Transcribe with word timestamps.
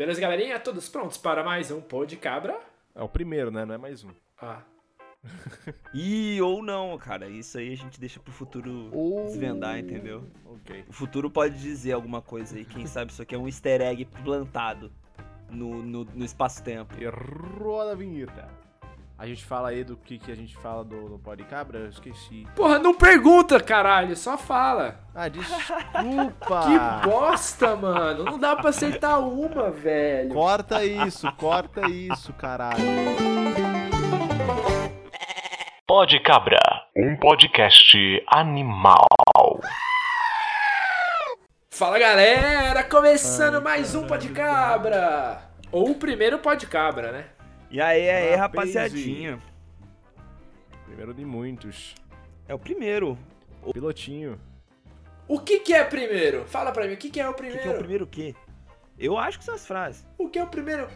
Beleza, 0.00 0.18
galerinha? 0.18 0.58
Todos 0.58 0.88
prontos 0.88 1.18
para 1.18 1.44
mais 1.44 1.70
um 1.70 1.78
Pô 1.78 2.06
de 2.06 2.16
Cabra? 2.16 2.58
É 2.94 3.02
o 3.02 3.08
primeiro, 3.08 3.50
né? 3.50 3.66
Não 3.66 3.74
é 3.74 3.76
mais 3.76 4.02
um. 4.02 4.08
Ah. 4.40 4.62
E 5.92 6.40
ou 6.40 6.62
não, 6.62 6.96
cara. 6.96 7.28
Isso 7.28 7.58
aí 7.58 7.74
a 7.74 7.76
gente 7.76 8.00
deixa 8.00 8.18
pro 8.18 8.32
futuro 8.32 8.88
Ou- 8.94 9.26
desvendar, 9.26 9.78
entendeu? 9.78 10.24
Ok. 10.46 10.86
O 10.88 10.92
futuro 10.94 11.30
pode 11.30 11.60
dizer 11.60 11.92
alguma 11.92 12.22
coisa 12.22 12.56
aí. 12.56 12.64
Quem 12.64 12.86
sabe 12.86 13.12
isso 13.12 13.20
aqui 13.20 13.34
é 13.34 13.38
um 13.38 13.46
easter 13.46 13.82
egg 13.82 14.06
plantado 14.24 14.90
no, 15.50 15.82
no, 15.82 16.04
no 16.06 16.24
espaço-tempo. 16.24 16.94
E 16.98 17.04
roda 17.06 17.92
a 17.92 17.94
vinheta. 17.94 18.48
A 19.20 19.26
gente 19.26 19.44
fala 19.44 19.68
aí 19.68 19.84
do 19.84 19.98
que, 19.98 20.18
que 20.18 20.32
a 20.32 20.34
gente 20.34 20.56
fala 20.56 20.82
do, 20.82 21.10
do 21.10 21.18
pó 21.18 21.34
de 21.34 21.44
cabra? 21.44 21.80
Eu 21.80 21.90
esqueci. 21.90 22.46
Porra, 22.56 22.78
não 22.78 22.94
pergunta, 22.94 23.60
caralho, 23.60 24.16
só 24.16 24.38
fala. 24.38 24.98
Ah, 25.14 25.28
desculpa! 25.28 26.62
Que 26.62 27.06
bosta, 27.06 27.76
mano. 27.76 28.24
Não 28.24 28.38
dá 28.38 28.56
pra 28.56 28.70
acertar 28.70 29.20
uma, 29.20 29.70
velho. 29.70 30.32
Corta 30.32 30.82
isso, 30.86 31.30
corta 31.32 31.86
isso, 31.86 32.32
caralho. 32.32 32.82
Pode 35.86 36.18
Cabra, 36.20 36.58
um 36.96 37.14
podcast 37.14 38.24
animal. 38.26 39.06
Fala, 41.68 41.98
galera. 41.98 42.82
Começando 42.84 43.60
mais 43.60 43.94
um 43.94 44.06
Pó 44.06 44.16
de 44.16 44.30
Cabra. 44.30 45.42
Ou 45.70 45.90
o 45.90 45.94
primeiro 45.94 46.38
Pó 46.38 46.54
de 46.54 46.66
Cabra, 46.66 47.12
né? 47.12 47.26
E 47.70 47.80
aí, 47.80 48.10
aí, 48.10 48.34
rapaziadinha. 48.34 49.40
Primeiro 50.86 51.14
de 51.14 51.24
muitos. 51.24 51.94
É 52.48 52.54
o 52.54 52.58
primeiro. 52.58 53.16
Pilotinho. 53.72 54.40
O 55.28 55.38
que 55.38 55.60
que 55.60 55.72
é 55.72 55.84
primeiro? 55.84 56.44
Fala 56.46 56.72
pra 56.72 56.86
mim, 56.88 56.94
o 56.94 56.96
que 56.96 57.10
que 57.10 57.20
é 57.20 57.26
o 57.28 57.30
O 57.30 57.34
que, 57.34 57.42
primeiro? 57.42 57.62
que 57.62 57.68
é 57.68 57.72
o 57.72 57.78
primeiro 57.78 58.04
o 58.04 58.08
quê? 58.08 58.34
Eu 58.98 59.16
acho 59.16 59.38
que 59.38 59.44
são 59.44 59.54
as 59.54 59.64
frases. 59.66 60.04
O 60.18 60.28
que 60.28 60.38
é 60.38 60.42
o 60.42 60.48
primeiro? 60.48 60.88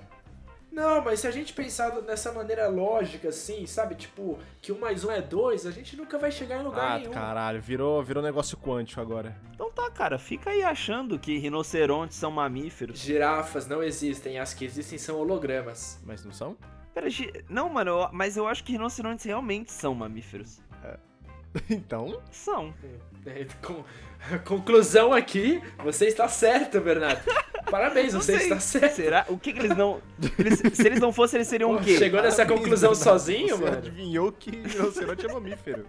Não, 0.74 1.00
mas 1.04 1.20
se 1.20 1.26
a 1.28 1.30
gente 1.30 1.52
pensar 1.52 1.90
dessa 2.00 2.32
maneira 2.32 2.66
lógica, 2.66 3.28
assim, 3.28 3.64
sabe? 3.64 3.94
Tipo, 3.94 4.38
que 4.60 4.72
um 4.72 4.78
mais 4.78 5.04
um 5.04 5.10
é 5.12 5.22
dois, 5.22 5.66
a 5.66 5.70
gente 5.70 5.96
nunca 5.96 6.18
vai 6.18 6.32
chegar 6.32 6.60
em 6.60 6.64
lugar 6.64 6.96
Ah, 6.96 6.98
nenhum. 6.98 7.12
caralho, 7.12 7.60
virou, 7.62 8.02
virou 8.02 8.20
negócio 8.20 8.56
quântico 8.58 9.00
agora. 9.00 9.36
Então 9.54 9.70
tá, 9.70 9.88
cara. 9.88 10.18
Fica 10.18 10.50
aí 10.50 10.64
achando 10.64 11.16
que 11.16 11.38
rinocerontes 11.38 12.16
são 12.16 12.30
mamíferos. 12.32 12.98
Girafas 12.98 13.68
não 13.68 13.82
existem, 13.84 14.38
as 14.40 14.52
que 14.52 14.64
existem 14.64 14.98
são 14.98 15.16
hologramas. 15.20 16.00
Mas 16.04 16.24
não 16.24 16.32
são? 16.32 16.56
Pera, 16.92 17.08
gi- 17.08 17.44
não, 17.48 17.68
mano, 17.68 17.90
eu- 17.92 18.08
mas 18.12 18.36
eu 18.36 18.48
acho 18.48 18.64
que 18.64 18.72
rinocerontes 18.72 19.24
realmente 19.24 19.70
são 19.72 19.94
mamíferos. 19.94 20.58
Então, 21.70 22.20
São. 22.32 22.74
É, 23.24 23.46
Com- 23.62 23.84
Conclusão 24.44 25.12
aqui, 25.12 25.62
você 25.84 26.06
está 26.08 26.26
certo, 26.26 26.80
Bernardo. 26.80 27.22
Parabéns, 27.70 28.12
Não 28.12 28.20
você 28.20 28.32
sei. 28.38 28.42
está 28.44 28.60
certo. 28.60 28.94
Será? 28.96 29.24
O 29.28 29.38
que, 29.38 29.52
que 29.52 29.58
eles 29.58 29.76
não. 29.76 30.00
eles- 30.38 30.60
se 30.76 30.86
eles 30.86 31.00
não 31.00 31.12
fossem, 31.12 31.38
eles 31.38 31.48
seriam 31.48 31.70
Pô, 31.74 31.80
o 31.80 31.84
quê? 31.84 31.96
chegou 31.98 32.20
nessa 32.22 32.38
Parabéns, 32.38 32.60
conclusão 32.60 32.90
Bernardo. 32.90 33.10
sozinho, 33.10 33.56
você 33.56 33.64
mano? 33.64 33.76
adivinhou 33.78 34.32
que 34.32 34.50
rinoceronte 34.50 35.26
é 35.26 35.32
mamífero. 35.32 35.86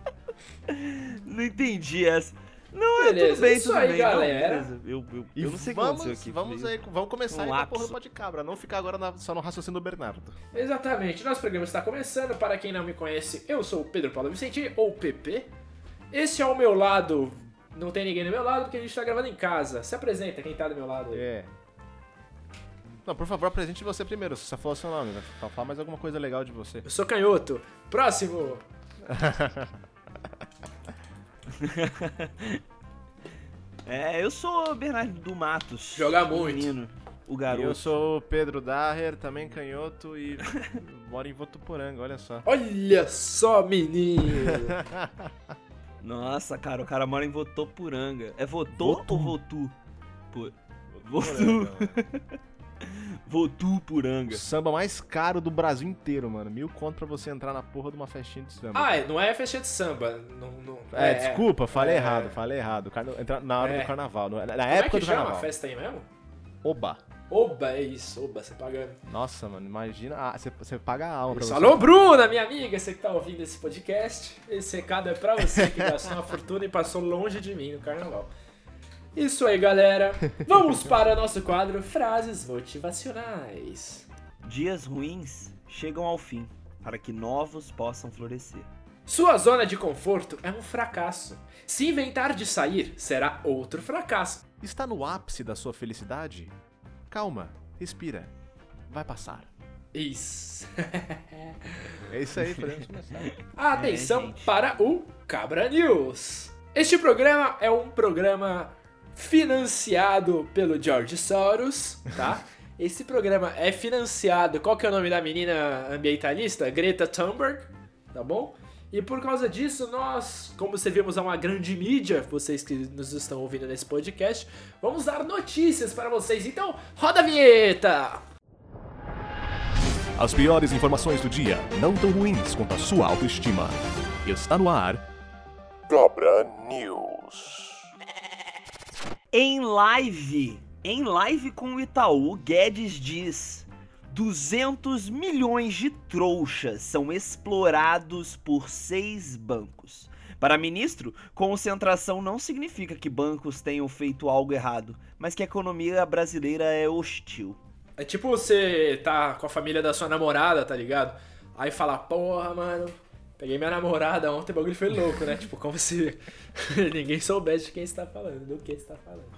Não 1.26 1.44
entendi 1.44 2.06
essa. 2.08 2.34
Não, 2.72 3.04
é 3.04 3.14
Beleza, 3.14 3.30
tudo 3.36 3.42
bem, 3.42 3.56
isso 3.56 3.67
tudo 3.70 3.78
aí, 3.78 3.88
bem. 3.88 3.98
galera. 3.98 4.48
Não, 4.58 4.64
beleza. 4.64 4.82
Eu, 4.86 5.06
eu, 5.14 5.26
E 5.34 5.44
eu 5.44 5.52
não 5.52 5.58
sei 5.58 5.73
o 5.73 5.76
que 5.95 6.12
aqui. 6.12 6.32
vamos 6.32 6.66
aí, 6.66 6.78
vamos 6.92 7.09
começar 7.09 7.44
um 7.44 7.54
aí 7.54 7.59
na 7.62 7.66
porra 7.67 7.88
do 7.88 8.00
de 8.02 8.10
cabra, 8.10 8.44
não 8.44 8.58
ficar 8.58 8.80
agora 8.80 8.98
na- 8.98 9.14
só 9.17 9.34
no 9.34 9.39
raciocínio 9.39 9.80
do 9.80 9.84
Bernardo. 9.84 10.22
Exatamente, 10.54 11.23
nosso 11.23 11.39
programa 11.39 11.64
está 11.64 11.82
começando. 11.82 12.36
Para 12.38 12.58
quem 12.58 12.73
não 12.73 12.84
me 12.84 12.94
conhece, 12.94 13.45
eu 13.48 13.64
sou 13.64 13.82
o 13.82 13.86
Pedro 13.86 14.12
Paulo 14.12 14.30
Vicente, 14.30 14.72
ou 14.76 14.92
PP. 14.92 15.45
Esse 16.12 16.42
é 16.42 16.45
o 16.45 16.56
meu 16.56 16.73
lado. 16.73 17.32
Não 17.78 17.92
tem 17.92 18.04
ninguém 18.04 18.26
do 18.26 18.32
meu 18.32 18.44
lado 18.44 18.64
porque 18.64 18.76
a 18.78 18.80
gente 18.82 18.89
está 18.89 19.04
gravando 19.06 19.28
em 19.30 19.36
casa. 19.36 19.82
Se 19.82 19.95
apresenta 19.95 20.42
quem 20.42 20.54
tá 20.54 20.67
do 20.67 20.76
meu 20.76 20.86
lado 20.86 21.14
aí. 21.14 21.20
É. 21.20 21.45
Não, 23.06 23.16
por 23.16 23.28
favor, 23.28 23.45
apresente 23.48 23.84
você 23.84 24.03
primeiro, 24.03 24.36
você 24.36 24.45
só 24.45 24.58
falou 24.58 24.75
seu 24.75 24.89
nome, 24.89 25.11
né? 25.11 25.22
Fa- 25.39 25.50
Fala 25.50 25.67
mais 25.67 25.80
alguma 25.80 25.98
coisa 25.98 26.17
legal 26.17 26.44
de 26.44 26.52
você. 26.52 26.81
Eu 26.84 26.89
sou 26.89 27.06
canhoto. 27.06 27.61
Próximo. 27.89 28.58
É, 33.88 34.23
eu 34.23 34.32
sou 34.32 34.71
o 34.71 34.76
Bernardo 34.76 35.20
do 35.21 35.36
Matos. 35.36 35.93
Joga 35.95 36.26
muito. 36.26 36.55
Menino, 36.55 36.88
o 37.27 37.36
E 37.36 37.38
garoto. 37.38 37.67
eu 37.67 37.76
sou 37.76 38.17
o 38.17 38.21
Pedro 38.21 38.60
Daher, 38.60 39.16
também 39.16 39.48
canhoto 39.48 40.17
e 40.17 40.37
moro 41.10 41.27
em 41.27 41.33
Votuporanga, 41.33 42.02
olha 42.02 42.17
só. 42.17 42.42
Olha 42.48 43.08
só, 43.08 43.61
menino. 43.64 44.23
Nossa, 46.02 46.58
cara, 46.58 46.82
o 46.82 46.86
cara 46.86 47.05
mora 47.05 47.26
em 47.26 47.30
Votoporanga. 47.30 48.33
É 48.37 48.45
Votô 48.45 48.95
Votu. 48.95 49.14
ou 49.14 49.20
Votu? 49.20 49.72
Pô, 50.33 50.52
Votu. 51.05 51.70
Votuporanga. 53.27 54.33
O 54.33 54.37
samba 54.37 54.71
mais 54.71 54.99
caro 55.02 55.39
do 55.42 55.49
Brasil 55.52 55.87
inteiro, 55.87 56.30
mano. 56.30 56.49
Mil 56.49 56.70
conto 56.70 56.98
pra 56.98 57.05
você 57.08 57.30
entrar 57.30 57.53
na 57.53 57.61
porra 57.64 57.92
de 57.92 57.98
uma 57.98 58.08
festinha 58.08 58.45
de 58.45 58.53
samba. 58.53 58.80
ah, 58.83 58.95
é, 58.95 59.08
não 59.08 59.20
é 59.20 59.33
festinha 59.33 59.61
de 59.61 59.67
samba. 59.67 60.20
Não, 60.39 60.52
não- 60.65 60.80
É, 60.93 61.14
desculpa, 61.14 61.67
falei 61.67 61.95
é. 61.95 61.98
errado, 61.98 62.30
falei 62.30 62.58
errado. 62.58 62.92
Carna... 62.92 63.14
Entrar 63.20 63.42
na 63.42 63.61
hora 63.61 63.73
É. 63.73 63.81
do 63.81 63.87
carnaval, 63.87 64.30
no- 64.30 64.37
na 64.37 64.45
Como 64.48 64.61
época 64.61 64.86
é 64.86 64.89
que 64.89 64.99
do 64.99 65.05
chama 65.05 65.17
carnaval. 65.17 65.37
a 65.37 65.42
festa 65.42 65.67
aí 65.67 65.75
mesmo? 65.75 66.02
Oba. 66.64 66.98
Oba, 67.30 67.71
é 67.71 67.81
isso. 67.81 68.23
Oba, 68.23 68.43
você 68.43 68.54
pagando. 68.54 68.89
Nossa, 69.11 69.49
mano, 69.49 69.65
imagina. 69.65 70.15
Ah, 70.15 70.37
você, 70.37 70.52
você 70.59 70.77
paga 70.77 71.08
a 71.08 71.15
alma 71.15 71.36
pra 71.36 71.43
Isso. 71.43 71.54
você. 71.54 71.64
Alô, 71.65 71.75
Bruna, 71.75 72.27
minha 72.27 72.43
amiga, 72.43 72.77
você 72.77 72.93
que 72.93 73.02
tá 73.02 73.11
ouvindo 73.11 73.42
esse 73.42 73.58
podcast. 73.58 74.39
Esse 74.48 74.75
recado 74.77 75.09
é 75.09 75.14
pra 75.14 75.36
você 75.36 75.67
que 75.71 75.80
gastou 75.80 76.14
uma 76.14 76.21
fortuna 76.23 76.65
e 76.65 76.70
passou 76.70 77.02
longe 77.02 77.42
de 77.42 77.55
mim 77.55 77.73
no 77.73 77.80
carnaval. 77.80 78.30
Isso 79.15 79.48
aí, 79.48 79.58
galera. 79.58 80.11
Vamos 80.48 80.83
para 80.83 81.14
o 81.14 81.15
nosso 81.15 81.42
quadro 81.42 81.81
Frases 81.81 82.45
Motivacionais. 82.45 84.05
Dias 84.48 84.86
ruins 84.86 85.53
chegam 85.67 86.03
ao 86.03 86.17
fim, 86.17 86.48
para 86.83 86.98
que 86.98 87.14
novos 87.14 87.71
possam 87.71 88.11
florescer. 88.11 88.61
Sua 89.05 89.37
zona 89.37 89.65
de 89.65 89.77
conforto 89.77 90.37
é 90.43 90.52
um 90.52 90.61
fracasso. 90.61 91.39
Se 91.65 91.87
inventar 91.87 92.33
de 92.33 92.45
sair, 92.45 92.93
será 92.98 93.39
outro 93.43 93.81
fracasso. 93.81 94.45
Está 94.61 94.86
no 94.86 95.05
ápice 95.05 95.43
da 95.43 95.55
sua 95.55 95.73
felicidade? 95.73 96.49
Calma, 97.09 97.49
respira. 97.80 98.27
Vai 98.89 99.05
passar. 99.05 99.43
Isso. 99.93 100.67
É 102.11 102.21
isso 102.21 102.39
aí, 102.39 102.54
podemos 102.54 102.86
começar. 102.86 103.20
Atenção 103.55 104.33
É, 104.37 104.45
para 104.45 104.81
o 104.83 105.05
Cabra 105.27 105.70
News. 105.70 106.52
Este 106.73 106.98
programa 106.98 107.55
é 107.61 107.71
um 107.71 107.89
programa 107.89 108.71
financiado 109.15 110.48
pelo 110.53 110.81
George 110.81 111.17
Soros, 111.17 111.98
tá? 112.15 112.43
Esse 112.77 113.05
programa 113.05 113.53
é 113.55 113.71
financiado. 113.71 114.59
Qual 114.59 114.76
que 114.76 114.86
é 114.86 114.89
o 114.89 114.92
nome 114.92 115.09
da 115.09 115.21
menina 115.21 115.87
ambientalista? 115.89 116.70
Greta 116.70 117.08
Thunberg, 117.08 117.64
tá 118.14 118.21
bom? 118.21 118.54
E 118.92 119.02
por 119.02 119.21
causa 119.21 119.48
disso, 119.49 119.87
nós, 119.87 120.54
como 120.58 120.77
servimos 120.77 121.17
a 121.17 121.21
uma 121.21 121.37
grande 121.37 121.75
mídia, 121.75 122.25
vocês 122.30 122.64
que 122.64 122.75
nos 122.75 123.14
estão 123.14 123.42
ouvindo 123.42 123.65
nesse 123.65 123.86
podcast, 123.86 124.48
vamos 124.81 125.05
dar 125.05 125.23
notícias 125.23 125.93
para 125.93 126.09
vocês. 126.09 126.45
Então, 126.45 126.75
roda 126.95 127.21
a 127.21 127.23
vinheta! 127.23 128.21
As 130.18 130.33
piores 130.33 130.71
informações 130.71 131.19
do 131.19 131.30
dia, 131.30 131.57
não 131.81 131.94
tão 131.94 132.09
ruins 132.12 132.56
quanto 132.56 132.74
a 132.74 132.77
sua 132.77 133.07
autoestima. 133.07 133.69
Está 134.25 134.57
no 134.57 134.69
ar. 134.69 134.95
Cabra 135.89 136.45
News. 136.69 137.64
Em 139.38 139.60
live, 139.60 140.57
em 140.81 141.04
live 141.04 141.51
com 141.51 141.75
o 141.75 141.81
Itaú, 141.81 142.38
Guedes 142.38 142.94
diz: 142.94 143.68
200 144.13 145.10
milhões 145.10 145.74
de 145.74 145.90
trouxas 145.90 146.81
são 146.81 147.12
explorados 147.12 148.38
por 148.38 148.69
seis 148.69 149.36
bancos. 149.36 150.10
Para 150.40 150.57
ministro, 150.57 151.13
concentração 151.34 152.22
não 152.22 152.40
significa 152.40 152.96
que 152.96 153.10
bancos 153.10 153.60
tenham 153.60 153.90
feito 153.90 154.30
algo 154.30 154.54
errado, 154.54 154.96
mas 155.19 155.36
que 155.36 155.44
a 155.44 155.46
economia 155.46 156.06
brasileira 156.06 156.63
é 156.63 156.88
hostil. 156.88 157.57
É 157.98 158.06
tipo 158.06 158.30
você 158.30 159.02
tá 159.04 159.34
com 159.34 159.48
a 159.48 159.50
família 159.50 159.84
da 159.84 159.94
sua 159.94 160.08
namorada, 160.08 160.64
tá 160.64 160.78
ligado? 160.78 161.20
Aí 161.58 161.72
fala, 161.72 161.98
porra, 161.98 162.54
mano, 162.54 162.86
peguei 163.45 163.59
minha 163.59 163.69
namorada 163.69 164.31
ontem, 164.31 164.51
o 164.51 164.56
bagulho 164.56 164.74
foi 164.74 164.89
louco, 164.89 165.24
né? 165.24 165.38
tipo, 165.38 165.56
como 165.56 165.77
se 165.77 166.18
ninguém 166.92 167.19
soubesse 167.19 167.65
de 167.65 167.71
quem 167.74 167.83
está 167.83 168.03
falando, 168.07 168.44
do 168.44 168.57
que 168.57 168.71
está 168.71 168.95
falando. 168.95 169.30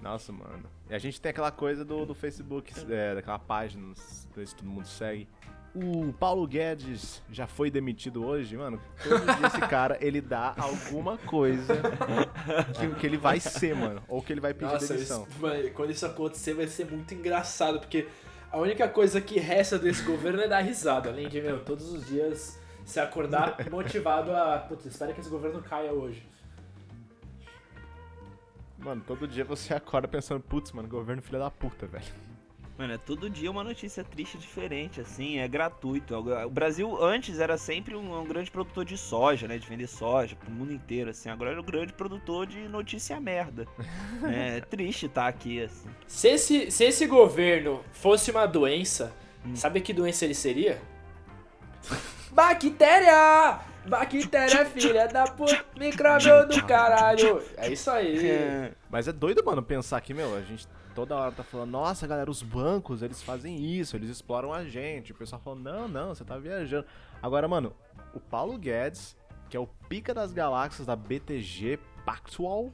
Nossa, 0.00 0.32
mano. 0.32 0.62
E 0.88 0.94
a 0.94 0.98
gente 0.98 1.20
tem 1.20 1.30
aquela 1.30 1.50
coisa 1.50 1.84
do, 1.84 2.06
do 2.06 2.14
Facebook, 2.14 2.72
é, 2.88 3.16
daquela 3.16 3.40
página, 3.40 3.84
não 3.84 3.94
sei 3.96 4.46
se 4.46 4.54
todo 4.54 4.68
mundo 4.68 4.86
segue. 4.86 5.28
O 5.74 6.12
Paulo 6.12 6.46
Guedes 6.46 7.20
já 7.32 7.48
foi 7.48 7.68
demitido 7.68 8.24
hoje, 8.24 8.56
mano. 8.56 8.80
Todo 9.02 9.24
dia 9.24 9.46
esse 9.46 9.60
cara, 9.62 9.98
ele 10.00 10.20
dá 10.20 10.54
alguma 10.56 11.18
coisa 11.18 11.74
que, 12.78 12.94
que 13.00 13.06
ele 13.06 13.16
vai 13.16 13.40
ser, 13.40 13.74
mano. 13.74 14.02
Ou 14.06 14.22
que 14.22 14.32
ele 14.32 14.40
vai 14.40 14.54
pedir 14.54 14.72
Nossa, 14.72 14.94
demissão. 14.94 15.26
isso, 15.28 15.40
mano, 15.40 15.70
quando 15.70 15.90
isso 15.90 16.06
acontecer 16.06 16.54
vai 16.54 16.68
ser 16.68 16.88
muito 16.88 17.12
engraçado, 17.14 17.80
porque 17.80 18.06
a 18.52 18.58
única 18.58 18.86
coisa 18.88 19.20
que 19.20 19.40
resta 19.40 19.78
desse 19.78 20.02
governo 20.04 20.42
é 20.42 20.48
dar 20.48 20.60
risada, 20.60 21.10
além 21.10 21.28
de, 21.28 21.40
meu, 21.40 21.64
todos 21.64 21.90
os 21.90 22.06
dias 22.06 22.61
se 22.84 23.00
acordar 23.00 23.56
motivado 23.70 24.34
a. 24.34 24.58
Putz, 24.58 24.86
espera 24.86 25.12
que 25.12 25.20
esse 25.20 25.30
governo 25.30 25.62
caia 25.62 25.92
hoje. 25.92 26.22
Mano, 28.78 29.02
todo 29.06 29.28
dia 29.28 29.44
você 29.44 29.74
acorda 29.74 30.08
pensando, 30.08 30.40
putz, 30.40 30.72
mano, 30.72 30.88
governo 30.88 31.22
filho 31.22 31.38
da 31.38 31.50
puta, 31.50 31.86
velho. 31.86 32.04
Mano, 32.76 32.94
é 32.94 32.98
todo 32.98 33.30
dia 33.30 33.48
uma 33.48 33.62
notícia 33.62 34.02
triste 34.02 34.36
diferente, 34.38 35.00
assim, 35.00 35.38
é 35.38 35.46
gratuito. 35.46 36.16
O 36.16 36.50
Brasil 36.50 37.00
antes 37.00 37.38
era 37.38 37.56
sempre 37.56 37.94
um, 37.94 38.20
um, 38.20 38.24
grande 38.24 38.50
produtor 38.50 38.84
de 38.84 38.96
soja, 38.96 39.46
né? 39.46 39.56
De 39.56 39.66
vender 39.66 39.86
soja 39.86 40.34
pro 40.34 40.50
mundo 40.50 40.72
inteiro, 40.72 41.10
assim. 41.10 41.28
Agora 41.28 41.52
é 41.52 41.60
um 41.60 41.62
grande 41.62 41.92
produtor 41.92 42.44
de 42.46 42.66
notícia 42.68 43.20
merda. 43.20 43.68
é 44.24 44.60
triste 44.60 45.06
estar 45.06 45.22
tá 45.22 45.28
aqui, 45.28 45.62
assim. 45.62 45.88
Se 46.08 46.28
esse, 46.28 46.70
se 46.70 46.84
esse 46.84 47.06
governo 47.06 47.84
fosse 47.92 48.32
uma 48.32 48.46
doença, 48.46 49.14
hum. 49.46 49.54
sabe 49.54 49.80
que 49.80 49.92
doença 49.92 50.24
ele 50.24 50.34
seria? 50.34 50.80
Bactéria! 52.32 53.60
Bactéria, 53.86 54.64
filha 54.66 55.08
da 55.08 55.24
puta, 55.24 55.64
micróbio 55.76 56.46
do 56.46 56.64
caralho. 56.64 57.42
É 57.56 57.70
isso 57.70 57.90
aí. 57.90 58.26
É. 58.28 58.72
Mas 58.88 59.08
é 59.08 59.12
doido, 59.12 59.44
mano, 59.44 59.62
pensar 59.62 60.00
que, 60.00 60.14
meu, 60.14 60.36
a 60.36 60.40
gente 60.40 60.68
toda 60.94 61.16
hora 61.16 61.32
tá 61.32 61.42
falando, 61.42 61.70
nossa, 61.70 62.06
galera, 62.06 62.30
os 62.30 62.42
bancos, 62.42 63.02
eles 63.02 63.22
fazem 63.22 63.58
isso, 63.58 63.96
eles 63.96 64.08
exploram 64.08 64.52
a 64.52 64.64
gente. 64.64 65.12
O 65.12 65.14
pessoal 65.14 65.40
falando, 65.42 65.62
não, 65.64 65.88
não, 65.88 66.14
você 66.14 66.24
tá 66.24 66.38
viajando. 66.38 66.86
Agora, 67.20 67.48
mano, 67.48 67.74
o 68.14 68.20
Paulo 68.20 68.56
Guedes, 68.56 69.16
que 69.50 69.56
é 69.56 69.60
o 69.60 69.66
pica 69.88 70.14
das 70.14 70.32
galáxias 70.32 70.86
da 70.86 70.94
BTG 70.94 71.78
Pactual, 72.04 72.72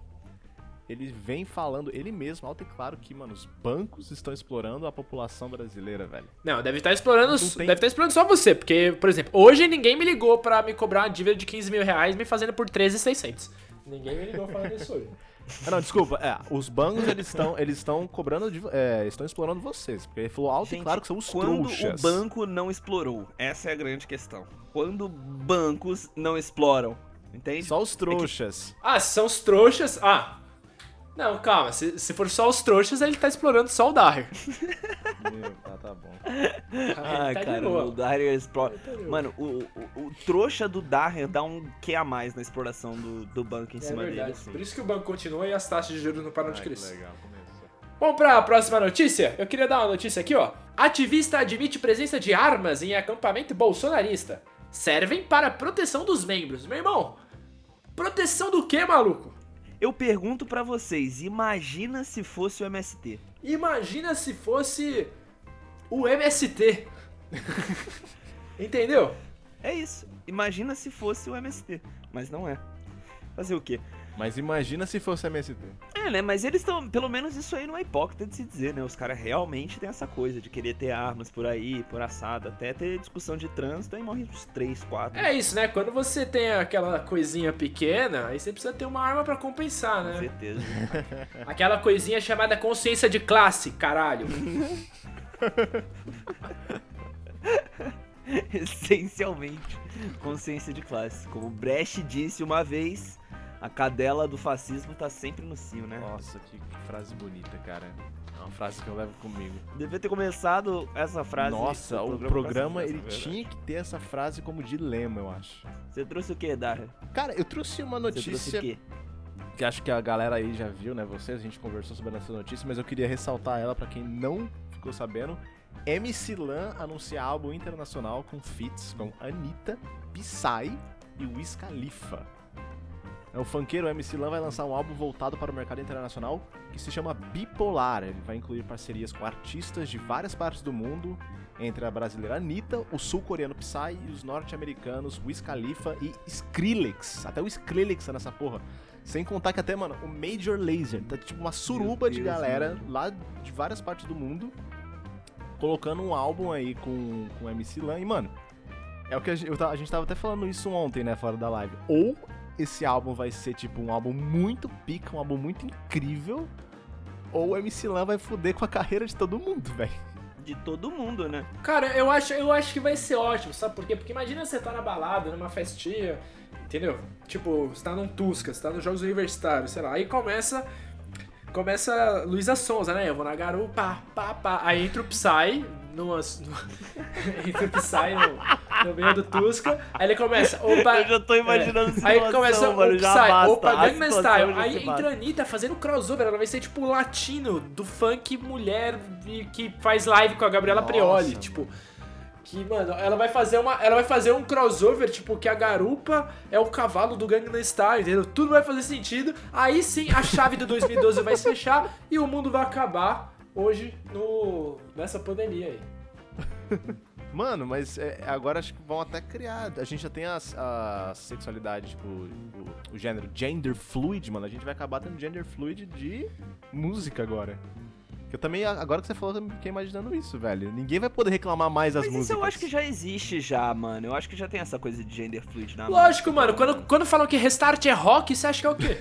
ele 0.89 1.13
vem 1.13 1.45
falando, 1.45 1.91
ele 1.95 2.11
mesmo, 2.11 2.49
alto 2.49 2.63
e 2.65 2.67
claro, 2.67 2.97
que, 2.97 3.15
mano, 3.15 3.35
os 3.35 3.45
bancos 3.63 4.11
estão 4.11 4.33
explorando 4.33 4.87
a 4.87 4.93
população 4.93 5.49
brasileira, 5.49 6.07
velho. 6.07 6.27
Não, 6.43 6.63
deve 6.63 6.79
estar 6.79 6.91
tá 6.91 6.95
explorando. 6.95 7.39
Tem... 7.39 7.49
Deve 7.67 7.73
estar 7.73 7.81
tá 7.81 7.87
explorando 7.87 8.15
só 8.15 8.25
você, 8.25 8.55
porque, 8.55 8.97
por 8.99 9.11
exemplo, 9.11 9.31
hoje 9.39 9.69
ninguém 9.69 9.97
me 9.97 10.05
ligou 10.05 10.39
pra 10.39 10.63
me 10.63 10.73
cobrar 10.73 11.01
uma 11.01 11.09
dívida 11.09 11.37
de 11.37 11.45
15 11.45 11.71
mil 11.71 11.85
reais 11.85 12.17
me 12.17 12.25
fazendo 12.25 12.53
por 12.53 12.71
13,600. 12.71 13.51
Ninguém 13.87 14.17
me 14.17 14.25
ligou 14.27 14.49
falando 14.49 14.73
isso 14.73 14.95
hoje. 14.95 15.09
Ah, 15.67 15.71
não, 15.73 15.81
desculpa. 15.81 16.19
É, 16.23 16.39
os 16.51 16.69
bancos 16.69 17.07
eles 17.07 17.27
estão 17.27 17.59
eles 17.59 17.79
estão 17.79 18.07
cobrando, 18.07 18.51
de, 18.51 18.63
é, 18.71 19.07
estão 19.07 19.25
explorando 19.27 19.61
vocês, 19.61 20.07
porque 20.07 20.21
ele 20.21 20.29
falou 20.29 20.51
alto 20.51 20.71
Gente, 20.71 20.81
e 20.81 20.85
claro 20.85 21.01
que 21.01 21.07
são 21.07 21.19
os 21.19 21.29
quando 21.29 21.69
trouxas. 21.69 22.01
o 22.01 22.03
banco 22.03 22.47
não 22.47 22.71
explorou, 22.71 23.27
essa 23.39 23.71
é 23.71 23.73
a 23.73 23.77
grande 23.77 24.07
questão. 24.07 24.47
Quando 24.73 25.09
bancos 25.09 26.09
não 26.15 26.37
exploram, 26.37 26.97
entende? 27.33 27.65
Só 27.67 27.81
os 27.81 27.97
trouxas. 27.97 28.71
É 28.71 28.73
que... 28.73 28.79
Ah, 28.83 29.01
são 29.01 29.27
os 29.27 29.41
trouxas. 29.41 29.99
Ah, 30.03 30.38
não, 31.19 31.37
calma. 31.39 31.73
Se, 31.73 31.99
se 31.99 32.15
for 32.15 32.31
só 32.31 32.49
os 32.49 32.63
trouxas, 32.63 33.03
ele 33.03 33.17
tá 33.17 33.27
explorando 33.27 33.69
só 33.69 33.91
o 33.91 33.93
Daher. 33.93 34.29
Meu, 35.33 35.51
tá, 35.65 35.77
tá 35.77 35.93
bom. 35.93 36.13
Ah, 36.97 37.35
tá 37.35 37.45
cara, 37.45 37.69
o 37.69 37.91
Daher 37.91 38.35
explora. 38.35 38.79
Tá 38.79 38.93
Mano, 39.09 39.35
o, 39.37 39.45
o, 39.45 40.07
o, 40.07 40.15
trouxa 40.25 40.69
do 40.69 40.81
Daher 40.81 41.27
dá 41.27 41.43
um 41.43 41.69
que 41.83 41.97
a 41.97 42.05
mais 42.05 42.37
na 42.37 42.41
exploração 42.43 42.93
do, 42.93 43.27
do 43.27 43.43
banco 43.43 43.75
em 43.75 43.81
é 43.81 43.83
cima 43.83 44.05
verdade. 44.05 44.31
dele. 44.31 44.39
Assim. 44.41 44.53
Por 44.53 44.61
isso 44.61 44.73
que 44.73 44.81
o 44.81 44.85
banco 44.85 45.03
continua 45.03 45.45
e 45.49 45.53
as 45.53 45.69
taxas 45.69 45.97
de 45.97 46.01
juros 46.01 46.23
não 46.23 46.31
param 46.31 46.53
de 46.53 46.63
crescer. 46.63 46.95
Legal, 46.95 47.13
Vamos 47.99 48.15
pra 48.15 48.41
próxima 48.43 48.79
notícia? 48.79 49.35
Eu 49.37 49.47
queria 49.49 49.67
dar 49.67 49.81
uma 49.81 49.89
notícia 49.89 50.21
aqui, 50.21 50.37
ó. 50.37 50.53
Ativista 50.77 51.41
admite 51.41 51.81
presença 51.81 52.21
de 52.21 52.33
armas 52.33 52.81
em 52.81 52.95
acampamento 52.95 53.57
bolsonarista. 53.57 54.41
Servem 54.71 55.25
para 55.25 55.51
proteção 55.51 56.05
dos 56.05 56.25
membros. 56.25 56.65
Meu 56.65 56.79
irmão, 56.79 57.17
proteção 57.97 58.53
do 58.53 58.69
que, 58.69 58.85
maluco? 58.85 59.35
Eu 59.81 59.93
pergunto 59.93 60.45
para 60.45 60.63
vocês, 60.63 61.23
imagina 61.23 62.03
se 62.03 62.25
fosse 62.25 62.63
o 62.63 62.67
MST. 62.67 63.21
Imagina 63.45 64.15
se 64.15 64.35
fosse 64.35 65.07
o 65.89 66.09
MST. 66.09 66.89
Entendeu? 68.59 69.15
É 69.63 69.73
isso. 69.73 70.09
Imagina 70.27 70.75
se 70.75 70.91
fosse 70.91 71.31
o 71.31 71.37
MST, 71.37 71.81
mas 72.13 72.29
não 72.29 72.49
é. 72.49 72.59
Fazer 73.37 73.55
o 73.55 73.61
quê? 73.61 73.81
Mas 74.19 74.37
imagina 74.37 74.85
se 74.85 74.99
fosse 74.99 75.29
MST. 75.29 75.57
É, 75.95 76.11
né? 76.11 76.21
Mas 76.21 76.43
eles 76.43 76.61
estão. 76.61 76.91
Pelo 76.91 77.09
menos 77.09 77.37
isso 77.37 77.55
aí 77.55 77.69
não 77.69 77.77
é 77.77 77.83
hipócrita 77.83 78.27
de 78.27 78.35
se 78.35 78.43
dizer, 78.43 78.75
né? 78.75 78.83
Os 78.83 78.97
caras 78.97 79.17
realmente 79.17 79.79
têm 79.79 79.89
essa 79.89 80.09
coisa 80.09 80.41
de 80.41 80.51
querer 80.51 80.75
ter 80.75 80.91
armas 80.91 81.31
por 81.31 81.47
aí, 81.47 81.85
por 81.85 82.03
assado, 82.03 82.49
até 82.49 82.73
ter 82.73 82.99
discussão 82.99 83.37
de 83.37 83.49
trânsito, 83.51 83.95
aí 83.95 84.03
morre 84.03 84.25
uns 84.25 84.45
3, 84.47 84.83
4. 84.85 85.21
É 85.21 85.33
isso, 85.33 85.55
né? 85.55 85.69
Quando 85.69 85.93
você 85.93 86.27
tem 86.27 86.51
aquela 86.51 86.99
coisinha 86.99 87.53
pequena, 87.53 88.27
aí 88.27 88.41
você 88.41 88.53
precisa 88.53 88.73
ter 88.73 88.87
uma 88.87 89.01
arma 89.01 89.23
para 89.23 89.37
compensar, 89.37 90.03
né? 90.03 90.15
Com 90.15 90.19
certeza. 90.19 90.61
aquela 91.47 91.79
coisinha 91.79 92.21
chamada 92.21 92.57
consciência 92.57 93.09
de 93.09 93.21
classe, 93.21 93.71
caralho. 93.71 94.27
Essencialmente, 98.53 99.79
consciência 100.21 100.73
de 100.73 100.83
classe. 100.83 101.29
Como 101.29 101.49
Brecht 101.49 102.03
disse 102.03 102.43
uma 102.43 102.65
vez 102.65 103.18
a 103.61 103.69
cadela 103.69 104.29
do 104.29 104.37
fascismo 104.37 104.95
tá 104.95 105.11
sempre 105.11 105.45
no 105.45 105.57
cio, 105.57 105.87
né? 105.87 105.99
Nossa, 105.99 106.39
que, 106.39 106.59
frase 106.87 107.15
bonita, 107.15 107.57
cara. 107.59 107.87
É 108.37 108.41
uma 108.41 108.51
frase 108.51 108.81
que 108.83 108.89
eu 108.89 108.95
levo 108.95 109.13
comigo. 109.15 109.55
Devia 109.77 109.99
ter 109.99 110.09
começado 110.09 110.89
essa 110.95 111.25
frase. 111.25 111.57
Nossa, 111.57 112.01
o 112.03 112.17
programa, 112.19 112.31
programa 112.31 112.85
ele 112.85 113.01
tinha 113.03 113.45
que 113.45 113.57
ter 113.59 113.75
essa 113.75 113.99
frase 113.99 114.41
como 114.41 114.63
dilema, 114.63 115.21
eu 115.21 115.31
acho. 115.31 115.67
Você 115.91 116.05
trouxe 116.05 116.33
o 116.33 116.37
que, 116.37 116.55
Darra? 116.55 116.89
Cara, 117.13 117.35
eu 117.35 117.45
trouxe 117.45 117.83
uma 117.83 117.99
notícia. 117.99 118.37
Você 118.37 118.51
trouxe 118.51 118.59
o 118.59 118.61
quê? 118.61 118.79
Que 119.57 119.65
acho 119.65 119.83
que 119.83 119.91
a 119.91 120.01
galera 120.01 120.37
aí 120.37 120.55
já 120.55 120.69
viu, 120.69 120.95
né? 120.95 121.05
Vocês, 121.05 121.41
a 121.41 121.43
gente 121.43 121.59
conversou 121.59 121.97
sobre 121.97 122.17
essa 122.17 122.33
notícia, 122.33 122.67
mas 122.67 122.79
eu 122.79 122.85
queria 122.85 123.09
ressaltar 123.09 123.59
ela 123.59 123.75
para 123.75 123.89
quem 123.89 124.05
não 124.05 124.49
ficou 124.71 124.93
sabendo. 124.93 125.37
MC 125.85 126.37
Lan 126.37 126.75
anuncia 126.79 127.21
álbum 127.21 127.53
internacional 127.53 128.23
com 128.23 128.39
feats 128.41 128.95
com 128.97 129.13
Anitta, 129.19 129.77
Psy 130.13 130.79
e 131.19 131.27
Wiz 131.27 131.57
Khalifa. 131.57 132.38
É, 133.39 133.41
o 133.41 133.45
funkeiro 133.45 133.89
MC 133.89 134.17
Lan 134.17 134.31
vai 134.31 134.41
lançar 134.41 134.65
um 134.65 134.75
álbum 134.75 134.93
voltado 134.95 135.37
para 135.37 135.51
o 135.51 135.55
mercado 135.55 135.81
internacional 135.81 136.43
que 136.73 136.81
se 136.81 136.91
chama 136.91 137.15
Bipolar. 137.15 138.03
Ele 138.03 138.21
vai 138.27 138.37
incluir 138.37 138.65
parcerias 138.65 139.13
com 139.13 139.25
artistas 139.25 139.89
de 139.89 139.97
várias 139.97 140.35
partes 140.35 140.61
do 140.61 140.73
mundo, 140.73 141.17
entre 141.61 141.85
a 141.85 141.91
brasileira 141.91 142.37
Anitta, 142.37 142.85
o 142.93 142.99
sul-coreano 142.99 143.55
Psy 143.55 143.97
e 144.09 144.11
os 144.11 144.25
norte-americanos 144.25 145.21
Wiz 145.25 145.41
Khalifa 145.41 145.97
e 146.03 146.13
Skrillex. 146.27 147.25
Até 147.27 147.41
o 147.41 147.47
Skrillex 147.47 148.05
tá 148.05 148.13
nessa 148.13 148.33
porra. 148.33 148.61
Sem 149.05 149.25
contar 149.25 149.53
que 149.53 149.61
até, 149.61 149.75
mano, 149.75 149.95
o 150.03 150.09
Major 150.09 150.59
Lazer. 150.59 151.03
Tá 151.05 151.17
tipo 151.17 151.41
uma 151.41 151.53
suruba 151.53 152.11
de 152.11 152.21
galera 152.21 152.75
mano. 152.75 152.91
lá 152.91 153.11
de 153.11 153.53
várias 153.53 153.81
partes 153.81 154.07
do 154.07 154.15
mundo 154.15 154.53
colocando 155.61 156.03
um 156.03 156.15
álbum 156.15 156.53
aí 156.53 156.75
com, 156.75 157.29
com 157.39 157.49
MC 157.51 157.81
Lan. 157.81 157.99
E, 157.99 158.05
mano, 158.05 158.31
é 159.11 159.17
o 159.17 159.21
que 159.21 159.31
a 159.31 159.35
gente, 159.35 159.63
a 159.63 159.77
gente 159.77 159.91
tava 159.91 160.05
até 160.05 160.15
falando 160.15 160.47
isso 160.47 160.71
ontem, 160.71 161.03
né, 161.03 161.17
fora 161.17 161.37
da 161.37 161.49
live. 161.49 161.77
Ou 161.89 162.17
esse 162.59 162.85
álbum 162.85 163.15
vai 163.15 163.31
ser 163.31 163.55
tipo 163.55 163.81
um 163.81 163.93
álbum 163.93 164.13
muito 164.13 164.69
pica, 164.87 165.15
um 165.15 165.19
álbum 165.19 165.37
muito 165.37 165.67
incrível, 165.67 166.49
ou 167.33 167.51
o 167.51 167.57
MC 167.57 167.89
Lan 167.89 168.05
vai 168.05 168.19
foder 168.19 168.55
com 168.55 168.65
a 168.65 168.69
carreira 168.69 169.07
de 169.07 169.15
todo 169.15 169.39
mundo, 169.39 169.73
velho. 169.73 170.09
De 170.45 170.55
todo 170.57 170.91
mundo, 170.91 171.29
né? 171.29 171.47
Cara, 171.63 171.89
eu 171.97 172.11
acho, 172.11 172.33
eu 172.33 172.51
acho 172.51 172.73
que 172.73 172.81
vai 172.81 172.97
ser 172.97 173.17
ótimo, 173.17 173.53
sabe 173.53 173.75
por 173.75 173.87
quê? 173.87 173.95
Porque 173.95 174.13
imagina 174.13 174.45
você 174.45 174.59
tá 174.59 174.73
na 174.73 174.81
balada, 174.81 175.31
numa 175.31 175.51
festinha, 175.51 176.19
entendeu? 176.65 176.99
Tipo, 177.27 177.69
você 177.69 177.85
tá 177.85 177.95
num 177.95 178.09
Tusca, 178.09 178.53
você 178.53 178.63
tá 178.63 178.71
nos 178.71 178.83
Jogos 178.83 179.03
Universitários, 179.03 179.71
sei 179.71 179.83
lá, 179.83 179.93
aí 179.93 180.07
começa 180.07 180.67
começa 181.53 182.25
Luísa 182.25 182.55
Sonza, 182.55 182.95
né? 182.95 183.09
Eu 183.09 183.15
vou 183.15 183.25
na 183.25 183.35
garupa, 183.35 183.99
pá, 184.15 184.35
pá. 184.35 184.61
Aí 184.63 184.87
entra 184.87 185.03
o 185.03 185.05
Psy, 185.05 185.65
numa, 185.99 186.17
no, 186.17 187.49
entra 187.49 187.67
o 187.67 187.71
Psy 187.71 188.15
no, 188.15 188.89
no, 188.89 188.95
meio 188.95 189.15
do 189.15 189.25
Tusca. 189.25 189.79
Aí 189.93 190.07
ele 190.07 190.17
começa, 190.17 190.57
opa. 190.65 191.01
Eu 191.01 191.09
já 191.09 191.21
tô 191.21 191.35
imaginando 191.35 191.93
é, 192.01 192.09
Aí 192.09 192.33
começa 192.33 192.71
mano, 192.71 192.95
o 192.95 192.97
Psy, 192.97 193.03
basta, 193.03 193.53
opa, 193.53 193.75
Gangnam 193.75 194.11
Style. 194.11 194.53
Aí 194.57 194.77
entra 194.89 195.09
a 195.09 195.13
Anitta 195.13 195.45
fazendo 195.45 195.75
crossover. 195.75 196.27
Ela 196.27 196.39
vai 196.39 196.47
ser 196.47 196.61
tipo 196.61 196.81
o 196.83 196.89
latino 196.89 197.61
do 197.61 197.85
funk 197.85 198.37
mulher 198.37 198.99
que 199.53 199.75
faz 199.81 200.07
live 200.07 200.37
com 200.37 200.45
a 200.45 200.49
Gabriela 200.49 200.81
Nossa, 200.81 200.93
Prioli. 200.93 201.37
Tipo 201.37 201.67
que, 202.45 202.65
mano, 202.65 202.95
ela 202.95 203.15
vai 203.15 203.29
fazer 203.29 203.59
uma. 203.59 203.75
Ela 203.75 203.97
vai 203.97 204.05
fazer 204.05 204.33
um 204.33 204.43
crossover, 204.43 205.11
tipo, 205.11 205.37
que 205.37 205.51
a 205.51 205.55
garupa 205.55 206.31
é 206.51 206.59
o 206.59 206.65
cavalo 206.65 207.15
do 207.15 207.27
Gangnam 207.27 207.63
Style, 207.63 208.01
entendeu? 208.01 208.25
Tudo 208.25 208.51
vai 208.51 208.63
fazer 208.63 208.83
sentido. 208.83 209.35
Aí 209.53 209.83
sim 209.83 210.09
a 210.11 210.23
chave 210.23 210.57
do 210.57 210.67
2012 210.67 211.21
vai 211.21 211.37
se 211.37 211.43
fechar 211.43 211.99
e 212.11 212.19
o 212.19 212.27
mundo 212.27 212.51
vai 212.51 212.63
acabar 212.63 213.37
hoje 213.55 213.95
no 214.13 214.79
nessa 214.95 215.19
pandemia 215.19 215.67
aí. 215.67 215.81
Mano, 217.33 217.67
mas 217.67 217.99
é, 217.99 218.25
agora 218.27 218.59
acho 218.59 218.73
que 218.73 218.83
vão 218.83 219.01
até 219.01 219.21
criar. 219.21 219.73
A 219.77 219.85
gente 219.85 220.03
já 220.03 220.09
tem 220.09 220.25
a, 220.25 220.39
a 220.57 221.13
sexualidade, 221.15 221.91
tipo, 221.91 222.09
o, 222.09 222.95
o, 222.95 222.99
gênero 222.99 223.29
gender 223.35 223.75
fluid, 223.75 224.31
mano. 224.31 224.47
A 224.47 224.49
gente 224.49 224.65
vai 224.65 224.73
acabar 224.73 225.01
tendo 225.01 225.19
gender 225.19 225.45
fluid 225.45 225.85
de 225.85 226.29
música 226.73 227.23
agora. 227.23 227.59
Que 228.29 228.37
eu 228.37 228.39
também, 228.39 228.65
agora 228.65 229.01
que 229.01 229.07
você 229.07 229.15
falou, 229.15 229.35
eu 229.37 229.49
fiquei 229.51 229.71
imaginando 229.71 230.15
isso, 230.15 230.39
velho. 230.39 230.71
Ninguém 230.73 230.99
vai 230.99 231.09
poder 231.09 231.31
reclamar 231.31 231.71
mais 231.71 231.97
as 231.97 232.05
Mas 232.05 232.15
músicas. 232.15 232.31
Isso 232.31 232.39
eu 232.39 232.45
acho 232.45 232.59
que 232.59 232.69
já 232.69 232.85
existe 232.85 233.41
já, 233.41 233.73
mano. 233.73 234.07
Eu 234.07 234.15
acho 234.15 234.29
que 234.29 234.37
já 234.37 234.49
tem 234.49 234.61
essa 234.61 234.79
coisa 234.79 235.03
de 235.03 235.15
gender 235.15 235.43
fluid 235.43 235.77
na 235.77 235.87
Lógico, 235.89 236.31
música. 236.31 236.33
mano. 236.33 236.55
Quando, 236.55 236.87
quando 236.87 237.07
falam 237.07 237.27
que 237.27 237.37
restart 237.37 237.85
é 237.87 237.93
rock, 237.93 238.35
você 238.35 238.47
acha 238.47 238.61
que 238.61 238.67
é 238.67 238.71
o 238.71 238.75
quê? 238.75 238.99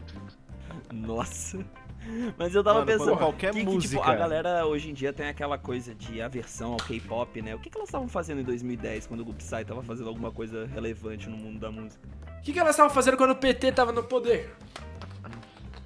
Nossa. 0.92 1.64
Mas 2.38 2.54
eu 2.54 2.62
tava 2.62 2.80
Mano, 2.80 2.86
pensando, 2.86 3.16
qualquer 3.16 3.52
que, 3.52 3.64
música. 3.64 3.94
Que, 3.94 3.98
tipo, 3.98 4.10
a 4.10 4.14
galera 4.14 4.66
hoje 4.66 4.90
em 4.90 4.94
dia 4.94 5.12
tem 5.12 5.28
aquela 5.28 5.58
coisa 5.58 5.94
de 5.94 6.20
aversão 6.20 6.72
ao 6.72 6.78
K-pop, 6.78 7.42
né? 7.42 7.54
O 7.54 7.58
que, 7.58 7.70
que 7.70 7.76
elas 7.76 7.88
estavam 7.88 8.08
fazendo 8.08 8.40
em 8.40 8.44
2010 8.44 9.06
quando 9.06 9.28
o 9.28 9.34
Psy 9.34 9.64
tava 9.64 9.82
fazendo 9.82 10.08
alguma 10.08 10.30
coisa 10.30 10.66
relevante 10.66 11.28
no 11.28 11.36
mundo 11.36 11.58
da 11.58 11.70
música? 11.70 12.02
O 12.38 12.42
que, 12.42 12.52
que 12.52 12.58
elas 12.58 12.70
estavam 12.70 12.92
fazendo 12.92 13.16
quando 13.16 13.32
o 13.32 13.36
PT 13.36 13.72
tava 13.72 13.92
no 13.92 14.02
poder? 14.02 14.54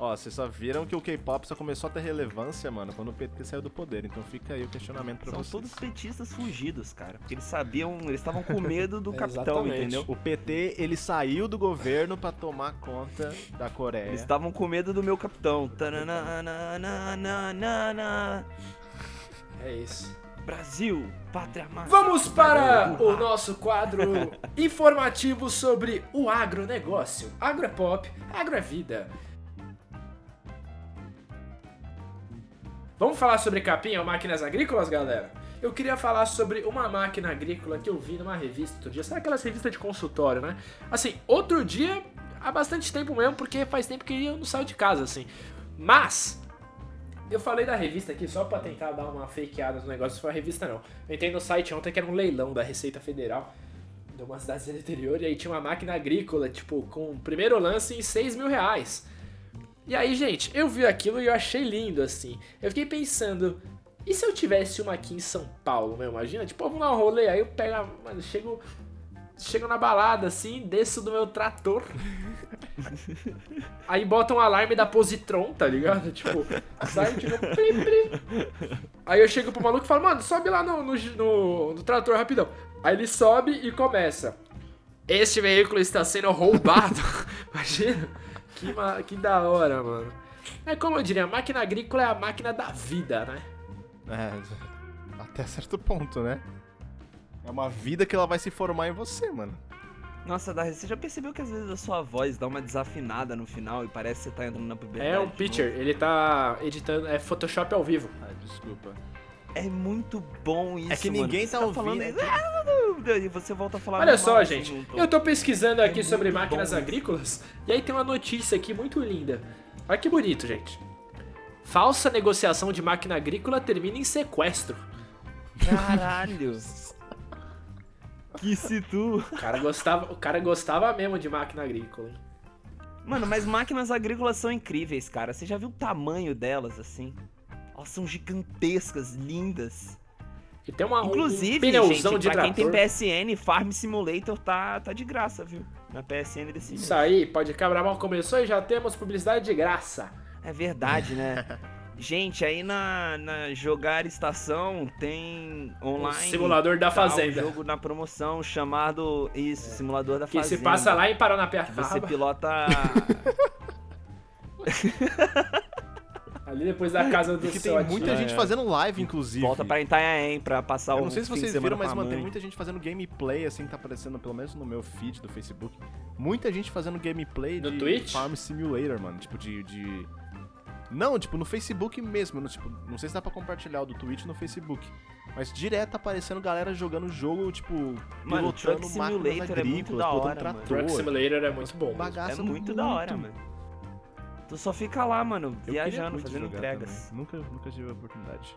Ó, 0.04 0.14
vocês 0.16 0.34
só 0.34 0.46
viram 0.46 0.84
que 0.84 0.94
o 0.94 1.00
K-pop 1.00 1.46
só 1.49 1.54
começou 1.54 1.88
a 1.88 1.92
ter 1.92 2.00
relevância, 2.00 2.70
mano, 2.70 2.92
quando 2.92 3.08
o 3.08 3.12
PT 3.12 3.42
saiu 3.44 3.62
do 3.62 3.70
poder. 3.70 4.04
Então 4.04 4.23
fica 4.25 4.52
aí 4.54 4.62
o 4.62 4.68
questionamento 4.68 5.20
pra 5.20 5.30
São 5.30 5.38
vocês. 5.38 5.50
todos 5.50 5.73
petistas 5.75 6.30
fugidos, 6.32 6.92
cara. 6.92 7.18
Porque 7.18 7.32
eles 7.34 7.44
sabiam, 7.44 7.99
eles 8.02 8.20
estavam 8.20 8.42
com 8.42 8.61
medo 8.61 9.00
do 9.00 9.14
É, 9.14 9.16
capitão, 9.18 9.42
exatamente. 9.66 9.76
entendeu? 9.80 10.04
O 10.06 10.14
PT, 10.14 10.75
ele 10.78 10.96
saiu 10.96 11.49
do 11.49 11.56
governo 11.56 12.16
pra 12.18 12.30
tomar 12.32 12.75
conta 12.75 13.34
da 13.58 13.70
Coreia. 13.70 14.08
Eles 14.08 14.20
estavam 14.20 14.52
com 14.52 14.68
medo 14.68 14.92
do 14.92 15.02
meu 15.02 15.16
capitão. 15.16 15.68
Tananana, 15.68 16.44
É 19.64 19.73
isso. 19.73 20.14
Brasil, 20.44 21.11
pátria 21.32 21.64
amada. 21.64 21.88
Vamos 21.88 22.28
para 22.28 22.94
o 23.00 23.16
nosso 23.16 23.54
quadro 23.54 24.30
informativo 24.58 25.49
sobre 25.49 26.04
o 26.12 26.28
agronegócio. 26.28 27.32
Agro 27.40 27.64
é 27.64 27.68
pop, 27.70 28.12
agro 28.30 28.54
é 28.54 28.61
vida. 28.61 29.08
Vamos 33.04 33.18
falar 33.18 33.37
sobre 33.37 33.61
capim 33.61 33.94
ou 33.99 34.02
máquinas 34.02 34.42
agrícolas, 34.42 34.88
galera? 34.88 35.30
Eu 35.61 35.75
queria 35.75 35.94
falar 35.94 36.25
sobre 36.25 36.61
uma 36.61 36.88
máquina 36.88 37.30
agrícola 37.30 37.78
que 37.78 37.90
eu 37.90 37.99
vi 37.99 38.14
numa 38.14 38.34
revista 38.34 38.76
outro 38.76 38.90
dia. 38.90 39.04
Sabe 39.04 39.20
aquelas 39.20 39.42
revistas 39.42 39.70
de 39.70 39.78
consultório, 39.78 40.40
né? 40.40 40.56
Assim, 40.90 41.16
outro 41.26 41.62
dia, 41.62 42.02
há 42.40 42.50
bastante 42.50 42.90
tempo 42.90 43.14
mesmo, 43.14 43.37
porque 43.37 43.66
faz 43.66 43.87
tempo 43.87 44.06
que 44.06 44.25
eu 44.25 44.38
não 44.38 44.46
saio 44.46 44.64
de 44.64 44.75
casa, 44.75 45.04
assim. 45.04 45.26
Mas, 45.76 46.40
eu 47.30 47.38
falei 47.38 47.66
da 47.66 47.76
revista 47.76 48.12
aqui 48.12 48.26
só 48.26 48.44
pra 48.44 48.58
tentar 48.58 48.92
dar 48.92 49.04
uma 49.04 49.26
fakeada 49.26 49.80
no 49.80 49.87
negócio, 49.87 50.18
foi 50.18 50.30
a 50.30 50.32
revista 50.32 50.66
não. 50.66 50.80
Eu 51.06 51.14
entrei 51.14 51.30
no 51.30 51.42
site 51.42 51.75
ontem 51.75 51.92
que 51.92 51.99
era 51.99 52.08
um 52.08 52.14
leilão 52.14 52.54
da 52.54 52.62
Receita 52.62 53.00
Federal 53.00 53.54
de 54.16 54.23
uma 54.23 54.38
cidade 54.38 54.73
do 54.73 54.78
interior 54.78 55.20
e 55.20 55.26
aí 55.26 55.37
tinha 55.37 55.52
uma 55.52 55.61
máquina 55.61 55.92
agrícola, 55.92 56.49
tipo, 56.49 56.80
com 56.90 57.11
o 57.11 57.20
primeiro 57.23 57.58
lance 57.58 57.92
em 57.92 58.00
6 58.00 58.34
mil 58.34 58.49
reais. 58.49 59.06
E 59.86 59.94
aí, 59.94 60.14
gente, 60.14 60.50
eu 60.54 60.68
vi 60.68 60.86
aquilo 60.86 61.20
e 61.20 61.26
eu 61.26 61.34
achei 61.34 61.62
lindo, 61.62 62.02
assim. 62.02 62.38
Eu 62.62 62.70
fiquei 62.70 62.86
pensando, 62.86 63.60
e 64.06 64.14
se 64.14 64.24
eu 64.24 64.32
tivesse 64.32 64.80
uma 64.80 64.94
aqui 64.94 65.14
em 65.14 65.18
São 65.20 65.48
Paulo, 65.62 65.96
meu? 65.96 66.10
Imagina, 66.10 66.46
tipo, 66.46 66.64
vamos 66.64 66.80
dar 66.80 66.92
um 66.92 66.96
rolê, 66.96 67.28
aí 67.28 67.40
eu 67.40 67.46
pego, 67.46 67.86
mano, 68.02 68.22
chego, 68.22 68.60
chego 69.38 69.68
na 69.68 69.76
balada, 69.76 70.26
assim, 70.28 70.60
desço 70.66 71.02
do 71.02 71.12
meu 71.12 71.26
trator. 71.26 71.82
Aí 73.86 74.04
bota 74.04 74.34
um 74.34 74.40
alarme 74.40 74.74
da 74.74 74.86
Positron, 74.86 75.52
tá 75.52 75.66
ligado? 75.66 76.10
Tipo, 76.12 76.44
sai, 76.86 77.14
tipo, 77.14 77.38
plim, 77.38 77.84
plim. 77.84 78.46
Aí 79.06 79.20
eu 79.20 79.28
chego 79.28 79.52
pro 79.52 79.62
maluco 79.62 79.84
e 79.84 79.88
falo, 79.88 80.02
mano, 80.02 80.22
sobe 80.22 80.48
lá 80.50 80.62
no, 80.62 80.82
no, 80.82 80.94
no- 80.94 81.74
no 81.74 81.82
trator 81.82 82.16
rapidão. 82.16 82.48
Aí 82.82 82.94
ele 82.96 83.06
sobe 83.06 83.52
e 83.52 83.70
começa. 83.70 84.36
Este 85.06 85.40
veículo 85.40 85.78
está 85.78 86.02
sendo 86.04 86.30
roubado. 86.30 86.96
Imagina? 87.54 88.08
Que, 88.66 88.73
ma- 88.73 89.02
que 89.02 89.16
da 89.16 89.40
hora, 89.42 89.83
mano. 89.83 90.12
É 90.66 90.76
como 90.76 90.99
eu 90.99 91.02
diria, 91.02 91.25
a 91.25 91.26
máquina 91.26 91.61
agrícola 91.61 92.02
é 92.02 92.06
a 92.06 92.14
máquina 92.14 92.52
da 92.52 92.66
vida, 92.71 93.25
né? 93.25 93.42
É, 94.09 95.23
até 95.23 95.44
certo 95.44 95.78
ponto, 95.78 96.21
né? 96.21 96.40
É 97.47 97.50
uma 97.50 97.68
vida 97.68 98.04
que 98.06 98.14
ela 98.14 98.26
vai 98.26 98.38
se 98.38 98.50
formar 98.50 98.88
em 98.88 98.92
você, 98.92 99.30
mano. 99.30 99.56
Nossa, 100.26 100.54
Darcy, 100.54 100.75
você 100.80 100.87
já 100.87 100.97
percebeu 100.97 101.35
que 101.35 101.42
às 101.42 101.50
vezes 101.50 101.68
a 101.71 101.76
sua 101.76 102.00
voz 102.00 102.38
dá 102.38 102.47
uma 102.47 102.61
desafinada 102.62 103.37
no 103.37 103.44
final 103.47 103.85
e 103.85 103.88
parece 103.88 104.23
que 104.23 104.30
você 104.30 104.37
tá 104.37 104.47
entrando 104.47 104.66
na 104.66 104.75
puberdade? 104.75 105.14
É 105.14 105.21
um 105.21 105.28
pitcher, 105.28 105.66
ele 105.78 105.92
tá 105.92 106.56
editando, 106.62 107.06
é 107.06 107.18
Photoshop 107.18 107.75
ao 107.75 107.85
vivo. 107.85 108.09
Ai, 108.23 108.35
desculpa. 108.42 108.94
É 109.54 109.62
muito 109.62 110.20
bom 110.44 110.78
isso, 110.78 110.92
É 110.92 110.96
que 110.96 111.11
mano. 111.11 111.23
ninguém 111.23 111.46
Você 111.46 111.52
tá 111.52 111.61
ouvindo. 111.61 111.75
falando 111.75 112.02
"Ah", 112.20 113.18
E 113.18 113.28
você 113.28 113.52
volta 113.54 113.76
a 113.76 113.80
falar 113.80 114.00
Olha 114.00 114.16
só, 114.18 114.42
gente, 114.44 114.73
num 114.73 114.84
tom. 114.84 114.96
eu 114.99 115.06
tô 115.06 115.20
pesquisando 115.20 115.82
aqui 115.82 116.00
É 116.00 116.02
sobre 116.02 116.30
máquinas 116.32 116.70
bom 116.70 116.76
agrícolas 116.78 117.42
e 117.66 117.73
aí 117.73 117.82
tem 117.82 117.94
uma 117.94 118.02
notícia 118.04 118.56
aqui 118.56 118.73
muito 118.75 118.99
linda. 119.00 119.40
Olha 119.88 119.99
que 119.99 120.08
bonito, 120.08 120.46
gente. 120.46 120.78
Falsa 121.64 122.11
negociação 122.11 122.73
de 122.73 122.80
máquina 122.82 123.16
agrícola 123.16 123.61
termina 123.61 123.99
em 123.99 124.04
sequestro. 124.04 124.76
Caralho. 125.64 126.58
que 128.38 128.56
se 128.56 128.80
tu... 128.80 129.18
O 129.30 129.37
cara 129.37 129.58
gostava, 129.58 130.12
o 130.12 130.16
cara 130.16 130.38
gostava 130.40 130.92
mesmo 130.94 131.18
de 131.18 131.28
máquina 131.28 131.62
agrícola, 131.62 132.08
hein? 132.08 132.14
Mano, 133.06 133.26
mas 133.26 133.44
máquinas 133.44 133.90
agrícolas 133.90 134.37
são 134.38 134.50
incríveis, 134.50 135.08
cara. 135.11 135.32
Você 135.34 135.44
já 135.44 135.58
viu 135.58 135.68
o 135.68 135.73
tamanho 135.73 136.34
delas, 136.34 136.78
assim? 136.80 137.14
Elas 137.75 137.88
são 137.88 138.07
gigantescas, 138.07 139.14
lindas. 139.14 139.99
E 140.66 140.73
tem 140.73 140.87
uma, 140.87 141.02
um 141.02 141.09
Inclusive, 141.09 141.59
pneuzão 141.59 142.12
gente, 142.12 142.31
pra 142.31 142.43
quem 142.43 142.52
tem 142.52 142.71
PSN, 142.71 143.37
Farm 143.37 143.71
Simulator 143.71 144.38
tá, 144.38 144.81
tá 144.81 144.93
de 144.93 145.04
graça, 145.04 145.45
viu? 145.45 145.64
Na 145.93 146.02
PSN 146.02 146.52
desse. 146.52 146.75
Isso 146.75 146.95
aí, 146.95 147.26
pode 147.26 147.52
cabrar 147.52 147.85
mal 147.85 147.99
começou 147.99 148.38
e 148.40 148.47
já 148.47 148.62
temos 148.62 148.97
publicidade 148.97 149.45
de 149.45 149.54
graça. 149.54 150.11
É 150.43 150.52
verdade, 150.52 151.14
né? 151.14 151.45
Gente, 151.97 152.45
aí 152.45 152.62
na, 152.62 153.16
na 153.19 153.54
Jogar 153.54 154.04
Estação 154.04 154.88
tem 154.99 155.73
online. 155.83 156.26
O 156.26 156.31
simulador 156.31 156.78
da 156.78 156.88
tá 156.88 156.93
fazenda. 156.93 157.43
Um 157.43 157.45
jogo 157.47 157.62
na 157.62 157.76
promoção 157.76 158.43
chamado. 158.43 159.31
Isso, 159.33 159.71
Simulador 159.76 160.19
da 160.19 160.26
Que 160.26 160.38
Fazenda. 160.38 160.57
se 160.57 160.62
passa 160.62 160.93
lá 160.93 161.09
em 161.09 161.12
Você 161.12 161.19
Paranapiacaba, 161.19 162.00
pilota. 162.00 162.49
ali 166.54 166.64
depois 166.64 166.92
da 166.92 167.08
casa 167.11 167.34
do 167.34 167.38
Porque 167.38 167.61
tem 167.61 167.73
muita 167.73 168.12
ativo. 168.12 168.16
gente 168.16 168.32
é. 168.32 168.37
fazendo 168.37 168.64
live, 168.64 169.02
inclusive. 169.02 169.44
volta 169.44 169.64
pra 169.64 169.80
Itanhaém 169.80 170.40
pra 170.40 170.62
passar 170.62 170.94
o 170.94 170.99
Eu 170.99 171.04
não 171.04 171.11
sei 171.11 171.25
se 171.25 171.30
vocês 171.30 171.52
viram, 171.52 171.76
mas 171.76 171.92
mano, 171.92 172.08
tem 172.08 172.18
muita 172.18 172.40
gente 172.40 172.56
fazendo 172.56 172.78
gameplay, 172.80 173.44
assim, 173.44 173.64
que 173.64 173.70
tá 173.70 173.76
aparecendo 173.76 174.18
pelo 174.18 174.34
menos 174.34 174.54
no 174.54 174.64
meu 174.64 174.82
feed 174.82 175.20
do 175.20 175.28
Facebook. 175.28 175.76
Muita 176.18 176.52
gente 176.52 176.70
fazendo 176.70 176.99
gameplay 176.99 177.61
No 177.61 177.70
de 177.70 177.78
Twitch? 177.78 178.12
Farm 178.12 178.34
Simulator, 178.34 179.00
mano. 179.00 179.18
Tipo, 179.18 179.37
de. 179.37 179.62
de... 179.64 180.06
Não, 180.90 181.18
tipo, 181.18 181.37
no 181.37 181.44
Facebook 181.44 182.00
mesmo. 182.00 182.40
No, 182.40 182.49
tipo, 182.49 182.70
não 182.88 182.96
sei 182.96 183.08
se 183.08 183.14
dá 183.14 183.20
pra 183.20 183.30
compartilhar 183.32 183.82
o 183.82 183.87
do 183.87 183.94
Twitch 183.94 184.25
no 184.25 184.34
Facebook. 184.34 184.87
Mas 185.34 185.52
direto 185.52 185.96
aparecendo 185.96 186.40
galera 186.40 186.73
jogando 186.75 187.08
jogo, 187.08 187.50
tipo, 187.50 187.75
Mano, 188.25 188.52
pilotando 188.52 188.80
Truck 188.80 188.99
máquinas 188.99 189.23
Simulator 189.23 189.58
é 189.58 189.64
muito 189.64 189.87
pilotando 189.87 190.37
trator. 190.37 190.62
Truck 190.62 190.92
Simulator 190.92 191.44
é 191.44 191.50
muito 191.50 191.76
bom. 191.76 191.94
Bagaça 191.94 192.40
É 192.40 192.44
muito, 192.44 192.75
da 192.75 192.87
hora, 192.87 193.16
mano. 193.16 193.53
Tu 194.54 194.58
só 194.58 194.73
fica 194.73 195.04
lá, 195.04 195.25
mano, 195.25 195.56
Eu 195.66 195.73
viajando, 195.73 196.16
fazendo 196.20 196.46
entregas. 196.46 197.08
também. 197.08 197.18
Nunca, 197.18 197.37
nunca 197.38 197.70
tive 197.73 197.88
a 197.90 197.92
oportunidade. 197.92 198.56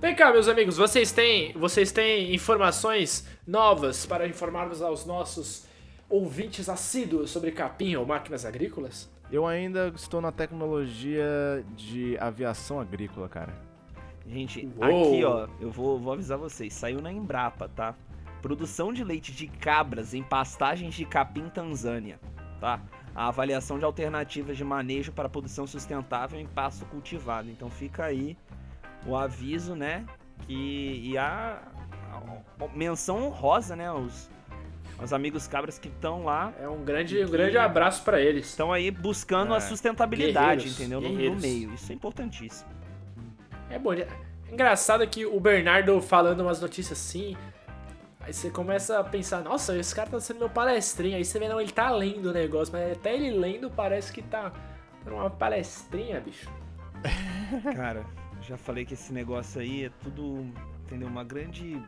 Vem 0.00 0.12
cá, 0.16 0.32
meus 0.32 0.48
amigos, 0.48 0.76
vocês 0.76 1.12
têm, 1.12 1.52
vocês 1.52 1.92
têm 1.92 2.34
informações 2.34 3.28
novas 3.46 4.04
para 4.04 4.26
informarmos 4.26 4.82
aos 4.82 5.06
nossos 5.06 5.68
ouvintes 6.08 6.68
assíduos 6.68 7.30
sobre 7.30 7.52
capim 7.52 7.94
ou 7.94 8.04
máquinas 8.04 8.44
agrícolas? 8.44 9.08
Eu 9.30 9.46
ainda 9.46 9.92
estou 9.94 10.20
na 10.20 10.32
tecnologia 10.32 11.64
de 11.76 12.18
aviação 12.18 12.80
agrícola, 12.80 13.28
cara. 13.28 13.54
Gente, 14.26 14.68
Uou. 14.76 15.12
aqui 15.12 15.24
ó, 15.24 15.46
eu 15.60 15.70
vou, 15.70 15.96
vou 16.00 16.12
avisar 16.12 16.38
vocês, 16.38 16.74
saiu 16.74 17.00
na 17.00 17.12
Embrapa, 17.12 17.68
tá? 17.68 17.94
Produção 18.42 18.92
de 18.92 19.04
leite 19.04 19.30
de 19.30 19.46
cabras 19.46 20.12
em 20.12 20.24
pastagens 20.24 20.92
de 20.92 21.04
capim 21.04 21.48
Tanzânia, 21.48 22.18
tá? 22.60 22.80
A 23.20 23.28
avaliação 23.28 23.78
de 23.78 23.84
alternativas 23.84 24.56
de 24.56 24.64
manejo 24.64 25.12
para 25.12 25.28
produção 25.28 25.66
sustentável 25.66 26.40
em 26.40 26.46
pasto 26.46 26.86
cultivado. 26.86 27.50
Então 27.50 27.68
fica 27.68 28.04
aí 28.04 28.34
o 29.06 29.14
aviso, 29.14 29.74
né? 29.74 30.06
Que, 30.46 31.00
e 31.04 31.18
a, 31.18 31.60
a- 32.12 32.64
a 32.64 32.68
menção 32.74 33.22
honrosa, 33.26 33.76
né? 33.76 33.92
Os, 33.92 34.30
os 35.02 35.12
amigos 35.12 35.46
cabras 35.46 35.78
que 35.78 35.88
estão 35.88 36.24
lá, 36.24 36.50
É 36.58 36.66
um 36.66 36.82
grande, 36.82 37.22
um 37.22 37.28
grande 37.30 37.58
abraço 37.58 38.02
para 38.04 38.18
eles. 38.18 38.46
estão 38.48 38.72
aí 38.72 38.90
buscando 38.90 39.52
a 39.52 39.58
É, 39.58 39.60
sustentabilidade, 39.60 40.64
guerreiros, 40.70 40.80
entendeu? 40.80 41.00
No- 41.02 41.34
No, 41.34 41.40
meio. 41.40 41.74
Isso 41.74 41.92
é 41.92 41.94
importantíssimo. 41.94 42.70
É 43.68 43.78
bom. 43.78 43.92
é 43.92 44.08
Engraçado 44.50 45.06
que 45.06 45.26
o 45.26 45.38
Bernardo 45.38 46.00
falando 46.00 46.40
umas 46.40 46.58
notícias 46.60 46.98
assim. 46.98 47.36
Aí 48.20 48.32
você 48.34 48.50
começa 48.50 48.98
a 48.98 49.04
pensar, 49.04 49.42
nossa, 49.42 49.76
esse 49.76 49.94
cara 49.94 50.10
tá 50.10 50.20
sendo 50.20 50.38
meu 50.40 50.50
palestrinha. 50.50 51.16
Aí 51.16 51.24
você 51.24 51.38
vê, 51.38 51.48
não, 51.48 51.60
ele 51.60 51.72
tá 51.72 51.90
lendo 51.90 52.26
o 52.26 52.32
negócio, 52.32 52.72
mas 52.72 52.92
até 52.92 53.14
ele 53.14 53.30
lendo 53.30 53.70
parece 53.70 54.12
que 54.12 54.20
tá 54.22 54.52
numa 55.06 55.30
palestrinha, 55.30 56.20
bicho. 56.20 56.48
Cara, 57.74 58.04
já 58.42 58.56
falei 58.58 58.84
que 58.84 58.94
esse 58.94 59.12
negócio 59.12 59.60
aí 59.60 59.84
é 59.86 59.90
tudo, 60.02 60.46
entendeu? 60.84 61.08
Uma 61.08 61.24
grande 61.24 61.80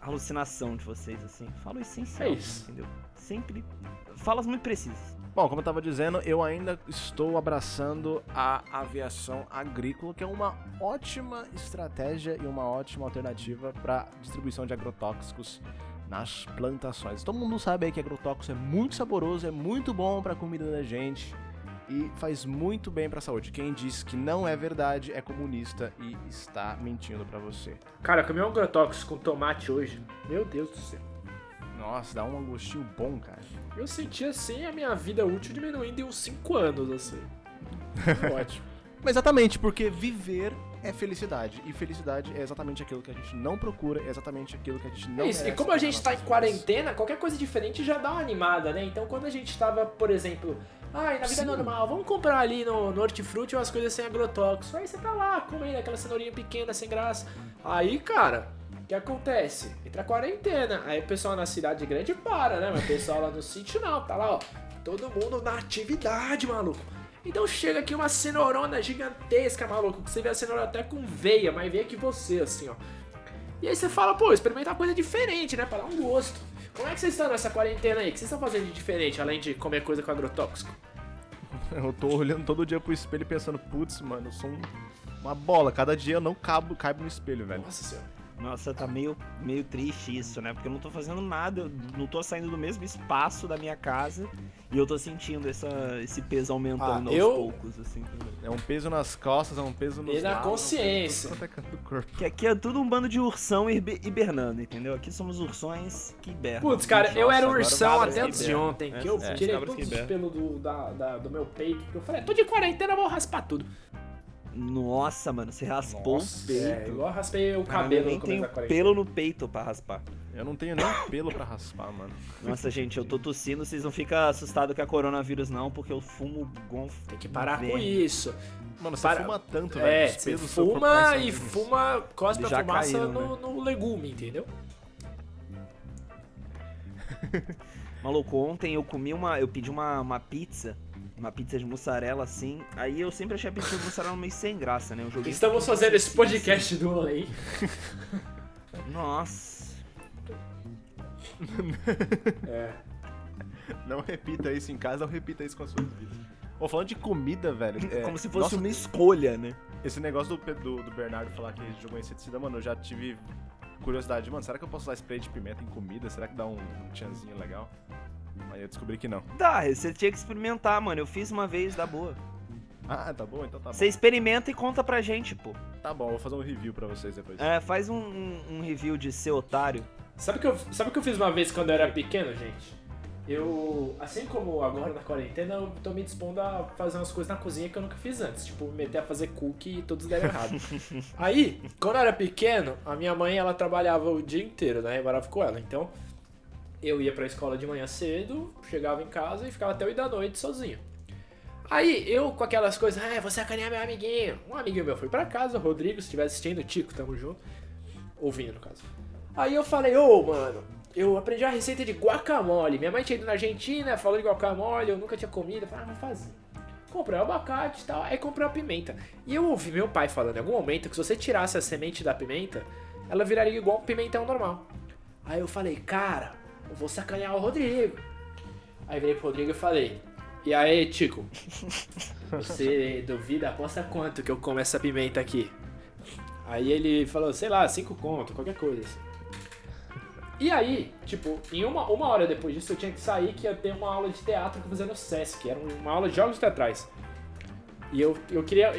alucinação 0.00 0.76
de 0.76 0.84
vocês, 0.84 1.22
assim. 1.24 1.46
Falo 1.62 1.80
essencial, 1.80 2.28
É 2.28 2.32
isso. 2.32 2.64
entendeu? 2.64 2.86
Sempre 3.14 3.64
falas 4.16 4.46
muito 4.46 4.62
precisas. 4.62 5.13
Bom, 5.34 5.48
como 5.48 5.60
eu 5.62 5.64
tava 5.64 5.82
dizendo, 5.82 6.20
eu 6.20 6.44
ainda 6.44 6.78
estou 6.86 7.36
abraçando 7.36 8.22
a 8.32 8.62
aviação 8.70 9.44
agrícola, 9.50 10.14
que 10.14 10.22
é 10.22 10.26
uma 10.26 10.56
ótima 10.80 11.42
estratégia 11.52 12.38
e 12.40 12.46
uma 12.46 12.62
ótima 12.62 13.04
alternativa 13.04 13.72
para 13.82 14.06
distribuição 14.22 14.64
de 14.64 14.72
agrotóxicos 14.72 15.60
nas 16.08 16.44
plantações. 16.56 17.24
Todo 17.24 17.36
mundo 17.36 17.58
sabe 17.58 17.86
aí 17.86 17.90
que 17.90 17.98
agrotóxico 17.98 18.52
é 18.52 18.54
muito 18.54 18.94
saboroso, 18.94 19.44
é 19.44 19.50
muito 19.50 19.92
bom 19.92 20.22
para 20.22 20.34
a 20.34 20.36
comida 20.36 20.70
da 20.70 20.84
gente 20.84 21.34
e 21.88 22.08
faz 22.14 22.44
muito 22.44 22.88
bem 22.88 23.10
para 23.10 23.18
a 23.18 23.22
saúde. 23.22 23.50
Quem 23.50 23.72
diz 23.72 24.04
que 24.04 24.16
não 24.16 24.46
é 24.46 24.56
verdade 24.56 25.12
é 25.12 25.20
comunista 25.20 25.92
e 25.98 26.16
está 26.28 26.78
mentindo 26.80 27.26
para 27.26 27.40
você. 27.40 27.76
Cara, 28.04 28.22
eu 28.22 28.26
comi 28.28 28.40
um 28.40 28.46
agrotóxico 28.46 29.16
com 29.16 29.20
tomate 29.20 29.72
hoje. 29.72 30.00
Meu 30.28 30.44
Deus 30.44 30.70
do 30.70 30.78
céu. 30.78 31.00
Nossa, 31.76 32.14
dá 32.14 32.22
um 32.22 32.44
gostinho 32.44 32.88
bom, 32.96 33.18
cara. 33.18 33.40
Eu 33.76 33.86
senti 33.86 34.24
assim 34.24 34.64
a 34.64 34.72
minha 34.72 34.94
vida 34.94 35.26
útil 35.26 35.52
diminuindo 35.52 36.00
em 36.00 36.04
uns 36.04 36.16
5 36.16 36.56
anos, 36.56 36.90
assim. 36.92 37.20
Ótimo. 38.34 38.64
Mas 39.02 39.12
exatamente, 39.12 39.58
porque 39.58 39.90
viver 39.90 40.52
é 40.82 40.92
felicidade. 40.92 41.62
E 41.66 41.72
felicidade 41.72 42.32
é 42.36 42.42
exatamente 42.42 42.82
aquilo 42.82 43.02
que 43.02 43.10
a 43.10 43.14
gente 43.14 43.34
não 43.34 43.58
procura, 43.58 44.00
é 44.02 44.08
exatamente 44.08 44.54
aquilo 44.54 44.78
que 44.78 44.86
a 44.86 44.90
gente 44.90 45.10
não 45.10 45.24
É 45.24 45.28
isso. 45.28 45.46
E 45.46 45.52
como 45.52 45.72
a 45.72 45.78
gente 45.78 46.00
tá 46.00 46.14
em 46.14 46.18
quarentena, 46.18 46.94
qualquer 46.94 47.18
coisa 47.18 47.36
diferente 47.36 47.82
já 47.82 47.98
dá 47.98 48.12
uma 48.12 48.20
animada, 48.20 48.72
né? 48.72 48.84
Então 48.84 49.06
quando 49.06 49.26
a 49.26 49.30
gente 49.30 49.58
tava, 49.58 49.84
por 49.84 50.10
exemplo, 50.10 50.56
ai, 50.92 51.18
na 51.18 51.26
vida 51.26 51.42
Sim. 51.42 51.46
normal, 51.46 51.88
vamos 51.88 52.06
comprar 52.06 52.38
ali 52.38 52.64
no, 52.64 52.92
no 52.92 53.02
Hortifruti 53.02 53.56
umas 53.56 53.70
coisas 53.70 53.92
sem 53.92 54.06
agrotóxico. 54.06 54.76
Aí 54.76 54.86
você 54.86 54.98
tá 54.98 55.12
lá 55.12 55.40
comendo 55.40 55.78
aquela 55.78 55.96
cenourinha 55.96 56.32
pequena, 56.32 56.72
sem 56.72 56.88
graça. 56.88 57.26
Aí, 57.64 57.98
cara, 57.98 58.48
o 58.82 58.86
que 58.86 58.94
acontece? 58.94 59.74
Entra 59.84 60.02
a 60.02 60.04
quarentena. 60.04 60.82
Aí 60.86 61.00
o 61.00 61.06
pessoal 61.06 61.34
na 61.36 61.46
cidade 61.46 61.84
grande 61.86 62.14
para, 62.14 62.60
né? 62.60 62.70
Mas 62.72 62.84
o 62.84 62.86
pessoal 62.86 63.20
lá 63.20 63.30
no 63.30 63.42
sítio 63.42 63.80
não, 63.80 64.04
tá 64.04 64.16
lá, 64.16 64.32
ó. 64.32 64.38
Todo 64.84 65.08
mundo 65.10 65.40
na 65.42 65.58
atividade, 65.58 66.46
maluco. 66.46 66.78
Então 67.24 67.46
chega 67.46 67.78
aqui 67.80 67.94
uma 67.94 68.08
cenourona 68.08 68.82
gigantesca, 68.82 69.66
maluco. 69.66 70.02
Que 70.02 70.10
você 70.10 70.20
vê 70.20 70.28
a 70.28 70.34
cenoura 70.34 70.64
até 70.64 70.82
com 70.82 71.04
veia, 71.06 71.50
mais 71.50 71.72
veia 71.72 71.84
que 71.84 71.96
você, 71.96 72.40
assim, 72.40 72.68
ó. 72.68 72.74
E 73.62 73.68
aí 73.68 73.74
você 73.74 73.88
fala, 73.88 74.14
pô, 74.14 74.32
experimentar 74.32 74.74
coisa 74.74 74.92
diferente, 74.94 75.56
né? 75.56 75.64
Pra 75.64 75.78
dar 75.78 75.84
um 75.84 75.96
gosto. 76.02 76.38
Como 76.76 76.86
é 76.88 76.92
que 76.92 77.00
vocês 77.00 77.14
estão 77.14 77.28
nessa 77.30 77.48
quarentena 77.48 78.00
aí? 78.00 78.10
O 78.10 78.12
que 78.12 78.18
vocês 78.18 78.30
estão 78.30 78.38
fazendo 78.38 78.66
de 78.66 78.72
diferente, 78.72 79.20
além 79.22 79.40
de 79.40 79.54
comer 79.54 79.82
coisa 79.82 80.02
com 80.02 80.10
agrotóxico? 80.10 80.70
Eu 81.72 81.92
tô 81.92 82.08
olhando 82.08 82.44
todo 82.44 82.66
dia 82.66 82.78
pro 82.78 82.92
espelho 82.92 83.24
pensando, 83.24 83.58
putz, 83.58 84.00
mano, 84.00 84.26
eu 84.28 84.32
sou 84.32 84.50
um- 84.50 84.60
uma 85.22 85.34
bola. 85.34 85.72
Cada 85.72 85.96
dia 85.96 86.16
eu 86.16 86.20
não 86.20 86.34
cabo, 86.34 86.76
caibo 86.76 87.00
no 87.02 87.08
espelho, 87.08 87.46
velho. 87.46 87.62
Nossa 87.62 87.82
senhora. 87.82 88.06
Nossa, 88.40 88.74
tá 88.74 88.86
meio, 88.86 89.16
meio 89.40 89.62
triste 89.64 90.16
isso, 90.18 90.42
né? 90.42 90.52
Porque 90.52 90.68
eu 90.68 90.72
não 90.72 90.78
tô 90.80 90.90
fazendo 90.90 91.22
nada, 91.22 91.62
eu 91.62 91.70
não 91.96 92.06
tô 92.06 92.22
saindo 92.22 92.50
do 92.50 92.58
mesmo 92.58 92.84
espaço 92.84 93.46
da 93.48 93.56
minha 93.56 93.76
casa 93.76 94.28
e 94.72 94.76
eu 94.76 94.86
tô 94.86 94.98
sentindo 94.98 95.48
essa, 95.48 95.68
esse 96.02 96.20
peso 96.20 96.52
aumentando 96.52 97.08
Ah, 97.08 97.12
aos 97.12 97.16
eu- 97.18 97.32
poucos, 97.34 97.78
assim. 97.78 98.02
É 98.42 98.50
um 98.50 98.56
peso 98.56 98.90
nas 98.90 99.14
costas, 99.16 99.56
é 99.56 99.62
um 99.62 99.72
peso 99.72 100.02
nos 100.02 100.16
E 100.18 100.20
na 100.20 100.30
lados, 100.32 100.44
é 100.44 100.48
um 100.48 100.50
consciência. 100.50 101.30
corpo. 101.84 102.06
Que 102.18 102.24
aqui 102.24 102.46
é 102.46 102.54
tudo 102.54 102.80
um 102.80 102.88
bando 102.88 103.08
de 103.08 103.18
ursão 103.20 103.70
hiber- 103.70 104.00
hibernando, 104.04 104.60
entendeu? 104.60 104.94
Aqui 104.94 105.10
somos 105.12 105.40
ursões 105.40 106.14
que 106.20 106.30
hibernam. 106.32 106.60
Putz, 106.70 106.84
cara, 106.86 107.08
eu 107.14 107.26
Nossa, 107.28 107.36
era 107.38 107.46
agora 107.46 107.58
ursão 107.60 108.00
até 108.02 108.20
antes 108.20 108.44
de 108.44 108.54
ontem, 108.54 108.92
É, 108.92 108.98
que 108.98 109.08
eu 109.08 109.16
é, 109.22 109.34
tirei 109.34 109.58
todos 109.58 109.88
os 109.88 110.00
pelos 110.02 110.32
do, 110.32 110.58
da, 110.58 110.90
da- 110.90 111.18
do 111.18 111.30
meu 111.30 111.46
peito. 111.46 111.82
Porque 111.84 111.96
eu 111.98 112.02
falei, 112.02 112.22
tô 112.22 112.34
de 112.34 112.44
quarentena, 112.44 112.94
vou 112.96 113.06
raspar 113.06 113.42
tudo. 113.42 113.64
Nossa, 114.54 115.32
mano, 115.32 115.50
você 115.52 115.64
raspou 115.64 116.14
Nossa, 116.14 116.44
o 116.44 116.46
peito. 116.46 116.64
É, 116.66 116.88
igual 116.88 117.08
eu 117.08 117.14
raspei 117.14 117.56
o 117.56 117.64
Cara, 117.64 117.82
cabelo 117.82 118.02
eu 118.02 118.06
nem 118.06 118.18
no 118.18 118.24
tenho 118.24 118.68
pelo 118.68 118.94
no 118.94 119.04
peito 119.04 119.48
pra 119.48 119.62
raspar. 119.64 120.00
Eu 120.32 120.44
não 120.44 120.54
tenho 120.54 120.76
nem 120.76 120.84
pelo 121.10 121.32
pra 121.32 121.44
raspar, 121.44 121.92
mano. 121.92 122.12
Nossa, 122.42 122.70
gente, 122.70 122.96
eu 122.98 123.04
tô 123.04 123.18
tossindo, 123.18 123.64
vocês 123.64 123.82
não 123.84 123.90
ficam 123.90 124.18
assustados 124.28 124.74
que 124.74 124.80
é 124.80 124.86
coronavírus 124.86 125.50
não, 125.50 125.70
porque 125.70 125.92
eu 125.92 126.00
fumo 126.00 126.50
gonfo. 126.70 126.96
Tem 127.08 127.18
que 127.18 127.28
parar 127.28 127.58
com 127.58 127.66
Verme. 127.66 128.04
isso. 128.04 128.34
Mano, 128.80 128.96
você 128.96 129.02
Para- 129.02 129.22
fuma 129.24 129.38
tanto, 129.38 129.78
É, 129.78 130.06
velho. 130.06 130.16
os 130.16 130.22
você 130.22 130.36
fuma 130.36 131.16
e 131.16 131.32
fuma, 131.32 132.04
cospe 132.14 132.44
a 132.44 132.48
fumaça 132.48 132.92
caíram, 132.92 133.12
no, 133.12 133.34
né? 133.36 133.38
no 133.42 133.62
legume, 133.62 134.10
entendeu? 134.10 134.46
Maluco, 138.02 138.36
ontem 138.36 138.74
eu 138.74 138.84
comi 138.84 139.14
uma. 139.14 139.40
Eu 139.40 139.48
pedi 139.48 139.70
uma, 139.70 140.00
uma 140.00 140.20
pizza. 140.20 140.76
Uma 141.16 141.30
pizza 141.30 141.58
de 141.58 141.64
mussarela 141.64 142.24
assim. 142.24 142.60
Aí 142.76 143.00
eu 143.00 143.10
sempre 143.10 143.34
achei 143.34 143.48
a 143.48 143.52
pizza 143.52 143.76
de 143.76 143.84
mussarela 143.84 144.16
meio 144.16 144.32
sem 144.32 144.58
graça, 144.58 144.96
né? 144.96 145.04
Eu 145.04 145.10
joguei. 145.10 145.32
Estamos 145.32 145.64
fazendo 145.64 145.94
esse 145.94 146.10
podcast 146.10 146.76
do 146.76 146.90
além. 146.90 147.28
Nossa. 148.92 149.74
É. 152.48 152.72
Não 153.86 154.00
repita 154.00 154.52
isso 154.52 154.70
em 154.70 154.76
casa, 154.76 155.06
não 155.06 155.12
repita 155.12 155.44
isso 155.44 155.56
com 155.56 155.62
as 155.62 155.70
suas 155.70 155.92
vidas. 155.94 156.16
Ô, 156.58 156.68
falando 156.68 156.88
de 156.88 156.94
comida, 156.94 157.52
velho. 157.52 157.78
é, 157.92 158.02
Como 158.02 158.18
se 158.18 158.28
fosse 158.28 158.44
nossa, 158.44 158.56
uma 158.56 158.68
escolha, 158.68 159.36
né? 159.36 159.54
Esse 159.84 160.00
negócio 160.00 160.36
do, 160.36 160.54
do, 160.54 160.82
do 160.82 160.90
Bernardo 160.92 161.30
falar 161.32 161.52
que 161.52 161.62
jogou 161.80 161.98
inseticida, 161.98 162.38
mano, 162.38 162.58
eu 162.58 162.62
já 162.62 162.74
tive 162.76 163.18
curiosidade. 163.82 164.30
Mano, 164.30 164.42
será 164.42 164.58
que 164.58 164.64
eu 164.64 164.68
posso 164.68 164.84
usar 164.84 164.94
spray 164.94 165.18
de 165.18 165.28
pimenta 165.28 165.62
em 165.62 165.66
comida? 165.66 166.08
Será 166.08 166.26
que 166.26 166.34
dá 166.34 166.46
um, 166.46 166.56
um 166.56 166.90
tchanzinho 166.92 167.36
legal? 167.38 167.70
Aí 168.50 168.62
eu 168.62 168.68
descobri 168.68 168.96
que 168.96 169.08
não. 169.08 169.22
Dá, 169.38 169.62
você 169.62 169.92
tinha 169.92 170.10
que 170.10 170.16
experimentar, 170.16 170.80
mano. 170.80 171.00
Eu 171.00 171.06
fiz 171.06 171.30
uma 171.30 171.46
vez, 171.46 171.74
dá 171.74 171.86
boa. 171.86 172.14
Ah, 172.88 173.14
tá 173.14 173.24
bom, 173.24 173.44
então 173.44 173.60
tá 173.60 173.70
bom. 173.70 173.72
Você 173.72 173.86
experimenta 173.86 174.50
e 174.50 174.54
conta 174.54 174.84
pra 174.84 175.00
gente, 175.00 175.34
pô. 175.34 175.52
Tá 175.82 175.92
bom, 175.92 176.10
vou 176.10 176.18
fazer 176.18 176.34
um 176.34 176.40
review 176.40 176.72
pra 176.72 176.86
vocês 176.86 177.16
depois. 177.16 177.38
É, 177.40 177.60
faz 177.60 177.88
um, 177.88 177.96
um, 177.96 178.42
um 178.50 178.60
review 178.60 178.96
de 178.96 179.10
ser 179.10 179.30
otário. 179.30 179.84
Sabe 180.16 180.38
o 180.38 180.40
que 180.40 180.46
eu, 180.46 180.56
sabe 180.72 180.90
o 180.90 180.92
que 180.92 180.98
eu 180.98 181.02
fiz 181.02 181.16
uma 181.16 181.30
vez 181.30 181.50
quando 181.50 181.70
eu 181.70 181.74
era 181.74 181.90
pequeno, 181.90 182.32
gente? 182.34 182.84
Eu, 183.26 183.96
assim 183.98 184.26
como 184.26 184.62
agora 184.62 184.92
na 184.92 185.00
quarentena, 185.00 185.54
eu 185.54 185.72
tô 185.82 185.90
me 185.90 186.02
dispondo 186.02 186.40
a 186.40 186.64
fazer 186.76 186.98
umas 186.98 187.10
coisas 187.10 187.28
na 187.34 187.36
cozinha 187.36 187.70
que 187.70 187.76
eu 187.76 187.80
nunca 187.80 187.96
fiz 187.96 188.20
antes. 188.20 188.44
Tipo, 188.44 188.66
me 188.66 188.84
meter 188.84 188.98
a 188.98 189.02
fazer 189.02 189.28
cookie 189.28 189.78
e 189.78 189.82
todos 189.82 190.06
deram 190.06 190.28
errado. 190.28 190.54
Aí, 191.16 191.62
quando 191.80 191.96
eu 191.96 192.02
era 192.02 192.12
pequeno, 192.12 192.76
a 192.84 192.94
minha 192.94 193.14
mãe, 193.14 193.38
ela 193.38 193.54
trabalhava 193.54 194.10
o 194.10 194.22
dia 194.22 194.44
inteiro, 194.44 194.82
né? 194.82 194.98
Eu 194.98 195.04
morava 195.04 195.26
com 195.26 195.42
ela. 195.42 195.58
Então, 195.58 195.88
eu 196.88 197.00
ia 197.00 197.12
pra 197.12 197.26
escola 197.26 197.56
de 197.56 197.66
manhã 197.66 197.86
cedo, 197.86 198.54
chegava 198.68 199.02
em 199.02 199.06
casa 199.06 199.46
e 199.46 199.50
ficava 199.50 199.72
até 199.72 199.84
8 199.84 199.96
da 199.96 200.08
noite 200.08 200.38
sozinho. 200.38 200.78
Aí, 201.70 202.10
eu 202.10 202.30
com 202.32 202.44
aquelas 202.44 202.76
coisas, 202.76 203.02
ah, 203.02 203.20
você 203.20 203.40
sacanear 203.40 203.70
meu 203.70 203.82
amiguinho. 203.82 204.38
Um 204.48 204.56
amiguinho 204.56 204.84
meu 204.84 204.96
foi 204.96 205.08
pra 205.08 205.24
casa, 205.24 205.58
Rodrigo, 205.58 206.00
se 206.00 206.06
estiver 206.06 206.24
assistindo, 206.24 206.62
Tico, 206.62 206.92
tamo 206.94 207.16
junto. 207.16 207.40
Ouvindo, 208.20 208.54
no 208.54 208.60
caso. 208.60 208.82
Aí 209.34 209.54
eu 209.54 209.64
falei, 209.64 209.96
ô, 209.96 210.22
mano, 210.22 210.62
eu 210.94 211.16
aprendi 211.16 211.44
a 211.44 211.50
receita 211.50 211.84
de 211.84 211.92
guacamole. 211.92 212.78
Minha 212.78 212.92
mãe 212.92 213.02
tinha 213.02 213.16
ido 213.16 213.26
na 213.26 213.32
Argentina, 213.32 213.96
falou 213.96 214.18
de 214.18 214.24
guacamole, 214.24 214.90
eu 214.90 214.98
nunca 214.98 215.16
tinha 215.16 215.28
comido. 215.28 215.62
Eu 215.62 215.68
falei, 215.68 215.84
ah, 215.84 215.88
vou 215.88 215.96
fazer. 215.96 216.30
Comprei 216.92 217.18
o 217.18 217.22
abacate 217.22 217.82
e 217.82 217.84
tal, 217.84 218.02
aí 218.02 218.16
comprei 218.16 218.46
a 218.46 218.50
pimenta. 218.50 218.94
E 219.26 219.34
eu 219.34 219.48
ouvi 219.48 219.72
meu 219.72 219.88
pai 219.88 220.08
falando 220.08 220.36
em 220.36 220.38
algum 220.38 220.52
momento 220.52 220.88
que 220.88 220.94
se 220.94 221.02
você 221.02 221.16
tirasse 221.16 221.58
a 221.58 221.60
semente 221.60 222.04
da 222.04 222.14
pimenta, 222.14 222.62
ela 223.08 223.24
viraria 223.24 223.58
igual 223.58 223.78
um 223.78 223.84
pimentão 223.84 224.24
normal. 224.24 224.68
Aí 225.24 225.40
eu 225.40 225.48
falei, 225.48 225.74
cara, 225.76 226.34
eu 226.68 226.76
vou 226.76 226.88
sacanear 226.88 227.34
o 227.34 227.38
Rodrigo. 227.38 227.96
Aí 228.86 229.00
virei 229.00 229.14
pro 229.14 229.28
Rodrigo 229.28 229.50
e 229.50 229.54
falei, 229.54 230.00
e 230.44 230.52
aí, 230.52 230.86
Tico, 230.90 231.24
você 232.30 233.02
duvida? 233.06 233.48
Aposta 233.48 233.82
quanto 233.82 234.22
que 234.22 234.30
eu 234.30 234.36
como 234.36 234.58
essa 234.60 234.78
pimenta 234.78 235.18
aqui? 235.18 235.50
Aí 236.46 236.70
ele 236.70 237.06
falou, 237.06 237.32
sei 237.32 237.48
lá, 237.48 237.66
cinco 237.66 237.94
conto, 237.94 238.34
qualquer 238.34 238.54
coisa 238.54 238.82
assim. 238.82 239.00
E 240.38 240.50
aí, 240.50 240.92
tipo, 241.06 241.40
em 241.50 241.64
uma, 241.64 241.86
uma 241.86 242.08
hora 242.08 242.26
depois 242.26 242.54
disso 242.54 242.72
eu 242.72 242.76
tinha 242.76 242.92
que 242.92 243.00
sair 243.00 243.32
que 243.32 243.46
ia 243.46 243.54
ter 243.54 243.72
uma 243.72 243.94
aula 243.94 244.10
de 244.10 244.20
teatro 244.22 244.60
que 244.60 244.66
eu 244.66 244.70
fazia 244.70 244.84
no 244.84 244.94
Sesc, 244.94 245.48
era 245.48 245.58
uma 245.58 245.92
aula 245.92 246.08
de 246.10 246.16
jogos 246.16 246.38
teatrais. 246.38 246.86
E 247.90 248.00
eu, 248.00 248.14
eu 248.30 248.42
queria. 248.42 248.72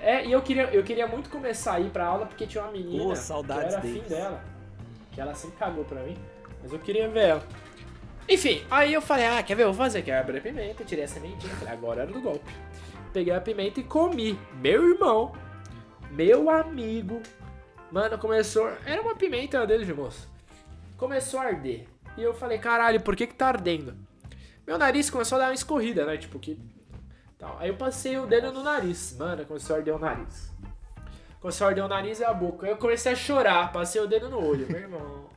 É, 0.00 0.24
e 0.24 0.30
eu 0.30 0.42
queria, 0.42 0.64
eu 0.64 0.84
queria 0.84 1.06
muito 1.06 1.30
começar 1.30 1.74
a 1.74 1.80
ir 1.80 1.90
pra 1.90 2.06
aula 2.06 2.26
porque 2.26 2.46
tinha 2.46 2.62
uma 2.62 2.72
menina 2.72 3.10
que 3.10 3.18
saudades 3.18 3.64
eu 3.64 3.68
era 3.70 3.78
afim 3.78 3.92
deles. 3.94 4.08
dela. 4.08 4.44
Que 5.10 5.20
ela 5.20 5.34
sempre 5.34 5.56
cagou 5.56 5.84
pra 5.84 6.00
mim. 6.02 6.16
Mas 6.62 6.72
eu 6.72 6.78
queria 6.78 7.08
ver 7.08 7.28
ela. 7.28 7.42
Enfim, 8.28 8.64
aí 8.70 8.92
eu 8.92 9.02
falei, 9.02 9.26
ah, 9.26 9.42
quer 9.42 9.54
ver? 9.54 9.64
Eu 9.64 9.72
vou 9.72 9.84
fazer 9.84 9.98
aqui. 9.98 10.10
Abri 10.10 10.38
a 10.38 10.40
pimenta, 10.40 10.84
tirei 10.84 11.04
a 11.04 11.08
sementinha, 11.08 11.52
falei, 11.56 11.74
agora 11.74 12.02
era 12.02 12.12
do 12.12 12.20
golpe. 12.20 12.50
Peguei 13.12 13.32
a 13.32 13.40
pimenta 13.40 13.80
e 13.80 13.84
comi. 13.84 14.38
Meu 14.54 14.88
irmão, 14.88 15.32
meu 16.10 16.48
amigo. 16.48 17.20
Mano, 17.90 18.16
começou. 18.18 18.70
Era 18.86 19.02
uma 19.02 19.14
pimenta 19.14 19.66
dedo 19.66 19.84
de 19.84 19.92
moço. 19.92 20.30
Começou 20.96 21.40
a 21.40 21.44
arder. 21.44 21.86
E 22.16 22.22
eu 22.22 22.32
falei, 22.32 22.58
caralho, 22.58 23.00
por 23.00 23.16
que 23.16 23.26
que 23.26 23.34
tá 23.34 23.48
ardendo? 23.48 23.94
Meu 24.66 24.78
nariz 24.78 25.10
começou 25.10 25.36
a 25.36 25.40
dar 25.40 25.48
uma 25.48 25.54
escorrida, 25.54 26.06
né? 26.06 26.16
Tipo, 26.16 26.38
que. 26.38 26.58
Tal. 27.38 27.58
Aí 27.58 27.68
eu 27.68 27.76
passei 27.76 28.16
o 28.18 28.26
dedo 28.26 28.52
no 28.52 28.62
nariz. 28.62 29.16
Mano, 29.18 29.44
começou 29.44 29.74
a 29.74 29.78
arder 29.80 29.94
o 29.94 29.98
nariz. 29.98 30.50
Começou 31.40 31.66
a 31.66 31.70
arder 31.70 31.84
o 31.84 31.88
nariz 31.88 32.20
e 32.20 32.24
a 32.24 32.32
boca. 32.32 32.66
Aí 32.66 32.72
eu 32.72 32.78
comecei 32.78 33.12
a 33.12 33.16
chorar, 33.16 33.72
passei 33.72 34.00
o 34.00 34.06
dedo 34.06 34.30
no 34.30 34.38
olho, 34.46 34.66
meu 34.68 34.80
irmão. 34.80 35.28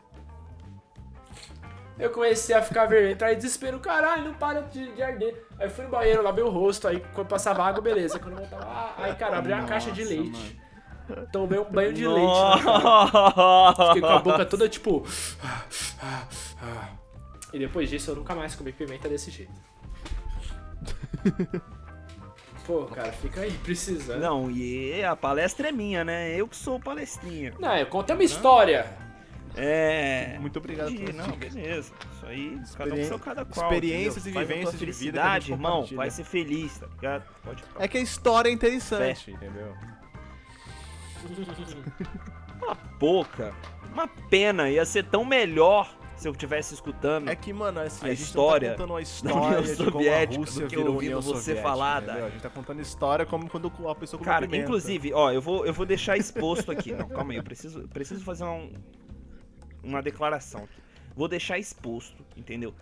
Eu 1.97 2.09
comecei 2.09 2.53
a 2.53 2.61
ficar 2.61 2.85
vermelho, 2.85 3.13
entrar 3.13 3.31
em 3.31 3.37
desespero, 3.37 3.79
caralho, 3.79 4.25
não 4.25 4.33
para 4.33 4.61
de, 4.61 4.91
de 4.93 5.01
arder. 5.01 5.45
Aí 5.57 5.69
fui 5.69 5.85
no 5.85 5.91
banheiro, 5.91 6.21
lavei 6.21 6.43
o 6.43 6.49
rosto, 6.49 6.87
aí 6.87 7.01
quando 7.13 7.27
passava 7.27 7.63
água, 7.63 7.81
beleza. 7.81 8.19
Quando 8.19 8.33
eu 8.33 8.39
voltava, 8.39 8.65
ah, 8.65 8.93
aí 8.97 9.15
cara, 9.15 9.37
abri 9.37 9.53
uma 9.53 9.63
caixa 9.63 9.91
de 9.91 10.03
Nossa, 10.03 10.13
leite. 10.15 10.61
Tomei 11.31 11.59
um 11.59 11.65
banho 11.65 11.93
de 11.93 12.05
leite. 12.05 12.19
né? 12.19 12.63
Nossa. 12.65 13.87
Fiquei 13.87 14.01
com 14.01 14.07
a 14.07 14.19
boca 14.19 14.45
toda 14.45 14.67
tipo. 14.67 15.05
E 17.53 17.59
depois 17.59 17.89
disso 17.89 18.11
eu 18.11 18.15
nunca 18.15 18.35
mais 18.35 18.55
comi 18.55 18.73
pimenta 18.73 19.07
desse 19.07 19.31
jeito. 19.31 19.53
Pô, 22.65 22.83
cara, 22.85 23.11
fica 23.13 23.41
aí 23.41 23.51
precisando. 23.51 24.19
Não, 24.19 24.41
Não, 24.43 24.51
e 24.51 25.03
a 25.03 25.15
palestra 25.15 25.69
é 25.69 25.71
minha, 25.71 26.03
né? 26.03 26.35
Eu 26.35 26.47
que 26.47 26.55
sou 26.55 26.79
palestrinha. 26.79 27.53
eu 27.79 27.85
contei 27.85 28.15
uma 28.15 28.23
história. 28.23 29.04
É. 29.57 30.37
Muito 30.39 30.57
obrigado 30.59 30.89
Entendi, 30.89 31.11
pelas 31.13 31.27
não, 31.27 31.33
dicas. 31.37 31.53
beleza. 31.53 31.93
Isso 32.13 32.25
aí, 32.25 32.61
cada 32.77 32.93
um 32.95 33.03
seu 33.03 33.19
cada 33.19 33.45
qual. 33.45 33.71
experiências 33.71 34.25
entendeu? 34.27 34.41
e 34.41 34.45
vivências 34.45 34.79
de 34.79 34.91
vida 34.91 35.37
irmão. 35.37 35.85
Vai 35.93 36.09
ser 36.09 36.23
feliz, 36.23 36.77
tá 36.77 36.87
ligado? 36.87 37.23
Pode 37.43 37.63
É 37.79 37.87
que 37.87 37.97
a 37.97 38.01
história 38.01 38.49
é 38.49 38.51
interessante, 38.51 39.31
entendeu? 39.31 39.73
Uma 42.61 42.75
boca. 42.99 43.53
Uma 43.93 44.07
pena, 44.07 44.69
ia 44.69 44.85
ser 44.85 45.05
tão 45.05 45.23
melhor 45.23 45.89
se 46.17 46.27
eu 46.27 46.31
estivesse 46.31 46.73
escutando. 46.73 47.29
É 47.29 47.35
que, 47.35 47.51
mano, 47.53 47.79
assim, 47.79 48.05
A 48.05 48.09
a, 48.09 48.13
gente 48.13 48.23
história 48.23 48.69
tá 48.71 48.75
contando 48.77 48.93
a 48.93 48.95
da 48.97 49.01
história 49.01 49.59
União 49.59 49.61
de 49.63 49.75
como 49.75 49.87
a 49.87 49.91
Soviética, 49.91 50.45
do 50.45 50.67
que 50.67 50.75
virou 50.75 50.93
ouvindo 50.93 51.21
você 51.21 51.55
falar, 51.55 51.99
da- 52.01 52.13
A 52.13 52.29
gente 52.29 52.41
tá 52.41 52.49
contando 52.49 52.81
história 52.81 53.25
como 53.25 53.49
quando 53.49 53.71
a 53.89 53.95
pessoa 53.95 54.21
Cara, 54.21 54.45
inclusive, 54.55 55.13
ó, 55.13 55.31
eu 55.31 55.41
vou, 55.41 55.65
eu 55.65 55.73
vou 55.73 55.85
deixar 55.85 56.17
exposto 56.17 56.71
aqui. 56.71 56.93
Não, 56.93 57.07
calma 57.09 57.31
aí, 57.31 57.37
eu 57.37 57.43
preciso, 57.43 57.87
preciso 57.89 58.23
fazer 58.23 58.43
um- 58.45 58.71
uma 59.85 60.01
declaração 60.01 60.63
aqui. 60.63 60.81
Vou 61.15 61.27
deixar 61.27 61.57
exposto, 61.57 62.25
entendeu? 62.35 62.73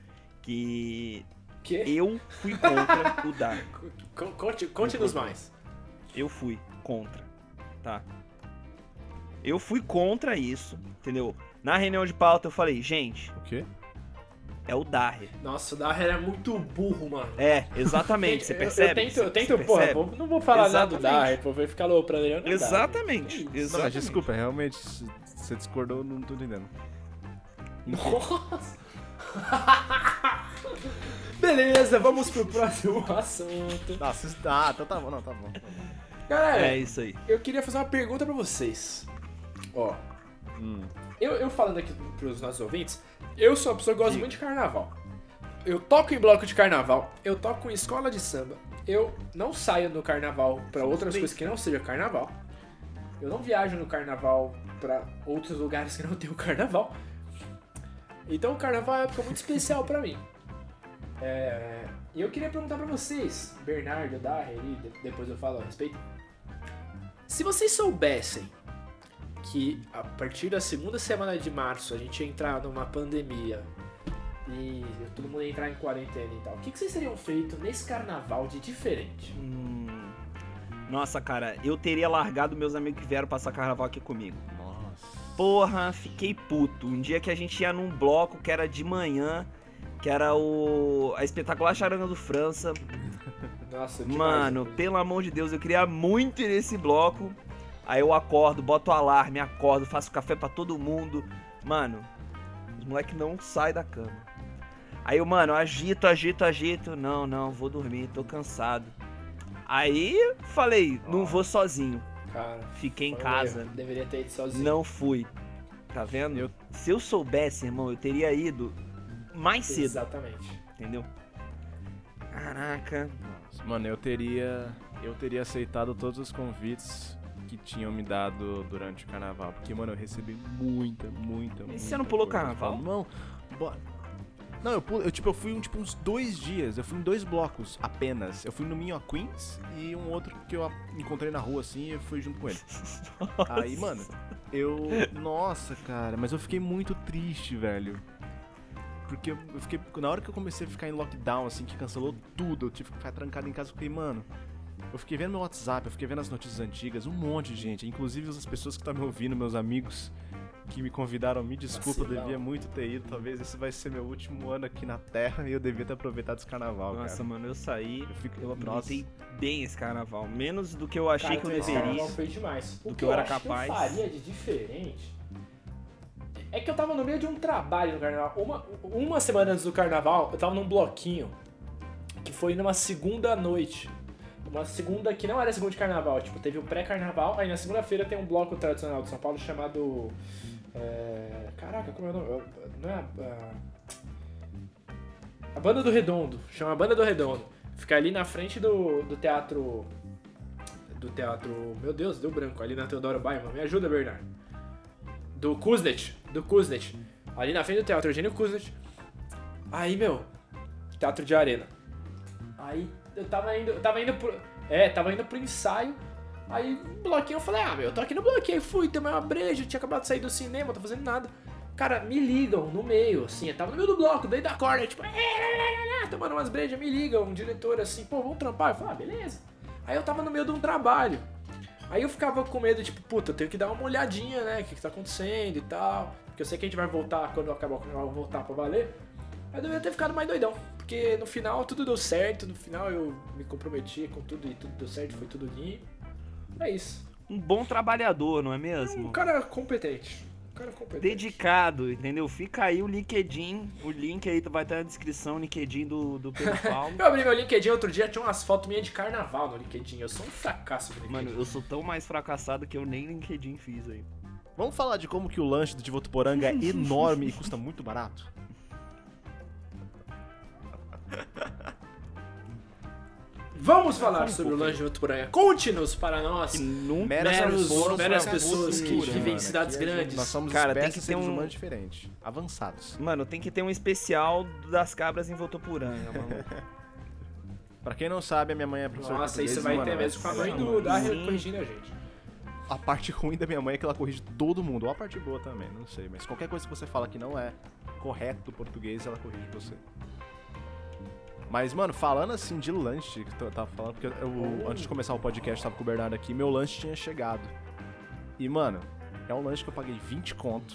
Que 0.41 1.25
Que? 1.63 1.75
eu 1.75 2.19
fui 2.41 2.53
contra 2.57 3.27
o 3.27 3.31
Dark. 3.33 3.65
Con- 4.15 4.31
Conte, 4.33 4.65
conte-nos 4.67 5.13
mais. 5.13 5.51
Eu 6.15 6.27
fui 6.29 6.59
contra, 6.83 7.23
tá? 7.81 8.01
Eu 9.43 9.59
fui 9.59 9.81
contra 9.81 10.37
isso, 10.37 10.79
entendeu? 10.99 11.35
Na 11.63 11.77
reunião 11.77 12.05
de 12.05 12.13
pauta 12.13 12.47
eu 12.47 12.51
falei, 12.51 12.81
gente, 12.81 13.31
O 13.31 13.41
quê? 13.41 13.65
é 14.67 14.73
o 14.75 14.83
Darre. 14.83 15.29
Nossa, 15.41 15.75
o 15.75 15.77
Darrer 15.77 16.13
é 16.15 16.17
muito 16.17 16.57
burro, 16.57 17.09
mano. 17.09 17.33
É, 17.37 17.65
exatamente, 17.75 18.45
você 18.45 18.53
Eu- 18.53 18.57
percebe? 18.57 18.89
Eu, 19.01 19.07
tento, 19.07 19.17
eu 19.17 19.31
tento, 19.31 19.47
percebe? 19.57 19.65
porra, 19.65 19.93
vou- 19.93 20.15
não 20.17 20.27
vou 20.27 20.39
falar 20.39 20.69
nada 20.69 20.87
do 20.87 20.95
Exatamente. 21.05 21.41
Pô, 21.41 21.51
vai 21.51 21.67
ficar 21.67 21.85
louco 21.85 22.07
pra 22.07 22.19
ele. 22.19 22.49
Exatamente, 22.49 23.43
Não, 23.43 23.51
mas 23.51 23.61
exatamente. 23.61 23.93
desculpa, 23.99 24.31
realmente, 24.33 24.77
você 25.43 25.55
discordou, 25.55 26.03
não 26.03 26.21
tô 26.21 26.33
entendendo. 26.33 26.67
Nossa. 27.85 28.77
Beleza, 31.39 31.99
vamos 31.99 32.29
pro 32.29 32.45
próximo 32.45 33.03
assunto. 33.11 33.97
Ah, 33.99 34.13
vocês- 34.13 34.35
ah, 34.45 34.69
então 34.73 34.85
tá 34.85 34.99
bom, 34.99 35.09
não, 35.09 35.21
tá 35.21 35.33
bom. 35.33 35.51
Tá 35.51 35.59
bom. 35.59 35.67
Galera, 36.29 36.67
É 36.67 36.77
isso 36.77 37.01
aí. 37.01 37.13
eu 37.27 37.39
queria 37.39 37.61
fazer 37.61 37.77
uma 37.77 37.85
pergunta 37.85 38.25
pra 38.25 38.33
vocês. 38.33 39.05
Ó, 39.75 39.93
Hum. 40.59 40.81
eu, 41.19 41.33
eu 41.33 41.49
falando 41.49 41.77
aqui 41.79 41.91
pros 42.17 42.39
nossos 42.41 42.61
ouvintes, 42.61 43.01
eu 43.37 43.55
sou 43.55 43.71
uma 43.73 43.77
pessoa 43.77 43.93
que 43.95 43.97
gosta 43.99 44.11
Diga. 44.13 44.21
muito 44.23 44.31
de 44.33 44.37
carnaval. 44.37 44.93
Eu 45.65 45.79
toco 45.79 46.13
em 46.13 46.19
bloco 46.19 46.45
de 46.45 46.55
carnaval, 46.55 47.11
eu 47.23 47.37
toco 47.37 47.69
em 47.69 47.73
escola 47.73 48.09
de 48.11 48.19
samba, 48.19 48.55
eu 48.87 49.13
não 49.33 49.51
saio 49.53 49.89
no 49.89 50.01
carnaval 50.01 50.61
pra 50.71 50.85
outras 50.85 51.13
coisas 51.13 51.33
que 51.35 51.45
não 51.45 51.57
seja 51.57 51.79
carnaval. 51.79 52.29
Eu 53.21 53.29
não 53.29 53.37
viajo 53.39 53.75
no 53.77 53.85
carnaval 53.85 54.53
pra 54.83 55.05
outros 55.25 55.57
lugares 55.57 55.95
que 55.95 56.05
não 56.05 56.13
tem 56.15 56.29
o 56.29 56.35
carnaval. 56.35 56.93
Então 58.27 58.51
o 58.51 58.55
carnaval 58.57 58.95
é 58.95 58.97
uma 58.99 59.03
época 59.05 59.23
muito 59.23 59.37
especial 59.37 59.85
pra 59.85 60.01
mim. 60.01 60.17
É, 61.21 61.85
E 62.15 62.21
eu 62.21 62.29
queria 62.29 62.49
perguntar 62.49 62.75
pra 62.77 62.85
vocês, 62.85 63.55
Bernardo, 63.65 64.19
Darre, 64.19 64.55
de- 64.55 65.01
depois 65.01 65.27
eu 65.29 65.37
falo 65.37 65.59
a 65.59 65.63
respeito. 65.63 65.97
Se 67.27 67.43
vocês 67.43 67.71
soubessem 67.71 68.47
que 69.51 69.81
a 69.93 70.03
partir 70.03 70.49
da 70.49 70.59
segunda 70.61 70.99
semana 70.99 71.37
de 71.37 71.49
março 71.49 71.93
a 71.93 71.97
gente 71.97 72.21
ia 72.23 72.29
entrar 72.29 72.61
numa 72.61 72.85
pandemia 72.85 73.63
e 74.47 74.85
todo 75.15 75.27
mundo 75.27 75.41
ia 75.41 75.49
entrar 75.49 75.69
em 75.69 75.75
quarentena 75.75 76.31
e 76.33 76.39
tal, 76.43 76.53
o 76.55 76.59
que, 76.59 76.71
que 76.71 76.77
vocês 76.77 76.93
teriam 76.93 77.15
feito 77.17 77.57
nesse 77.57 77.85
carnaval 77.85 78.47
de 78.47 78.59
diferente? 78.59 79.33
Hum, 79.39 79.87
Nossa, 80.89 81.19
cara, 81.19 81.55
eu 81.63 81.75
teria 81.77 82.07
largado 82.07 82.55
meus 82.55 82.75
amigos 82.75 83.01
que 83.01 83.07
vieram 83.07 83.27
passar 83.27 83.51
carnaval 83.51 83.87
aqui 83.87 83.99
comigo. 83.99 84.37
Porra, 85.35 85.91
fiquei 85.91 86.33
puto. 86.33 86.87
Um 86.87 87.01
dia 87.01 87.19
que 87.19 87.31
a 87.31 87.35
gente 87.35 87.61
ia 87.61 87.73
num 87.73 87.89
bloco 87.89 88.37
que 88.37 88.51
era 88.51 88.67
de 88.67 88.83
manhã, 88.83 89.45
que 90.01 90.09
era 90.09 90.35
o. 90.35 91.13
A 91.17 91.23
espetacular 91.23 91.75
charanga 91.75 92.07
do 92.07 92.15
França. 92.15 92.73
Nossa, 93.71 94.05
Mano, 94.05 94.67
pelo 94.67 94.97
amor 94.97 95.23
de 95.23 95.31
Deus, 95.31 95.51
eu 95.51 95.59
queria 95.59 95.85
muito 95.85 96.41
ir 96.41 96.47
nesse 96.47 96.77
bloco. 96.77 97.33
Aí 97.85 97.99
eu 97.99 98.13
acordo, 98.13 98.61
boto 98.61 98.91
o 98.91 98.93
alarme, 98.93 99.39
acordo, 99.39 99.85
faço 99.85 100.11
café 100.11 100.35
pra 100.35 100.47
todo 100.47 100.77
mundo. 100.77 101.23
Mano, 101.65 101.99
os 102.79 102.85
moleques 102.85 103.17
não 103.17 103.37
saem 103.39 103.73
da 103.73 103.83
cama. 103.83 104.11
Aí 105.03 105.17
eu, 105.17 105.25
mano, 105.25 105.53
agito, 105.53 106.05
agito, 106.07 106.45
agito. 106.45 106.95
Não, 106.95 107.25
não, 107.25 107.51
vou 107.51 107.69
dormir, 107.69 108.09
tô 108.13 108.23
cansado. 108.23 108.85
Aí 109.67 110.15
falei, 110.43 111.01
não 111.07 111.25
vou 111.25 111.43
sozinho. 111.43 112.01
Cara, 112.33 112.59
Fiquei 112.73 113.09
em 113.09 113.13
um 113.13 113.17
casa. 113.17 113.63
Deveria 113.75 114.05
ter 114.07 114.21
ido 114.21 114.31
sozinho. 114.31 114.63
Não 114.63 114.83
fui. 114.83 115.25
Tá 115.93 116.03
vendo? 116.03 116.37
Eu- 116.39 116.51
Se 116.71 116.89
eu 116.89 116.99
soubesse, 116.99 117.65
irmão, 117.67 117.91
eu 117.91 117.97
teria 117.97 118.33
ido 118.33 118.73
mais 119.35 119.65
cedo, 119.65 119.83
Exatamente. 119.85 120.61
entendeu? 120.73 121.05
Caraca. 122.31 123.09
Nossa, 123.21 123.63
Mano, 123.63 123.87
eu 123.87 123.95
teria. 123.97 124.67
Eu 125.03 125.13
teria 125.15 125.41
aceitado 125.41 125.93
todos 125.93 126.17
os 126.17 126.31
convites 126.31 127.17
que 127.47 127.57
tinham 127.57 127.91
me 127.91 128.01
dado 128.01 128.63
durante 128.63 129.05
o 129.05 129.07
carnaval. 129.07 129.53
Porque, 129.53 129.73
mano, 129.75 129.91
eu 129.91 129.97
recebi 129.97 130.33
muita, 130.33 131.07
muita, 131.07 131.63
muita. 131.63 131.77
você 131.77 131.97
não 131.97 132.05
pulou 132.05 132.25
coisa. 132.25 132.39
carnaval? 132.39 132.77
Não, 132.79 133.05
bora. 133.59 133.77
Não, 134.63 134.71
eu, 134.71 134.83
eu, 135.01 135.11
tipo, 135.11 135.27
eu 135.27 135.33
fui 135.33 135.51
um, 135.51 135.59
tipo, 135.59 135.77
uns 135.77 135.93
dois 135.93 136.39
dias, 136.39 136.77
eu 136.77 136.83
fui 136.85 136.97
em 136.97 137.01
dois 137.01 137.23
blocos 137.25 137.77
apenas. 137.81 138.45
Eu 138.45 138.51
fui 138.51 138.65
no 138.65 138.75
Minho 138.75 138.95
a 138.95 139.01
Queens 139.01 139.59
e 139.77 139.93
um 139.93 140.09
outro 140.09 140.33
que 140.47 140.55
eu 140.55 140.71
encontrei 140.97 141.29
na 141.29 141.39
rua 141.39 141.59
assim 141.59 141.87
e 141.87 141.91
eu 141.91 141.99
fui 141.99 142.21
junto 142.21 142.39
com 142.39 142.47
ele. 142.47 142.59
Aí, 143.49 143.75
mano, 143.75 144.05
eu. 144.53 144.77
Nossa, 145.11 145.75
cara, 145.85 146.15
mas 146.15 146.31
eu 146.31 146.39
fiquei 146.39 146.61
muito 146.61 146.95
triste, 146.95 147.57
velho. 147.57 148.01
Porque 149.09 149.31
eu 149.31 149.37
eu 149.53 149.59
fiquei. 149.59 149.79
Na 149.97 150.09
hora 150.09 150.21
que 150.21 150.29
eu 150.29 150.33
comecei 150.33 150.65
a 150.65 150.69
ficar 150.69 150.87
em 150.87 150.93
lockdown, 150.93 151.45
assim, 151.45 151.65
que 151.65 151.75
cancelou 151.75 152.15
tudo, 152.37 152.67
eu 152.67 152.71
tive 152.71 152.89
que 152.89 152.97
ficar 152.97 153.11
trancado 153.11 153.49
em 153.49 153.51
casa, 153.51 153.69
eu 153.69 153.73
fiquei, 153.73 153.89
mano. 153.89 154.23
Eu 154.91 154.99
fiquei 154.99 155.17
vendo 155.17 155.31
meu 155.31 155.39
WhatsApp, 155.41 155.87
eu 155.87 155.91
fiquei 155.91 156.07
vendo 156.07 156.21
as 156.21 156.29
notícias 156.29 156.59
antigas, 156.59 157.05
um 157.05 157.11
monte 157.11 157.53
de 157.53 157.61
gente, 157.61 157.87
inclusive 157.87 158.29
as 158.29 158.45
pessoas 158.45 158.75
que 158.75 158.81
estão 158.81 158.93
me 158.93 159.01
ouvindo, 159.01 159.35
meus 159.35 159.55
amigos 159.55 160.11
que 160.69 160.81
me 160.81 160.89
convidaram, 160.89 161.43
me 161.43 161.55
desculpa, 161.57 162.01
eu 162.01 162.03
Vacilão. 162.05 162.23
devia 162.23 162.39
muito 162.39 162.67
ter 162.69 162.87
ido. 162.89 163.05
Talvez 163.09 163.39
esse 163.41 163.55
vai 163.57 163.71
ser 163.71 163.91
meu 163.91 164.03
último 164.03 164.49
ano 164.49 164.65
aqui 164.65 164.85
na 164.85 164.97
Terra 164.97 165.47
e 165.47 165.51
eu 165.51 165.59
devia 165.59 165.85
ter 165.85 165.93
aproveitado 165.93 166.37
esse 166.37 166.47
carnaval, 166.47 166.93
Nossa, 166.95 167.17
cara. 167.17 167.23
mano, 167.29 167.47
eu 167.47 167.55
saí. 167.55 168.01
Eu 168.01 168.15
fico. 168.15 168.35
Eu 168.41 168.49
nossa. 168.49 168.61
aproveitei 168.61 169.05
bem 169.39 169.63
esse 169.63 169.77
carnaval. 169.77 170.27
Menos 170.27 170.73
do 170.75 170.87
que 170.87 170.97
eu 170.97 171.09
achei 171.09 171.29
Cara, 171.37 171.41
que 171.41 171.47
eu 171.47 171.51
esse 171.57 171.67
deveria. 171.67 171.83
carnaval 171.89 172.09
foi 172.09 172.27
demais. 172.27 172.81
O 172.83 172.89
do 172.89 172.95
que, 172.95 172.95
que 172.99 173.05
eu 173.05 173.11
era 173.11 173.21
acho 173.23 173.31
capaz. 173.33 173.65
que 173.65 173.71
eu 173.71 173.75
faria 173.75 174.09
de 174.09 174.19
diferente 174.19 175.13
é 176.51 176.59
que 176.59 176.69
eu 176.69 176.75
tava 176.75 176.93
no 176.93 177.03
meio 177.03 177.17
de 177.17 177.25
um 177.25 177.33
trabalho 177.35 177.93
no 177.93 177.99
carnaval. 177.99 178.33
Uma, 178.37 178.63
uma 178.83 179.19
semana 179.19 179.51
antes 179.53 179.63
do 179.63 179.71
carnaval, 179.71 180.29
eu 180.31 180.37
tava 180.37 180.53
num 180.53 180.67
bloquinho 180.67 181.29
que 182.23 182.31
foi 182.31 182.53
numa 182.55 182.73
segunda 182.75 183.35
noite. 183.35 183.89
Uma 184.45 184.63
segunda 184.63 185.11
que 185.15 185.25
não 185.25 185.41
era 185.41 185.51
segunda 185.51 185.71
de 185.71 185.77
carnaval, 185.77 186.21
tipo, 186.21 186.37
teve 186.39 186.59
o 186.59 186.61
pré-carnaval, 186.61 187.39
aí 187.39 187.49
na 187.49 187.57
segunda-feira 187.57 188.05
tem 188.05 188.15
um 188.19 188.25
bloco 188.25 188.55
tradicional 188.55 189.01
de 189.01 189.09
São 189.09 189.17
Paulo 189.17 189.39
chamado. 189.39 190.11
É, 190.75 191.49
Caraca, 191.57 191.91
como 191.91 192.07
é 192.07 192.11
o 192.11 192.13
nome? 192.13 192.43
Não 192.81 192.89
é 192.89 192.93
a. 192.93 192.99
a- 193.23 193.73
A 195.55 195.59
Banda 195.59 195.83
do 195.83 195.91
Redondo, 195.91 196.39
chama 196.49 196.75
Banda 196.75 196.95
do 196.95 197.03
Redondo. 197.03 197.45
Fica 197.75 197.95
ali 197.95 198.09
na 198.11 198.25
frente 198.25 198.59
do, 198.59 199.03
do 199.03 199.15
teatro. 199.17 199.85
Do 200.99 201.09
teatro. 201.09 201.75
Meu 201.81 201.93
Deus, 201.93 202.17
deu 202.19 202.31
branco. 202.31 202.63
Ali 202.63 202.75
na 202.75 202.87
Teodoro 202.87 203.19
Baiman. 203.19 203.51
Me 203.51 203.59
ajuda, 203.61 203.87
Bernardo. 203.89 204.23
Do 205.35 205.55
Kuznet. 205.57 206.17
Do 206.31 206.41
Kuznet. 206.41 206.97
Ali 207.35 207.53
na 207.53 207.63
frente 207.63 207.81
do 207.81 207.85
teatro 207.85 208.09
Eugênio 208.09 208.31
Kuznet. 208.31 208.73
Aí, 209.71 209.95
meu. 209.97 210.23
Teatro 210.99 211.25
de 211.25 211.35
arena. 211.35 211.65
Aí 212.57 212.89
eu 213.15 213.25
tava 213.25 213.55
indo. 213.57 213.71
Eu 213.71 213.81
tava 213.81 213.99
indo 214.01 214.13
pro. 214.13 214.33
É, 214.69 214.89
tava 214.89 215.11
indo 215.13 215.25
pro 215.25 215.37
ensaio. 215.37 215.93
Aí, 216.49 216.75
bloquinho, 217.01 217.37
eu 217.37 217.41
falei, 217.41 217.61
ah, 217.61 217.75
meu, 217.75 217.85
eu 217.87 217.93
tô 217.93 218.01
aqui 218.01 218.13
no 218.13 218.21
bloquinho. 218.21 218.61
Fui, 218.61 218.87
tomei 218.87 219.11
uma 219.11 219.21
breja, 219.21 219.65
tinha 219.65 219.77
acabado 219.77 220.01
de 220.01 220.07
sair 220.07 220.19
do 220.19 220.29
cinema, 220.29 220.73
tô 220.73 220.79
fazendo 220.79 221.03
nada. 221.03 221.29
Cara, 221.75 222.01
me 222.01 222.19
ligam 222.19 222.67
no 222.67 222.83
meio, 222.83 223.25
assim, 223.25 223.49
eu 223.49 223.55
tava 223.55 223.71
no 223.71 223.77
meio 223.77 223.87
do 223.87 223.97
bloco, 223.97 224.27
daí 224.27 224.41
da 224.41 224.53
corda, 224.53 224.85
tipo, 224.85 225.03
"É, 225.03 226.05
tomando 226.07 226.33
umas 226.33 226.47
brejas, 226.47 226.77
me 226.77 226.87
ligam, 226.87 227.23
um 227.23 227.33
diretor 227.33 227.81
assim, 227.81 228.05
pô, 228.05 228.21
vamos 228.21 228.37
trampar. 228.37 228.71
Eu 228.71 228.75
falei, 228.75 228.93
ah, 228.93 228.95
beleza. 228.95 229.41
Aí 229.87 229.95
eu 229.95 230.03
tava 230.03 230.21
no 230.21 230.29
meio 230.29 230.45
de 230.45 230.51
um 230.51 230.59
trabalho. 230.59 231.19
Aí 231.89 232.01
eu 232.01 232.09
ficava 232.09 232.43
com 232.43 232.59
medo, 232.59 232.83
tipo, 232.83 233.01
puta, 233.01 233.31
eu 233.31 233.35
tenho 233.35 233.49
que 233.49 233.57
dar 233.57 233.71
uma 233.71 233.83
olhadinha, 233.83 234.41
né, 234.43 234.61
o 234.61 234.63
que, 234.63 234.75
que 234.75 234.81
tá 234.81 234.87
acontecendo 234.87 235.57
e 235.57 235.61
tal. 235.61 236.15
Porque 236.27 236.41
eu 236.41 236.45
sei 236.45 236.57
que 236.57 236.65
a 236.65 236.67
gente 236.67 236.75
vai 236.75 236.87
voltar, 236.87 237.33
quando 237.33 237.51
acabar 237.51 237.75
o 237.75 237.79
carnaval, 237.79 238.09
voltar 238.09 238.43
pra 238.43 238.55
valer. 238.55 238.95
Aí 239.51 239.59
eu 239.59 239.61
deveria 239.61 239.79
ter 239.79 239.91
ficado 239.91 240.13
mais 240.13 240.27
doidão. 240.27 240.53
Porque 240.77 241.17
no 241.17 241.25
final 241.25 241.63
tudo 241.65 241.85
deu 241.85 241.95
certo, 241.95 242.45
no 242.47 242.55
final 242.55 242.91
eu 242.91 243.13
me 243.35 243.43
comprometi 243.43 244.07
com 244.07 244.21
tudo 244.21 244.47
e 244.47 244.53
tudo 244.55 244.73
deu 244.75 244.87
certo, 244.87 245.15
foi 245.15 245.27
tudo 245.27 245.45
lindo. 245.55 245.81
É 246.59 246.69
isso. 246.69 247.07
Um 247.29 247.39
bom 247.39 247.65
trabalhador, 247.65 248.43
não 248.43 248.53
é 248.53 248.57
mesmo? 248.57 249.07
Um 249.07 249.11
cara 249.11 249.41
competente. 249.41 250.25
Um 250.51 250.53
cara 250.53 250.71
competente. 250.71 251.01
Dedicado, 251.01 251.91
entendeu? 251.91 252.27
Fica 252.27 252.65
aí 252.65 252.83
o 252.83 252.87
LinkedIn. 252.87 253.69
O 253.83 253.89
link 253.89 254.29
aí 254.29 254.39
vai 254.41 254.63
estar 254.63 254.75
na 254.75 254.83
descrição, 254.83 255.37
o 255.37 255.39
LinkedIn 255.39 255.87
do, 255.87 256.19
do 256.19 256.31
Pedro 256.31 256.57
Paulo. 256.61 256.95
Eu 256.97 257.05
abri 257.05 257.23
meu 257.23 257.33
LinkedIn 257.33 257.69
outro 257.69 257.91
dia, 257.91 258.07
tinha 258.07 258.23
umas 258.23 258.43
fotos 258.43 258.67
minhas 258.67 258.85
de 258.85 258.91
carnaval 258.91 259.49
no 259.49 259.57
LinkedIn. 259.57 259.99
Eu 259.99 260.09
sou 260.09 260.25
um 260.25 260.29
fracasso 260.29 260.93
no 260.93 261.07
LinkedIn. 261.07 261.25
Mano, 261.25 261.39
eu 261.39 261.45
sou 261.45 261.61
tão 261.61 261.81
mais 261.81 262.05
fracassado 262.05 262.67
que 262.67 262.77
eu 262.77 262.85
nem 262.85 263.07
LinkedIn 263.07 263.57
fiz 263.57 263.89
aí. 263.89 264.03
Vamos 264.55 264.75
falar 264.75 264.97
de 264.97 265.07
como 265.07 265.27
que 265.27 265.41
o 265.41 265.45
lanche 265.45 265.75
do 265.75 265.81
de 265.81 265.89
Votuporanga 265.89 266.47
é 266.47 266.53
enorme 266.63 267.27
e 267.27 267.31
custa 267.31 267.57
muito 267.57 267.81
barato? 267.81 268.31
Vamos 273.65 273.97
falar 273.97 274.27
sobre 274.27 274.53
o 274.53 274.57
lanche 274.57 274.75
de 274.77 274.83
Votuporanga. 274.83 275.27
Conte-nos 275.31 275.95
para 275.95 276.21
nós. 276.21 276.59
Meros- 276.59 277.37
pessoas, 277.69 277.97
meras 277.97 278.25
pessoas 278.25 278.81
que 278.81 278.99
vivem 278.99 279.35
em 279.35 279.39
cidades 279.39 279.75
Aqui 279.77 279.85
a 279.85 279.87
gente- 279.87 279.95
grandes. 279.95 280.15
Nós 280.17 280.27
somos 280.27 280.51
Cara, 280.51 280.73
tem 280.73 280.83
que 280.89 280.95
ter 280.95 281.01
seres 281.01 281.23
um- 281.25 281.31
humanos 281.31 281.49
diferentes, 281.53 282.09
avançados. 282.21 282.97
Mano, 282.99 283.25
tem 283.25 283.39
que 283.39 283.49
ter 283.49 283.61
um 283.61 283.69
especial 283.69 284.43
das 284.69 284.93
cabras 284.93 285.29
em 285.29 285.35
Votoporanga, 285.35 286.11
mano. 286.11 286.27
Pra 287.85 287.95
quem 287.95 288.09
não 288.09 288.21
sabe, 288.21 288.51
a 288.51 288.55
minha 288.55 288.67
mãe 288.67 288.81
é 288.83 288.89
professora 288.89 289.19
Nossa, 289.19 289.39
de 289.39 289.45
isso 289.45 289.55
português, 289.61 289.77
vai 289.77 289.85
mano, 289.85 289.97
ter 289.97 290.03
mesmo 290.03 290.21
com 290.21 290.27
a 290.27 290.33
mãe 290.33 290.55
do 290.57 290.81
Dario 290.81 291.13
Sim. 291.13 291.25
corrigindo 291.25 291.57
a 291.57 291.63
gente. 291.63 291.93
A 292.69 292.77
parte 292.77 293.11
ruim 293.13 293.37
da 293.37 293.47
minha 293.47 293.61
mãe 293.61 293.75
é 293.75 293.77
que 293.77 293.85
ela 293.85 293.93
corrige 293.93 294.21
todo 294.37 294.61
mundo, 294.61 294.85
ou 294.87 294.91
a 294.91 294.95
parte 294.95 295.17
boa 295.19 295.39
também, 295.39 295.69
não 295.77 295.87
sei. 295.87 296.09
Mas 296.11 296.25
qualquer 296.25 296.49
coisa 296.49 296.65
que 296.67 296.73
você 296.75 296.85
fala 296.85 297.07
que 297.07 297.17
não 297.17 297.39
é 297.39 297.53
correto 298.01 298.51
o 298.51 298.53
português, 298.53 299.05
ela 299.07 299.15
corrige 299.17 299.45
você. 299.53 299.73
Mas, 301.53 301.71
mano, 301.71 301.93
falando 301.93 302.33
assim 302.33 302.57
de 302.57 302.71
lanche, 302.71 303.23
que 303.23 303.43
eu 303.43 303.51
tava 303.51 303.67
falando, 303.67 303.93
porque 303.93 304.07
eu, 304.07 304.67
antes 304.67 304.81
de 304.81 304.87
começar 304.87 305.13
o 305.13 305.19
podcast, 305.19 305.61
tava 305.61 305.75
com 305.75 305.83
o 305.83 305.85
Bernardo 305.85 306.15
aqui, 306.15 306.33
meu 306.33 306.49
lanche 306.49 306.79
tinha 306.79 306.95
chegado. 306.95 307.47
E, 308.39 308.49
mano, 308.49 308.79
é 309.29 309.33
um 309.35 309.43
lanche 309.43 309.63
que 309.63 309.69
eu 309.69 309.73
paguei 309.73 309.93
20 309.93 310.33
conto. 310.33 310.73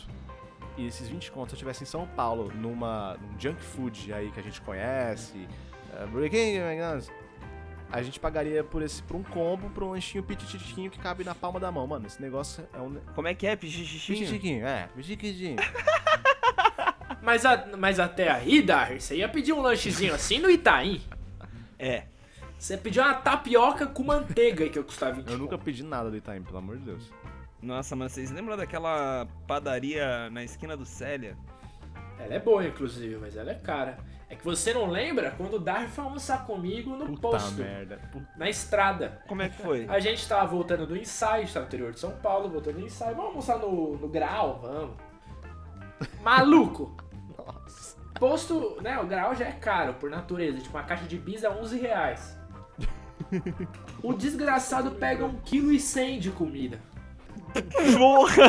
E 0.76 0.86
esses 0.86 1.08
20 1.08 1.32
contos, 1.32 1.48
se 1.48 1.54
eu 1.54 1.56
estivesse 1.56 1.82
em 1.82 1.86
São 1.86 2.06
Paulo, 2.06 2.52
numa, 2.54 3.16
num 3.16 3.40
junk 3.40 3.60
food 3.60 4.12
aí 4.12 4.30
que 4.30 4.38
a 4.38 4.42
gente 4.44 4.60
conhece, 4.60 5.48
uh, 6.00 6.06
Burger 6.12 6.30
King, 6.30 6.58
McDonald's, 6.58 7.10
a 7.90 8.00
gente 8.00 8.20
pagaria 8.20 8.62
por 8.62 8.80
esse 8.80 9.02
por 9.02 9.16
um 9.16 9.24
combo, 9.24 9.68
por 9.70 9.82
um 9.82 9.90
lanchinho 9.90 10.22
pititiquinho 10.22 10.92
que 10.92 11.00
cabe 11.00 11.24
na 11.24 11.34
palma 11.34 11.58
da 11.58 11.72
mão. 11.72 11.88
Mano, 11.88 12.06
esse 12.06 12.22
negócio 12.22 12.64
é 12.72 12.78
um... 12.78 12.94
Como 13.16 13.26
é 13.26 13.34
que 13.34 13.48
é, 13.48 13.56
pichichichinho? 13.56 14.18
Pititiquinho, 14.20 14.64
é, 14.64 14.88
pititiquinho. 14.94 15.56
Mas, 17.28 17.44
a- 17.44 17.66
mas 17.76 18.00
até 18.00 18.30
aí, 18.30 18.62
Dario, 18.62 18.98
você 18.98 19.16
ia 19.16 19.28
pedir 19.28 19.52
um 19.52 19.60
lanchezinho 19.60 20.14
assim 20.14 20.38
no 20.38 20.50
Itaim. 20.50 21.02
É. 21.78 22.04
Você 22.58 22.74
pediu 22.74 23.02
uma 23.02 23.12
tapioca 23.12 23.86
com 23.86 24.02
manteiga 24.02 24.66
que 24.66 24.78
eu 24.78 24.82
custava 24.82 25.12
20 25.12 25.30
Eu 25.30 25.36
nunca 25.36 25.58
pedi 25.58 25.82
nada 25.82 26.10
do 26.10 26.16
Itaim, 26.16 26.42
pelo 26.42 26.56
amor 26.56 26.78
de 26.78 26.84
Deus. 26.84 27.12
Nossa, 27.60 27.94
mas 27.94 28.12
vocês 28.12 28.30
lembram 28.30 28.56
daquela 28.56 29.28
padaria 29.46 30.30
na 30.30 30.42
esquina 30.42 30.74
do 30.74 30.86
Célia? 30.86 31.36
Ela 32.18 32.32
é 32.36 32.38
boa, 32.40 32.64
inclusive, 32.66 33.16
mas 33.18 33.36
ela 33.36 33.50
é 33.50 33.56
cara. 33.56 33.98
É 34.30 34.34
que 34.34 34.42
você 34.42 34.72
não 34.72 34.86
lembra 34.90 35.32
quando 35.32 35.56
o 35.56 35.58
Dario 35.60 35.90
foi 35.90 36.04
almoçar 36.04 36.46
comigo 36.46 36.96
no 36.96 37.08
Puta 37.08 37.20
posto, 37.20 37.60
merda. 37.60 38.00
Puta- 38.10 38.26
na 38.38 38.48
estrada. 38.48 39.20
Como 39.28 39.42
é 39.42 39.50
que 39.50 39.60
foi? 39.60 39.84
A 39.86 40.00
gente 40.00 40.26
tava 40.26 40.46
voltando 40.46 40.86
do 40.86 40.96
ensaio, 40.96 41.42
a 41.42 41.44
gente 41.44 41.52
tava 41.52 41.64
no 41.64 41.68
interior 41.68 41.92
de 41.92 42.00
São 42.00 42.12
Paulo, 42.12 42.48
voltando 42.48 42.76
do 42.76 42.86
ensaio. 42.86 43.14
Vamos 43.14 43.28
almoçar 43.32 43.58
no, 43.58 43.98
no 43.98 44.08
grau? 44.08 44.60
Vamos. 44.62 44.96
Maluco! 46.22 46.96
Posto, 48.18 48.78
né, 48.82 48.98
o 48.98 49.06
grau 49.06 49.34
já 49.34 49.46
é 49.46 49.52
caro 49.52 49.94
por 49.94 50.10
natureza. 50.10 50.58
Tipo, 50.58 50.76
uma 50.76 50.84
caixa 50.84 51.04
de 51.04 51.16
bis 51.16 51.44
é 51.44 51.50
11 51.50 51.78
reais. 51.78 52.36
O 54.02 54.12
desgraçado 54.12 54.92
pega 54.92 55.24
1,1 55.24 55.40
kg 55.44 56.18
de 56.18 56.30
comida. 56.30 56.80
Porra! 57.96 58.42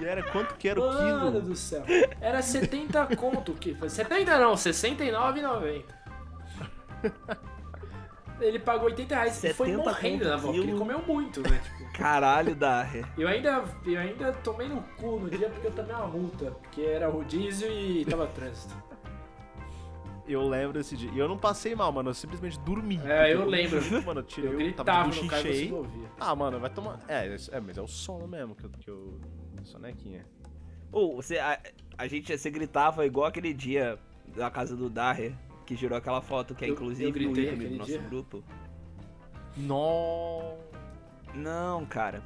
E 0.00 0.04
era 0.04 0.22
quanto 0.22 0.54
que 0.54 0.68
era 0.68 0.80
o 0.80 0.86
Mano 0.86 1.32
quilo? 1.32 1.42
do 1.42 1.56
céu. 1.56 1.84
Era 2.20 2.40
70 2.42 3.16
conto. 3.16 3.52
Que, 3.54 3.76
70 3.88 4.38
não, 4.38 4.54
69,90. 4.54 5.84
Ele 8.40 8.58
pagou 8.58 8.86
80 8.86 9.14
reais 9.14 9.44
e 9.44 9.52
foi 9.52 9.66
70 9.68 9.84
morrendo 9.84 10.28
na 10.28 10.38
boca. 10.38 10.56
Ele 10.56 10.66
quilo. 10.66 10.78
comeu 10.78 11.02
muito, 11.06 11.42
né? 11.42 11.60
Tipo, 11.62 11.77
Caralho, 11.98 12.54
Darre. 12.54 13.04
eu 13.18 13.26
ainda, 13.26 13.64
eu 13.84 13.98
ainda 13.98 14.32
tomei 14.34 14.68
no 14.68 14.80
cu 14.98 15.18
no 15.18 15.28
dia 15.28 15.50
porque 15.50 15.66
eu 15.66 15.72
tomei 15.72 15.94
uma 15.94 16.06
multa. 16.06 16.52
Porque 16.52 16.82
era 16.82 17.08
rodízio 17.08 17.68
e 17.70 18.04
tava 18.04 18.26
trânsito. 18.28 18.74
Eu 20.28 20.46
lembro 20.46 20.74
desse 20.78 20.96
dia. 20.96 21.10
E 21.10 21.18
eu 21.18 21.26
não 21.26 21.36
passei 21.38 21.74
mal, 21.74 21.90
mano. 21.90 22.10
Eu 22.10 22.14
simplesmente 22.14 22.58
dormi. 22.60 23.00
É, 23.04 23.32
eu 23.32 23.44
lembro. 23.46 23.80
Mano, 24.04 24.20
eu 24.20 24.24
tirei 24.24 24.50
Eu 24.50 24.54
o 24.54 24.58
gritava 24.58 24.84
tava 24.84 25.08
no 25.08 25.26
carro 25.28 25.48
e 25.48 25.68
não 25.68 25.78
ouvia. 25.78 26.08
Ah, 26.20 26.36
mano, 26.36 26.60
vai 26.60 26.70
tomar. 26.70 27.00
É, 27.08 27.34
é, 27.50 27.60
mas 27.60 27.76
é 27.78 27.82
o 27.82 27.88
sono 27.88 28.28
mesmo 28.28 28.54
que 28.54 28.64
eu. 28.64 28.70
Que 28.78 28.90
eu... 28.90 29.18
Sonequinha. 29.64 30.24
Ô, 30.92 31.16
você, 31.16 31.38
a, 31.38 31.58
a 31.96 32.06
gente, 32.06 32.36
você 32.36 32.48
gritava 32.50 33.04
igual 33.04 33.26
aquele 33.26 33.52
dia 33.52 33.98
da 34.36 34.50
casa 34.50 34.76
do 34.76 34.88
Darre, 34.88 35.34
que 35.66 35.74
gerou 35.74 35.98
aquela 35.98 36.20
foto 36.20 36.54
que 36.54 36.64
é 36.64 36.68
Eu- 36.68 36.74
inclusive 36.74 37.24
eu 37.24 37.30
no 37.32 37.40
ícone 37.40 37.66
do 37.66 37.76
nosso 37.76 37.90
dia? 37.90 37.98
grupo. 37.98 38.44
Não. 39.56 40.56
Não, 41.34 41.84
cara. 41.86 42.22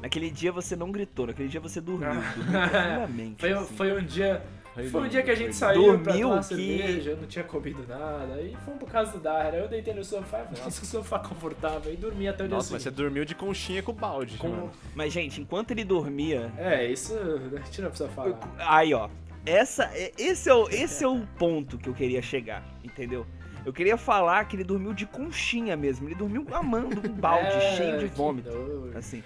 Naquele 0.00 0.30
dia 0.30 0.50
você 0.50 0.74
não 0.74 0.90
gritou, 0.90 1.26
naquele 1.28 1.48
dia 1.48 1.60
você 1.60 1.80
dormiu. 1.80 2.08
dormiu 2.10 2.22
profundamente. 2.70 3.40
Foi, 3.40 3.52
assim. 3.52 3.76
foi 3.76 3.92
um 4.00 4.04
dia. 4.04 4.42
Foi 4.74 4.88
Foi 4.88 5.02
um 5.02 5.08
dia 5.08 5.22
que 5.22 5.30
a 5.30 5.36
foi 5.36 5.44
gente 5.44 5.54
saiu 5.54 5.98
pra 5.98 6.12
Dormiu 6.12 6.28
tomar 6.30 6.40
que- 6.40 6.44
cerveja, 6.46 7.10
eu 7.10 7.16
não 7.18 7.26
tinha 7.26 7.44
comido 7.44 7.84
nada. 7.86 8.34
Aí 8.34 8.56
fomos 8.64 8.80
por 8.80 8.88
causa 8.90 9.12
do 9.12 9.20
Dara. 9.20 9.54
Eu 9.58 9.68
deitei 9.68 9.92
no 9.92 10.02
sofá 10.02 10.40
e 10.40 10.44
falei, 10.46 10.64
nossa, 10.64 10.80
que 10.80 10.86
sofá 10.86 11.18
confortável. 11.18 11.92
E 11.92 11.96
dormi 11.96 12.26
até 12.26 12.42
o 12.44 12.48
dia 12.48 12.56
Nossa, 12.56 12.72
mas 12.72 12.82
você 12.82 12.90
dormiu 12.90 13.24
de 13.26 13.34
conchinha 13.34 13.82
com 13.82 13.92
o 13.92 13.94
balde, 13.94 14.38
Com- 14.38 14.48
mano. 14.48 14.70
Mas, 14.94 15.12
gente, 15.12 15.40
enquanto 15.42 15.72
ele 15.72 15.84
dormia. 15.84 16.50
É, 16.56 16.86
isso 16.86 17.14
a 17.14 17.58
gente 17.64 17.82
não 17.82 17.90
precisa 17.90 18.08
falar. 18.08 18.38
Aí, 18.58 18.94
ó. 18.94 19.10
Essa, 19.44 19.84
é- 19.92 20.10
esse, 20.18 20.48
é 20.48 20.54
o, 20.54 20.66
esse 20.70 21.04
é 21.04 21.08
o 21.08 21.20
ponto 21.38 21.76
que 21.76 21.88
eu 21.90 21.94
queria 21.94 22.22
chegar, 22.22 22.64
entendeu? 22.82 23.26
Eu 23.64 23.72
queria 23.72 23.96
falar 23.96 24.44
que 24.46 24.56
ele 24.56 24.64
dormiu 24.64 24.92
de 24.92 25.06
conchinha 25.06 25.76
mesmo. 25.76 26.08
Ele 26.08 26.14
dormiu 26.14 26.46
amando 26.52 27.00
um 27.08 27.12
balde 27.12 27.46
É, 27.56 27.76
cheio 27.76 27.98
de 27.98 28.06
vômito. 28.06 28.50
assim. 28.96 29.22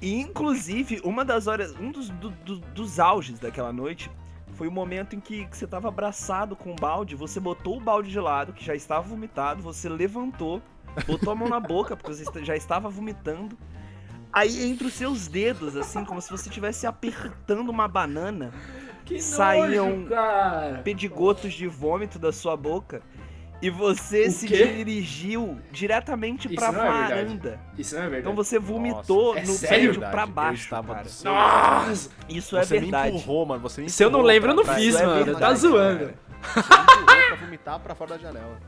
E 0.00 0.14
inclusive, 0.20 1.00
uma 1.02 1.24
das 1.24 1.46
horas, 1.48 1.74
um 1.80 1.90
dos, 1.90 2.08
do- 2.10 2.30
do- 2.30 2.58
dos 2.60 3.00
auges 3.00 3.38
daquela 3.40 3.72
noite 3.72 4.10
foi 4.54 4.68
o 4.68 4.72
momento 4.72 5.14
em 5.16 5.20
que, 5.20 5.44
que 5.46 5.56
você 5.56 5.66
tava 5.66 5.88
abraçado 5.88 6.54
com 6.56 6.70
o 6.72 6.74
balde, 6.74 7.14
você 7.16 7.38
botou 7.40 7.76
o 7.76 7.80
balde 7.80 8.10
de 8.10 8.18
lado, 8.20 8.52
que 8.52 8.64
já 8.64 8.74
estava 8.74 9.02
vomitado, 9.02 9.62
você 9.62 9.88
levantou, 9.88 10.60
botou 11.06 11.32
a 11.32 11.36
mão 11.36 11.48
na 11.48 11.58
boca, 11.60 11.96
porque 11.96 12.12
você 12.14 12.44
já 12.44 12.56
estava 12.56 12.88
vomitando. 12.88 13.56
Aí 14.32 14.68
entre 14.70 14.86
os 14.86 14.94
seus 14.94 15.26
dedos, 15.26 15.76
assim, 15.76 16.04
como 16.04 16.20
se 16.20 16.30
você 16.30 16.48
estivesse 16.48 16.86
apertando 16.86 17.68
uma 17.70 17.88
banana, 17.88 18.52
Que 19.04 19.20
saíam 19.20 20.00
nojo, 20.00 20.82
pedigotos 20.84 21.52
de 21.54 21.66
vômito 21.66 22.18
da 22.18 22.32
sua 22.32 22.56
boca. 22.56 23.00
E 23.60 23.70
você 23.70 24.28
O 24.28 24.30
se 24.30 24.46
quê? 24.46 24.66
dirigiu 24.68 25.58
diretamente 25.72 26.46
Isso 26.46 26.54
pra 26.54 26.68
é 26.68 26.72
varanda. 26.72 27.60
Isso 27.76 27.94
não 27.96 28.02
é 28.02 28.08
verdade. 28.08 28.20
Então 28.22 28.34
você 28.36 28.58
vomitou 28.58 29.36
é 29.36 29.40
no 29.40 29.46
sério? 29.48 29.94
prédio 29.94 30.00
pra 30.10 30.26
baixo, 30.26 30.70
cara. 30.70 31.04
seu 31.06 31.32
Nossa! 31.32 32.10
Isso 32.28 32.56
é 32.56 32.62
Você 32.64 32.78
verdade. 32.78 33.12
me 33.12 33.18
empurrou, 33.18 33.46
mano. 33.46 33.60
Você 33.62 33.80
me 33.82 33.90
Se 33.90 34.04
eu 34.04 34.10
não 34.10 34.20
empurrou 34.20 34.28
lembro, 34.28 34.50
eu 34.52 34.54
não 34.54 34.64
fiz, 34.64 34.84
Isso 34.94 34.98
é 34.98 35.06
mano. 35.06 35.24
verdade, 35.24 35.40
tá 35.40 35.54
zoando. 35.54 35.98
cara. 35.98 36.14
Você 36.54 36.60
me 36.68 37.02
empurrou 37.02 37.26
pra 37.26 37.36
vomitar 37.36 37.80
pra 37.80 37.94
fora 37.96 38.10
da 38.10 38.18
janela. 38.18 38.58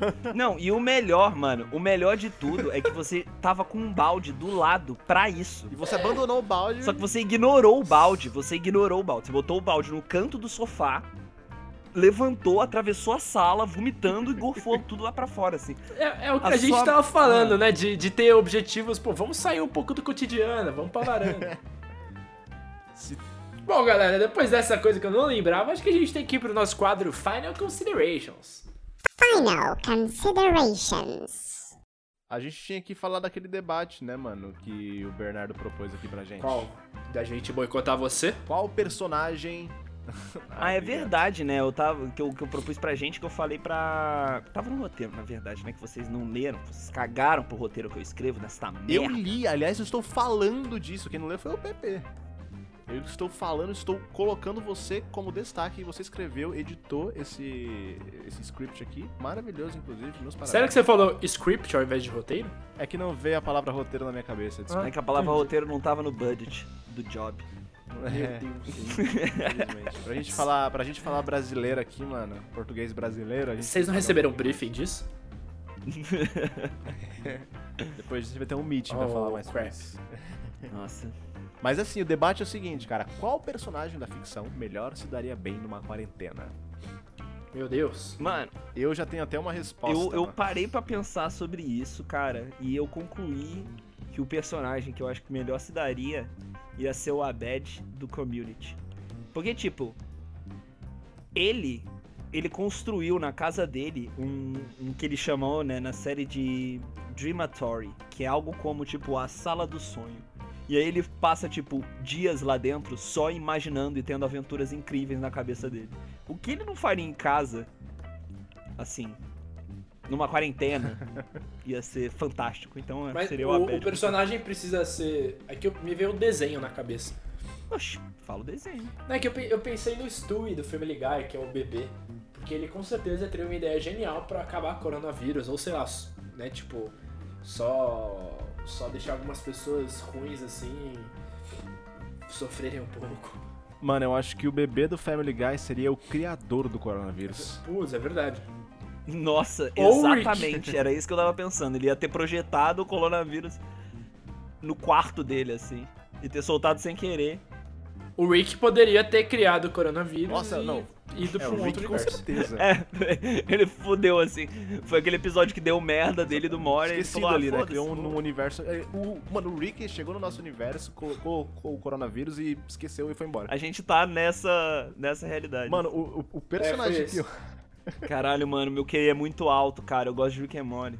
Não, 0.34 0.58
e 0.58 0.72
o 0.72 0.80
melhor, 0.80 1.36
mano, 1.36 1.68
o 1.70 1.78
melhor 1.78 2.16
de 2.16 2.28
tudo 2.28 2.72
é 2.72 2.80
que 2.80 2.90
você 2.90 3.24
tava 3.40 3.64
com 3.64 3.78
um 3.78 3.92
balde 3.92 4.32
do 4.32 4.54
lado 4.54 4.96
pra 5.06 5.28
isso. 5.28 5.68
E 5.70 5.74
você 5.76 5.94
abandonou 5.94 6.38
o 6.38 6.42
balde. 6.42 6.82
Só 6.82 6.92
que 6.92 7.00
você 7.00 7.20
ignorou 7.20 7.80
o 7.80 7.84
balde, 7.84 8.28
você 8.28 8.56
ignorou 8.56 9.00
o 9.00 9.04
balde. 9.04 9.26
Você 9.26 9.32
botou 9.32 9.58
o 9.58 9.60
balde 9.60 9.92
no 9.92 10.02
canto 10.02 10.36
do 10.36 10.48
sofá, 10.48 11.02
levantou, 11.94 12.60
atravessou 12.60 13.14
a 13.14 13.18
sala, 13.18 13.64
vomitando 13.64 14.30
e 14.30 14.34
gorfou 14.34 14.78
tudo 14.78 15.02
lá 15.04 15.12
pra 15.12 15.26
fora, 15.26 15.56
assim. 15.56 15.76
É, 15.96 16.26
é 16.28 16.32
o 16.32 16.40
que 16.40 16.46
A 16.46 16.50
a, 16.50 16.56
gente 16.56 16.74
sua- 16.74 16.84
tava 16.84 17.02
falando, 17.02 17.56
né? 17.56 17.70
De, 17.70 17.96
de 17.96 18.10
ter 18.10 18.32
objetivos, 18.34 18.98
pô, 18.98 19.12
vamos 19.12 19.36
sair 19.36 19.60
um 19.60 19.68
pouco 19.68 19.94
do 19.94 20.02
cotidiano, 20.02 20.72
vamos 20.72 20.90
pra 20.90 21.02
varanda. 21.02 21.58
Se- 22.94 23.16
Bom, 23.64 23.82
galera, 23.84 24.18
depois 24.18 24.50
dessa 24.50 24.76
coisa 24.76 25.00
que 25.00 25.06
eu 25.06 25.10
não 25.10 25.24
lembrava, 25.26 25.72
acho 25.72 25.82
que 25.82 25.88
a 25.88 25.92
gente 25.92 26.12
tem 26.12 26.26
que 26.26 26.36
ir 26.36 26.38
pro 26.38 26.52
nosso 26.52 26.76
quadro 26.76 27.10
Final 27.12 27.54
Considerations. 27.58 28.62
Final 29.18 29.76
considerations. 29.82 31.54
A 32.30 32.40
gente 32.40 32.56
tinha 32.56 32.82
que 32.82 32.94
falar 32.94 33.20
daquele 33.20 33.46
debate, 33.48 34.04
né, 34.04 34.16
mano, 34.16 34.52
que 34.64 35.04
o 35.06 35.12
Bernardo 35.12 35.54
propôs 35.54 35.94
aqui 35.94 36.08
pra 36.08 36.24
gente. 36.24 36.40
Qual? 36.40 36.66
Da 37.12 37.22
gente 37.24 37.52
boicotar 37.52 37.96
você? 37.96 38.34
Qual 38.46 38.68
personagem. 38.68 39.70
Ah, 40.56 40.72
é 40.72 40.80
verdade, 40.80 41.42
né? 41.44 41.60
Eu 41.60 41.72
tava. 41.72 42.08
Que 42.10 42.22
eu, 42.22 42.32
que 42.32 42.42
eu 42.42 42.46
propus 42.48 42.78
pra 42.78 42.94
gente, 42.94 43.18
que 43.18 43.26
eu 43.26 43.30
falei 43.30 43.58
pra. 43.58 44.42
Tava 44.52 44.70
no 44.70 44.76
roteiro, 44.80 45.14
na 45.14 45.22
verdade, 45.22 45.64
né? 45.64 45.72
Que 45.72 45.80
vocês 45.80 46.08
não 46.08 46.30
leram, 46.30 46.58
vocês 46.64 46.90
cagaram 46.90 47.42
pro 47.42 47.56
roteiro 47.56 47.90
que 47.90 47.96
eu 47.98 48.02
escrevo 48.02 48.40
nessa 48.40 48.72
Eu 48.88 49.02
merda. 49.02 49.18
li, 49.18 49.46
aliás, 49.46 49.78
eu 49.78 49.82
estou 49.84 50.02
falando 50.02 50.78
disso. 50.78 51.10
Quem 51.10 51.18
não 51.18 51.26
leu 51.26 51.38
foi 51.38 51.54
o 51.54 51.58
PP. 51.58 52.00
Eu 52.86 53.00
estou 53.00 53.30
falando, 53.30 53.72
estou 53.72 53.98
colocando 54.12 54.60
você 54.60 55.02
como 55.10 55.32
destaque. 55.32 55.82
Você 55.82 56.02
escreveu, 56.02 56.54
editou 56.54 57.10
esse, 57.16 57.98
esse 58.26 58.42
script 58.42 58.82
aqui. 58.82 59.08
Maravilhoso, 59.18 59.78
inclusive. 59.78 60.12
Meus 60.20 60.34
parabéns. 60.34 60.50
Sério 60.50 60.68
que 60.68 60.74
você 60.74 60.84
falou 60.84 61.18
script 61.22 61.74
ao 61.74 61.82
invés 61.82 62.02
de 62.04 62.10
roteiro? 62.10 62.48
É 62.78 62.86
que 62.86 62.98
não 62.98 63.14
veio 63.14 63.38
a 63.38 63.42
palavra 63.42 63.72
roteiro 63.72 64.04
na 64.04 64.12
minha 64.12 64.22
cabeça. 64.22 64.62
desculpa. 64.62 64.86
É 64.86 64.90
que 64.90 64.98
a 64.98 65.02
palavra 65.02 65.32
roteiro 65.32 65.66
não 65.66 65.80
tava 65.80 66.02
no 66.02 66.12
budget 66.12 66.66
do 66.88 67.02
job. 67.04 67.42
É, 68.06 68.40
infelizmente. 68.68 69.98
Pra 70.04 70.14
gente 70.14 70.32
falar, 70.32 70.70
pra 70.70 70.84
gente 70.84 71.00
falar 71.00 71.22
brasileiro 71.22 71.80
aqui, 71.80 72.02
mano, 72.04 72.36
português 72.54 72.92
brasileiro, 72.92 73.50
a 73.50 73.54
gente 73.54 73.64
Vocês 73.66 73.86
não 73.86 73.94
receberam 73.94 74.30
um 74.30 74.32
briefing 74.32 74.70
disso? 74.70 75.08
Depois 77.96 78.24
a 78.24 78.28
gente 78.28 78.38
vai 78.38 78.46
ter 78.46 78.54
um 78.54 78.62
meeting 78.62 78.94
pra 78.96 79.06
Oh, 79.06 79.10
falar 79.10 79.30
mais 79.30 79.48
crap. 79.48 79.68
isso. 79.70 79.98
Nossa. 80.72 81.10
Mas 81.62 81.78
assim, 81.78 82.00
o 82.02 82.04
debate 82.04 82.42
é 82.42 82.44
o 82.44 82.46
seguinte, 82.46 82.86
cara. 82.86 83.06
Qual 83.20 83.40
personagem 83.40 83.98
da 83.98 84.06
ficção 84.06 84.46
melhor 84.56 84.96
se 84.96 85.06
daria 85.06 85.34
bem 85.36 85.54
numa 85.54 85.80
quarentena? 85.80 86.46
Meu 87.54 87.68
Deus. 87.68 88.16
Mano, 88.18 88.50
Eu 88.74 88.94
já 88.94 89.06
tenho 89.06 89.22
até 89.22 89.38
uma 89.38 89.52
resposta. 89.52 89.96
eu, 89.96 90.12
eu 90.12 90.26
parei 90.26 90.66
pra 90.66 90.82
pensar 90.82 91.30
sobre 91.30 91.62
isso, 91.62 92.02
cara, 92.04 92.48
e 92.60 92.74
eu 92.74 92.86
concluí 92.86 93.64
que 94.14 94.20
o 94.20 94.26
personagem 94.26 94.94
que 94.94 95.02
eu 95.02 95.08
acho 95.08 95.20
que 95.22 95.32
melhor 95.32 95.58
se 95.58 95.72
daria 95.72 96.30
ia 96.78 96.94
ser 96.94 97.10
o 97.10 97.20
Abed 97.20 97.82
do 97.98 98.06
Community. 98.06 98.76
Porque, 99.32 99.52
tipo, 99.52 99.92
ele 101.34 101.82
ele 102.32 102.48
construiu 102.48 103.18
na 103.18 103.32
casa 103.32 103.64
dele 103.64 104.10
um, 104.18 104.54
um 104.80 104.92
que 104.92 105.06
ele 105.06 105.16
chamou, 105.16 105.62
né, 105.62 105.78
na 105.78 105.92
série 105.92 106.24
de 106.24 106.80
Dreamatory, 107.16 107.90
que 108.10 108.24
é 108.24 108.26
algo 108.26 108.52
como, 108.56 108.84
tipo, 108.84 109.16
a 109.16 109.28
sala 109.28 109.68
do 109.68 109.78
sonho. 109.78 110.16
E 110.68 110.76
aí 110.76 110.84
ele 110.84 111.04
passa, 111.20 111.48
tipo, 111.48 111.84
dias 112.02 112.40
lá 112.42 112.56
dentro 112.56 112.96
só 112.96 113.30
imaginando 113.30 114.00
e 114.00 114.02
tendo 114.02 114.24
aventuras 114.24 114.72
incríveis 114.72 115.20
na 115.20 115.30
cabeça 115.30 115.70
dele. 115.70 115.90
O 116.26 116.36
que 116.36 116.52
ele 116.52 116.64
não 116.64 116.74
faria 116.74 117.04
em 117.04 117.12
casa, 117.12 117.68
assim, 118.76 119.14
numa 120.08 120.28
quarentena, 120.28 120.98
ia 121.64 121.80
ser 121.82 122.10
fantástico. 122.10 122.78
Então 122.78 123.10
Mas 123.12 123.28
seria 123.28 123.48
o, 123.48 123.52
o 123.52 123.76
o 123.76 123.80
personagem 123.80 124.38
precisa 124.38 124.84
ser. 124.84 125.38
Aqui 125.48 125.66
eu- 125.68 125.74
me 125.82 125.94
veio 125.94 126.10
o 126.10 126.12
desenho 126.14 126.60
na 126.60 126.68
cabeça. 126.68 127.14
Oxi, 127.70 127.98
fala 128.24 128.40
o 128.40 128.44
desenho. 128.44 128.86
Não, 129.08 129.14
é 129.14 129.18
que 129.18 129.26
eu, 129.28 129.32
eu 129.32 129.58
pensei 129.58 129.96
no 129.96 130.08
Stewie 130.08 130.54
do 130.54 130.62
Family 130.62 130.94
Guy, 130.94 131.24
que 131.28 131.36
é 131.36 131.40
o 131.40 131.46
bebê. 131.50 131.86
Porque 132.32 132.52
ele 132.54 132.68
com 132.68 132.82
certeza 132.82 133.26
teria 133.26 133.46
uma 133.46 133.54
ideia 133.54 133.80
genial 133.80 134.24
pra 134.26 134.42
acabar 134.42 134.74
com 134.74 134.80
o 134.80 134.82
coronavírus. 134.82 135.48
Ou 135.48 135.56
sei 135.56 135.72
lá, 135.72 135.84
né? 136.36 136.50
Tipo, 136.50 136.90
só. 137.42 138.38
Só 138.66 138.88
deixar 138.88 139.12
algumas 139.12 139.40
pessoas 139.40 140.00
ruins 140.00 140.42
assim. 140.42 140.92
sofrerem 142.28 142.80
um 142.80 142.86
pouco. 142.86 143.38
Mano, 143.80 144.06
eu 144.06 144.14
acho 144.14 144.36
que 144.36 144.48
o 144.48 144.52
bebê 144.52 144.88
do 144.88 144.96
Family 144.96 145.32
Guy 145.32 145.58
seria 145.58 145.92
o 145.92 145.96
criador 145.96 146.68
do 146.68 146.78
coronavírus. 146.78 147.60
Putz, 147.66 147.92
é 147.92 147.98
verdade. 147.98 148.40
Nossa, 149.06 149.70
Ou 149.76 150.02
o 150.04 150.14
Rick. 150.14 150.20
exatamente. 150.28 150.76
Era 150.76 150.92
isso 150.92 151.06
que 151.06 151.12
eu 151.12 151.18
tava 151.18 151.32
pensando. 151.34 151.76
Ele 151.76 151.86
ia 151.86 151.96
ter 151.96 152.08
projetado 152.08 152.82
o 152.82 152.86
coronavírus 152.86 153.58
no 154.62 154.74
quarto 154.74 155.22
dele, 155.22 155.52
assim. 155.52 155.86
E 156.22 156.28
ter 156.28 156.42
soltado 156.42 156.80
sem 156.80 156.96
querer. 156.96 157.38
O 158.16 158.26
Rick 158.30 158.56
poderia 158.56 159.02
ter 159.04 159.24
criado 159.24 159.66
o 159.66 159.70
coronavírus 159.70 160.28
Nossa, 160.30 160.58
e 160.60 160.64
não. 160.64 160.86
ido 161.16 161.36
É, 161.36 161.40
pra 161.40 161.50
o 161.50 161.60
um 161.60 161.64
Rick 161.64 161.78
outro 161.84 161.88
com 161.88 161.98
certeza. 161.98 162.56
É, 162.62 162.84
ele 163.52 163.66
fudeu, 163.66 164.20
assim. 164.20 164.46
Foi 164.84 165.00
aquele 165.00 165.16
episódio 165.16 165.52
que 165.52 165.60
deu 165.60 165.78
merda 165.80 166.24
dele 166.24 166.48
do 166.48 166.58
Mora. 166.58 166.94
e 166.94 167.02
falou, 167.04 167.28
ah, 167.28 167.34
ali, 167.34 167.50
né? 167.50 167.62
Criou 167.66 167.90
um, 167.90 167.94
num 167.96 168.16
universo. 168.16 168.62
é, 168.62 168.84
O, 168.94 169.20
mano, 169.32 169.50
o 169.50 169.58
Rick 169.58 169.86
chegou 169.88 170.14
no 170.14 170.20
nosso 170.20 170.40
universo, 170.40 170.92
colocou, 170.92 171.46
colocou 171.56 171.74
o 171.74 171.78
coronavírus 171.78 172.38
e 172.38 172.56
esqueceu 172.68 173.10
e 173.10 173.14
foi 173.14 173.26
embora. 173.26 173.48
A 173.50 173.56
gente 173.56 173.82
tá 173.82 174.06
nessa, 174.06 174.92
nessa 174.96 175.26
realidade. 175.26 175.68
Mano, 175.68 175.88
o, 175.90 176.24
o- 176.32 176.40
personagem 176.40 177.06
foi 177.08 177.22
que 177.22 177.28
Caralho, 178.08 178.46
mano, 178.48 178.70
meu 178.70 178.84
QI 178.84 179.08
é 179.10 179.14
muito 179.14 179.48
alto, 179.48 179.82
cara. 179.82 180.08
Eu 180.08 180.14
gosto 180.14 180.34
de 180.36 180.42
Rick 180.42 180.56
and 180.58 180.64
Morty. 180.64 180.98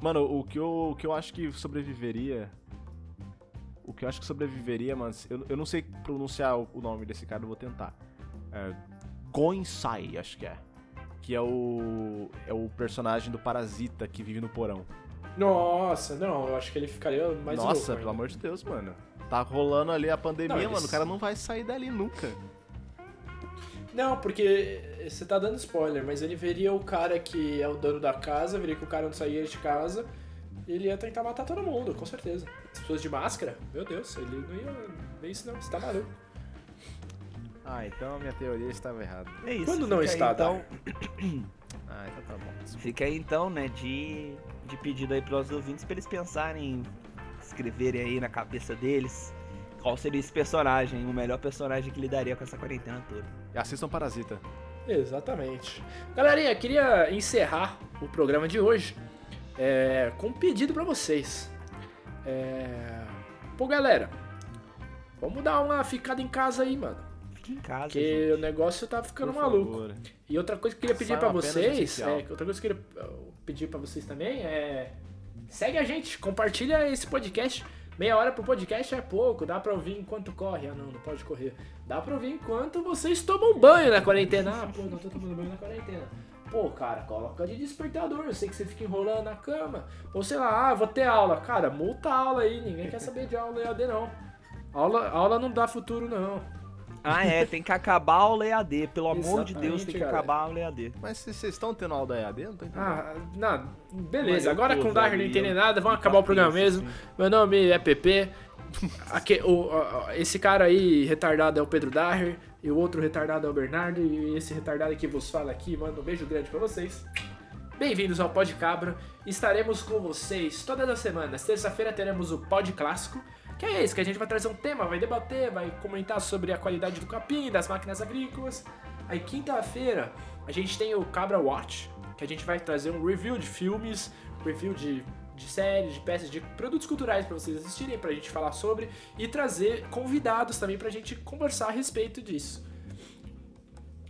Mano, 0.00 0.22
o 0.24 0.44
que 0.44 0.58
eu, 0.58 0.90
o 0.92 0.96
que 0.96 1.06
eu 1.06 1.12
acho 1.12 1.32
que 1.32 1.50
sobreviveria. 1.52 2.50
O 3.84 3.92
que 3.92 4.04
eu 4.04 4.08
acho 4.08 4.20
que 4.20 4.26
sobreviveria, 4.26 4.94
mano. 4.96 5.14
Eu, 5.30 5.46
eu 5.48 5.56
não 5.56 5.64
sei 5.66 5.82
pronunciar 6.02 6.58
o, 6.58 6.68
o 6.74 6.80
nome 6.80 7.04
desse 7.06 7.24
cara, 7.26 7.42
eu 7.42 7.46
vou 7.46 7.56
tentar. 7.56 7.94
É, 8.52 8.74
Goinsai, 9.30 10.16
acho 10.18 10.36
que 10.38 10.46
é. 10.46 10.56
Que 11.22 11.34
é 11.34 11.40
o. 11.40 12.30
É 12.46 12.52
o 12.52 12.68
personagem 12.76 13.30
do 13.30 13.38
Parasita 13.38 14.06
que 14.08 14.22
vive 14.22 14.40
no 14.40 14.48
porão. 14.48 14.84
Nossa, 15.36 16.14
não, 16.16 16.48
eu 16.48 16.56
acho 16.56 16.72
que 16.72 16.78
ele 16.78 16.88
ficaria 16.88 17.28
mais 17.44 17.58
Nossa, 17.58 17.72
louco 17.72 17.86
pelo 17.86 17.98
ainda. 17.98 18.10
amor 18.10 18.28
de 18.28 18.38
Deus, 18.38 18.64
mano. 18.64 18.94
Tá 19.28 19.42
rolando 19.42 19.92
ali 19.92 20.08
a 20.08 20.16
pandemia, 20.16 20.54
Não, 20.54 20.62
eles- 20.62 20.72
mano. 20.72 20.86
O 20.86 20.90
cara 20.90 21.04
não 21.04 21.18
vai 21.18 21.36
sair 21.36 21.64
dali 21.64 21.90
nunca. 21.90 22.30
Não, 23.96 24.14
porque 24.18 24.78
você 25.08 25.24
tá 25.24 25.38
dando 25.38 25.56
spoiler, 25.56 26.04
mas 26.04 26.20
ele 26.20 26.36
veria 26.36 26.70
o 26.70 26.84
cara 26.84 27.18
que 27.18 27.62
é 27.62 27.66
o 27.66 27.72
dono 27.72 27.98
da 27.98 28.12
casa, 28.12 28.58
veria 28.58 28.76
que 28.76 28.84
o 28.84 28.86
cara 28.86 29.06
não 29.06 29.12
saía 29.14 29.42
de 29.42 29.56
casa, 29.56 30.04
e 30.68 30.72
ele 30.72 30.88
ia 30.88 30.98
tentar 30.98 31.22
matar 31.22 31.46
todo 31.46 31.62
mundo, 31.62 31.94
com 31.94 32.04
certeza. 32.04 32.46
As 32.74 32.80
pessoas 32.80 33.00
de 33.00 33.08
máscara, 33.08 33.56
meu 33.72 33.86
Deus, 33.86 34.14
ele 34.18 34.36
não 34.36 34.54
ia 34.54 34.76
ver 35.18 35.30
isso 35.30 35.50
não, 35.50 35.58
você 35.58 35.70
tá 35.70 35.80
maluco. 35.80 36.10
Ah, 37.64 37.86
então 37.86 38.16
a 38.16 38.18
minha 38.18 38.34
teoria 38.34 38.68
estava 38.68 39.02
errada. 39.02 39.30
É 39.46 39.54
isso. 39.54 39.64
Quando 39.64 39.88
não 39.88 40.02
está, 40.02 40.28
aí, 40.28 40.34
então, 40.34 40.62
Ah, 41.88 42.04
então 42.06 42.36
tá 42.36 42.44
bom. 42.44 42.78
Fica 42.78 43.06
aí 43.06 43.16
então, 43.16 43.48
né, 43.48 43.68
de, 43.68 44.36
de 44.66 44.76
pedido 44.76 45.14
aí 45.14 45.22
pros 45.22 45.50
ouvintes 45.50 45.86
pra 45.86 45.94
eles 45.94 46.06
pensarem, 46.06 46.82
escreverem 47.40 48.02
aí 48.02 48.20
na 48.20 48.28
cabeça 48.28 48.74
deles 48.74 49.32
qual 49.86 49.96
seria 49.96 50.18
esse 50.18 50.32
personagem, 50.32 51.06
o 51.06 51.12
melhor 51.12 51.38
personagem 51.38 51.92
que 51.92 52.00
lidaria 52.00 52.34
com 52.34 52.42
essa 52.42 52.58
quarentena 52.58 53.00
toda. 53.08 53.24
E 53.54 53.56
assistam 53.56 53.88
Parasita. 53.88 54.36
Exatamente. 54.88 55.80
Galerinha, 56.12 56.52
queria 56.56 57.08
encerrar 57.14 57.78
o 58.02 58.08
programa 58.08 58.48
de 58.48 58.58
hoje 58.58 58.96
é, 59.56 60.10
com 60.18 60.26
um 60.26 60.32
pedido 60.32 60.74
pra 60.74 60.82
vocês. 60.82 61.48
É... 62.26 63.04
Pô, 63.56 63.68
galera, 63.68 64.10
vamos 65.20 65.44
dar 65.44 65.60
uma 65.60 65.84
ficada 65.84 66.20
em 66.20 66.26
casa 66.26 66.64
aí, 66.64 66.76
mano. 66.76 66.98
Fica 67.34 67.52
em 67.52 67.56
casa, 67.60 67.82
Porque 67.84 68.32
o 68.32 68.38
negócio 68.38 68.88
tá 68.88 69.04
ficando 69.04 69.32
Por 69.32 69.40
maluco. 69.40 69.72
favor. 69.72 69.94
E 70.28 70.36
outra 70.36 70.56
coisa 70.56 70.74
que 70.74 70.84
eu 70.84 70.88
queria 70.88 70.96
pedir 70.96 71.12
apenas 71.12 71.32
vocês, 71.32 72.00
é, 72.00 72.26
outra 72.28 72.44
coisa 72.44 72.60
que 72.60 72.66
eu 72.66 72.74
queria 72.74 73.08
pedir 73.46 73.68
pra 73.68 73.78
vocês 73.78 74.04
também 74.04 74.42
é 74.42 74.94
segue 75.48 75.78
a 75.78 75.84
gente, 75.84 76.18
compartilha 76.18 76.88
esse 76.88 77.06
podcast. 77.06 77.64
Meia 77.98 78.16
hora 78.16 78.30
pro 78.30 78.44
podcast 78.44 78.94
é 78.94 79.00
pouco, 79.00 79.46
dá 79.46 79.58
pra 79.58 79.72
ouvir 79.72 79.98
enquanto 79.98 80.30
corre. 80.32 80.68
Ah, 80.68 80.74
não, 80.74 80.86
não 80.86 81.00
pode 81.00 81.24
correr. 81.24 81.54
Dá 81.86 82.00
pra 82.00 82.14
ouvir 82.14 82.32
enquanto 82.32 82.82
vocês 82.82 83.22
tomam 83.22 83.58
banho 83.58 83.90
na 83.90 84.02
quarentena. 84.02 84.50
Ah, 84.50 84.66
pô, 84.66 84.82
não 84.82 84.98
tô 84.98 85.08
tomando 85.08 85.34
banho 85.34 85.48
na 85.48 85.56
quarentena. 85.56 86.06
Pô, 86.50 86.70
cara, 86.70 87.02
coloca 87.02 87.46
de 87.46 87.56
despertador. 87.56 88.24
Eu 88.26 88.34
sei 88.34 88.48
que 88.48 88.54
você 88.54 88.66
fica 88.66 88.84
enrolando 88.84 89.24
na 89.24 89.34
cama. 89.34 89.86
Ou 90.12 90.22
sei 90.22 90.36
lá, 90.36 90.68
ah, 90.68 90.74
vou 90.74 90.86
ter 90.86 91.04
aula. 91.04 91.40
Cara, 91.40 91.70
multa 91.70 92.10
a 92.10 92.18
aula 92.18 92.42
aí. 92.42 92.60
Ninguém 92.60 92.90
quer 92.90 93.00
saber 93.00 93.26
de 93.26 93.36
aula 93.36 93.60
EAD, 93.60 93.86
não. 93.86 94.10
Aula, 94.74 95.08
aula 95.08 95.38
não 95.38 95.50
dá 95.50 95.66
futuro, 95.66 96.06
não. 96.08 96.40
Ah, 97.08 97.24
é, 97.24 97.44
tem 97.46 97.62
que 97.62 97.70
acabar 97.72 98.14
a 98.14 98.16
aula 98.16 98.46
EAD. 98.46 98.90
Pelo 98.92 99.08
amor 99.08 99.44
de 99.44 99.54
Deus, 99.54 99.64
Exatamente, 99.82 99.84
tem 99.86 99.94
que 99.94 99.98
galera. 100.00 100.18
acabar 100.18 100.34
a 100.34 100.40
aula 100.42 100.58
EAD. 100.60 100.92
Mas 101.00 101.18
vocês 101.18 101.44
estão 101.44 101.72
tendo 101.72 101.94
aula 101.94 102.06
da 102.08 102.16
EAD, 102.20 102.44
não 102.44 102.56
tô 102.56 102.64
entendendo. 102.64 102.82
Ah, 102.84 103.14
não, 103.36 103.68
beleza. 104.10 104.50
Agora 104.50 104.76
com 104.76 104.88
o 104.88 104.92
Dark 104.92 105.12
não 105.12 105.18
velho, 105.18 105.30
entende 105.30 105.48
eu- 105.48 105.54
nada, 105.54 105.80
vamos 105.80 105.98
acabar 105.98 106.18
o 106.18 106.22
programa 106.22 106.52
mesmo. 106.52 106.86
Meu 107.16 107.30
nome 107.30 107.68
é 107.70 107.78
PP. 107.78 108.28
Aque- 109.10 109.40
o- 109.44 109.66
o- 109.72 110.10
esse 110.16 110.38
cara 110.38 110.64
aí 110.64 111.04
retardado 111.04 111.58
é 111.60 111.62
o 111.62 111.66
Pedro 111.66 111.90
Daher. 111.90 112.36
E 112.62 112.70
o 112.70 112.76
outro 112.76 113.00
retardado 113.00 113.46
é 113.46 113.50
o 113.50 113.52
Bernardo. 113.52 114.00
E 114.00 114.36
esse 114.36 114.52
retardado 114.52 114.96
que 114.96 115.06
vos 115.06 115.30
fala 115.30 115.52
aqui, 115.52 115.76
manda 115.76 116.00
um 116.00 116.04
beijo 116.04 116.26
grande 116.26 116.50
pra 116.50 116.58
vocês. 116.58 117.04
Bem-vindos 117.78 118.18
ao 118.18 118.30
Pod 118.30 118.52
Cabra. 118.54 118.96
Estaremos 119.24 119.82
com 119.82 120.00
vocês 120.00 120.64
todas 120.64 120.88
as 120.88 120.98
semanas. 120.98 121.44
Terça-feira 121.44 121.92
teremos 121.92 122.32
o 122.32 122.38
Pod 122.38 122.72
Clássico. 122.72 123.22
Que 123.58 123.64
é 123.64 123.82
esse, 123.82 123.94
que 123.94 124.00
a 124.00 124.04
gente 124.04 124.18
vai 124.18 124.26
trazer 124.26 124.48
um 124.48 124.54
tema, 124.54 124.84
vai 124.84 124.98
debater, 124.98 125.50
vai 125.50 125.70
comentar 125.80 126.20
sobre 126.20 126.52
a 126.52 126.58
qualidade 126.58 127.00
do 127.00 127.06
capim, 127.06 127.50
das 127.50 127.68
máquinas 127.68 128.02
agrícolas. 128.02 128.64
Aí 129.08 129.20
quinta-feira 129.20 130.12
a 130.46 130.52
gente 130.52 130.76
tem 130.76 130.94
o 130.94 131.04
Cabra 131.04 131.38
Watch, 131.38 131.90
que 132.16 132.24
a 132.24 132.28
gente 132.28 132.44
vai 132.44 132.60
trazer 132.60 132.90
um 132.90 133.04
review 133.04 133.38
de 133.38 133.46
filmes, 133.46 134.12
review 134.44 134.74
de, 134.74 135.02
de 135.34 135.44
séries, 135.48 135.94
de 135.94 136.00
peças, 136.00 136.30
de 136.30 136.40
produtos 136.40 136.86
culturais 136.86 137.26
pra 137.26 137.34
vocês 137.34 137.56
assistirem, 137.56 137.98
pra 137.98 138.12
gente 138.12 138.30
falar 138.30 138.52
sobre 138.52 138.90
e 139.18 139.26
trazer 139.26 139.88
convidados 139.88 140.58
também 140.58 140.76
pra 140.76 140.90
gente 140.90 141.16
conversar 141.16 141.68
a 141.68 141.72
respeito 141.72 142.20
disso. 142.22 142.64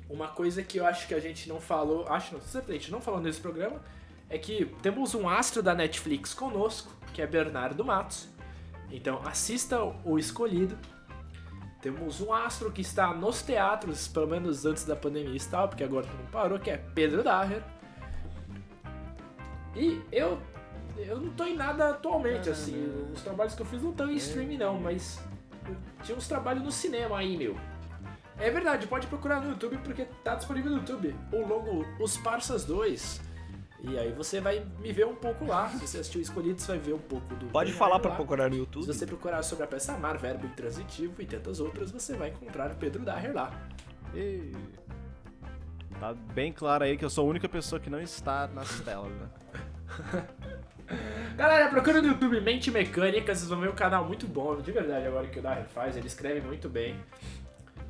Uma 0.08 0.28
coisa 0.28 0.62
que 0.62 0.78
eu 0.78 0.86
acho 0.86 1.06
que 1.08 1.14
a 1.14 1.20
gente 1.20 1.48
não 1.48 1.60
falou, 1.60 2.06
acho 2.08 2.34
não, 2.34 2.40
certamente 2.40 2.78
a 2.78 2.82
gente 2.82 2.92
não 2.92 3.00
falou 3.00 3.20
nesse 3.20 3.40
programa, 3.40 3.80
é 4.28 4.38
que 4.38 4.66
temos 4.82 5.14
um 5.14 5.28
astro 5.28 5.62
da 5.62 5.74
Netflix 5.74 6.34
conosco, 6.34 6.92
que 7.12 7.22
é 7.22 7.26
Bernardo 7.26 7.84
Matos. 7.84 8.28
Então 8.90 9.20
assista 9.24 9.82
o 10.04 10.18
Escolhido. 10.18 10.76
Temos 11.80 12.20
um 12.20 12.32
astro 12.32 12.72
que 12.72 12.80
está 12.80 13.14
nos 13.14 13.42
teatros, 13.42 14.08
pelo 14.08 14.26
menos 14.26 14.64
antes 14.64 14.84
da 14.84 14.96
pandemia 14.96 15.36
estava, 15.36 15.68
porque 15.68 15.84
agora 15.84 16.06
não 16.06 16.26
parou, 16.26 16.58
que 16.58 16.70
é 16.70 16.76
Pedro 16.76 17.22
Daher. 17.22 17.62
E 19.74 20.02
eu 20.10 20.40
eu 20.96 21.20
não 21.20 21.30
tô 21.30 21.44
em 21.44 21.54
nada 21.54 21.90
atualmente, 21.90 22.48
assim. 22.48 22.90
Os 23.12 23.22
trabalhos 23.22 23.54
que 23.54 23.62
eu 23.62 23.66
fiz 23.66 23.82
não 23.82 23.90
estão 23.90 24.10
em 24.10 24.16
streaming 24.16 24.56
não, 24.56 24.80
mas 24.80 25.20
tinha 26.02 26.16
uns 26.16 26.26
trabalhos 26.26 26.62
no 26.62 26.72
cinema 26.72 27.18
aí, 27.18 27.36
meu. 27.36 27.56
É 28.38 28.50
verdade, 28.50 28.86
pode 28.86 29.06
procurar 29.06 29.40
no 29.40 29.50
YouTube 29.50 29.78
porque 29.78 30.06
tá 30.24 30.34
disponível 30.34 30.70
no 30.70 30.78
YouTube. 30.78 31.14
O 31.32 31.46
logo 31.46 31.86
Os 32.00 32.16
Parsas 32.16 32.64
2. 32.64 33.20
E 33.80 33.98
aí 33.98 34.12
você 34.12 34.40
vai 34.40 34.64
me 34.80 34.92
ver 34.92 35.06
um 35.06 35.14
pouco 35.14 35.44
lá. 35.44 35.68
Se 35.68 35.78
você 35.78 35.98
assistiu 35.98 36.20
Escolhido, 36.20 36.60
você 36.60 36.68
vai 36.68 36.78
ver 36.78 36.94
um 36.94 36.98
pouco 36.98 37.34
do. 37.36 37.46
Pode 37.46 37.72
falar 37.72 37.98
pra 37.98 38.10
lá. 38.10 38.16
procurar 38.16 38.48
no 38.48 38.54
Se 38.54 38.60
YouTube? 38.60 38.86
você 38.86 39.06
procurar 39.06 39.42
sobre 39.42 39.64
a 39.64 39.66
peça 39.66 39.92
Amar, 39.92 40.18
Verbo 40.18 40.46
Intransitivo 40.46 41.20
e 41.20 41.26
tantas 41.26 41.60
outras, 41.60 41.90
você 41.90 42.14
vai 42.14 42.30
encontrar 42.30 42.72
o 42.72 42.76
Pedro 42.76 43.04
Daher 43.04 43.34
lá. 43.34 43.52
E... 44.14 44.52
Tá 46.00 46.12
bem 46.34 46.52
claro 46.52 46.84
aí 46.84 46.96
que 46.96 47.04
eu 47.04 47.10
sou 47.10 47.26
a 47.26 47.30
única 47.30 47.48
pessoa 47.48 47.80
que 47.80 47.88
não 47.88 48.00
está 48.00 48.46
nas 48.48 48.80
telas, 48.80 49.12
né? 49.12 50.26
Galera, 51.36 51.68
procura 51.68 52.00
no 52.00 52.08
YouTube 52.08 52.40
Mente 52.40 52.70
Mecânica, 52.70 53.34
vocês 53.34 53.48
vão 53.48 53.60
ver 53.60 53.70
um 53.70 53.74
canal 53.74 54.04
muito 54.04 54.26
bom, 54.26 54.60
de 54.60 54.72
verdade, 54.72 55.06
agora 55.06 55.26
que 55.26 55.38
o 55.38 55.42
Daher 55.42 55.66
faz, 55.66 55.96
ele 55.96 56.06
escreve 56.06 56.40
muito 56.40 56.68
bem. 56.68 56.96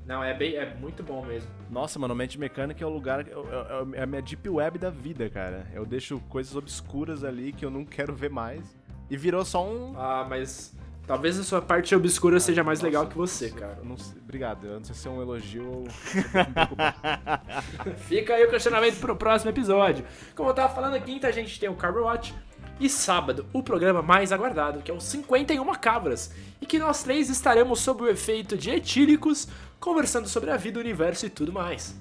Não, 0.07 0.23
é 0.23 0.33
bem, 0.33 0.55
é 0.55 0.75
muito 0.77 1.03
bom 1.03 1.25
mesmo. 1.25 1.51
Nossa, 1.71 1.99
mano, 1.99 2.15
mente 2.15 2.39
mecânica 2.39 2.83
é 2.83 2.87
o 2.87 2.91
lugar. 2.91 3.21
É, 3.21 3.25
é- 3.31 3.99
é 3.99 4.03
a 4.03 4.07
minha 4.07 4.23
deep 4.23 4.49
web 4.49 4.79
da 4.79 4.91
vida, 4.91 5.29
cara. 5.29 5.67
Eu 5.75 5.85
deixo 5.85 6.21
coisas 6.29 6.55
obscuras 6.55 7.25
ali 7.25 7.53
que 7.53 7.65
eu 7.65 7.71
não 7.71 7.85
quero 7.85 8.15
ver 8.15 8.31
mais. 8.31 8.77
E 9.11 9.17
virou 9.17 9.45
só 9.45 9.65
um. 9.67 9.95
Ah, 9.99 10.25
mas 10.29 10.75
talvez 11.07 11.39
a 11.39 11.45
sua 11.45 11.61
parte 11.63 11.95
obscura 11.95 12.39
seja 12.41 12.63
mais 12.65 12.79
Nossa, 12.81 12.87
legal 12.87 13.07
que 13.07 13.17
você, 13.17 13.49
nossa, 13.51 13.61
cara. 13.61 13.79
não 13.83 13.97
obrigado. 14.23 14.67
Eu 14.67 14.75
não 14.79 14.85
sei 14.85 14.95
se 14.95 15.09
é 15.09 15.11
um 15.11 15.21
elogio 15.21 15.67
ou. 15.69 15.85
Fica 18.07 18.35
aí 18.35 18.45
o 18.45 18.51
questionamento 18.51 18.99
pro 19.01 19.17
próximo 19.17 19.51
episódio. 19.51 20.05
Como 20.35 20.51
eu 20.51 20.55
tava 20.55 20.75
falando, 20.75 21.01
quinta 21.03 21.29
a 21.29 21.33
gente 21.33 21.59
tem 21.59 21.69
o 21.69 21.75
Carver 21.75 22.03
Watch. 22.03 22.35
E 22.79 22.91
sábado, 22.91 23.47
o 23.55 23.63
programa 23.63 24.03
mais 24.03 24.33
aguardado, 24.33 24.83
que 24.83 24.91
é 24.91 24.95
o 24.95 25.01
51 25.01 25.65
Cabras. 25.77 26.31
E 26.61 26.67
que 26.67 26.79
nós 26.79 27.03
três 27.03 27.31
estaremos 27.31 27.81
sob 27.81 28.03
o 28.03 28.09
efeito 28.09 28.55
de 28.57 28.71
etílicos, 28.71 29.49
conversando 29.87 30.27
sobre 30.29 30.51
a 30.51 30.57
vida, 30.57 30.79
o 30.81 30.83
universo 30.83 31.27
e 31.27 31.31
tudo 31.31 31.53
mais. 31.53 31.97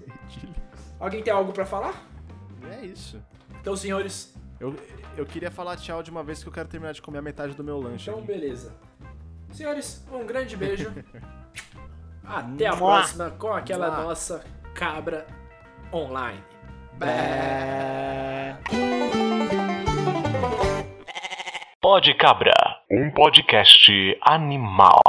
Alguém 1.00 1.22
tem 1.22 1.32
algo 1.32 1.54
pra 1.54 1.66
falar? 1.68 1.94
é 2.82 2.84
isso. 2.84 3.22
Então, 3.62 3.76
senhores, 3.76 4.34
Eu, 4.60 4.76
eu 5.16 5.24
queria 5.26 5.52
falar 5.52 5.76
tchau 5.78 6.02
de 6.02 6.10
uma 6.10 6.24
vez 6.24 6.42
que 6.42 6.50
eu 6.50 6.52
quero 6.54 6.68
terminar 6.68 6.94
de 6.94 7.02
comer 7.02 7.20
a 7.20 7.22
metade 7.22 7.54
do 7.56 7.64
meu 7.64 7.80
lanche. 7.80 8.10
então 8.10 8.18
aqui. 8.24 8.28
beleza. 8.28 8.76
Senhores, 9.52 10.04
um 10.12 10.26
grande 10.26 10.58
beijo. 10.58 10.92
Até 12.26 12.66
a 12.66 12.76
Mua. 12.76 12.96
próxima 12.98 13.30
com 13.32 13.54
aquela 13.54 13.92
Mua. 13.92 14.04
nossa 14.06 14.44
cabra 14.74 15.28
online. 15.94 16.44
Pode 21.82 22.16
Cabra, 22.16 22.52
um 22.90 23.12
podcast 23.12 23.92
animal. 24.24 25.02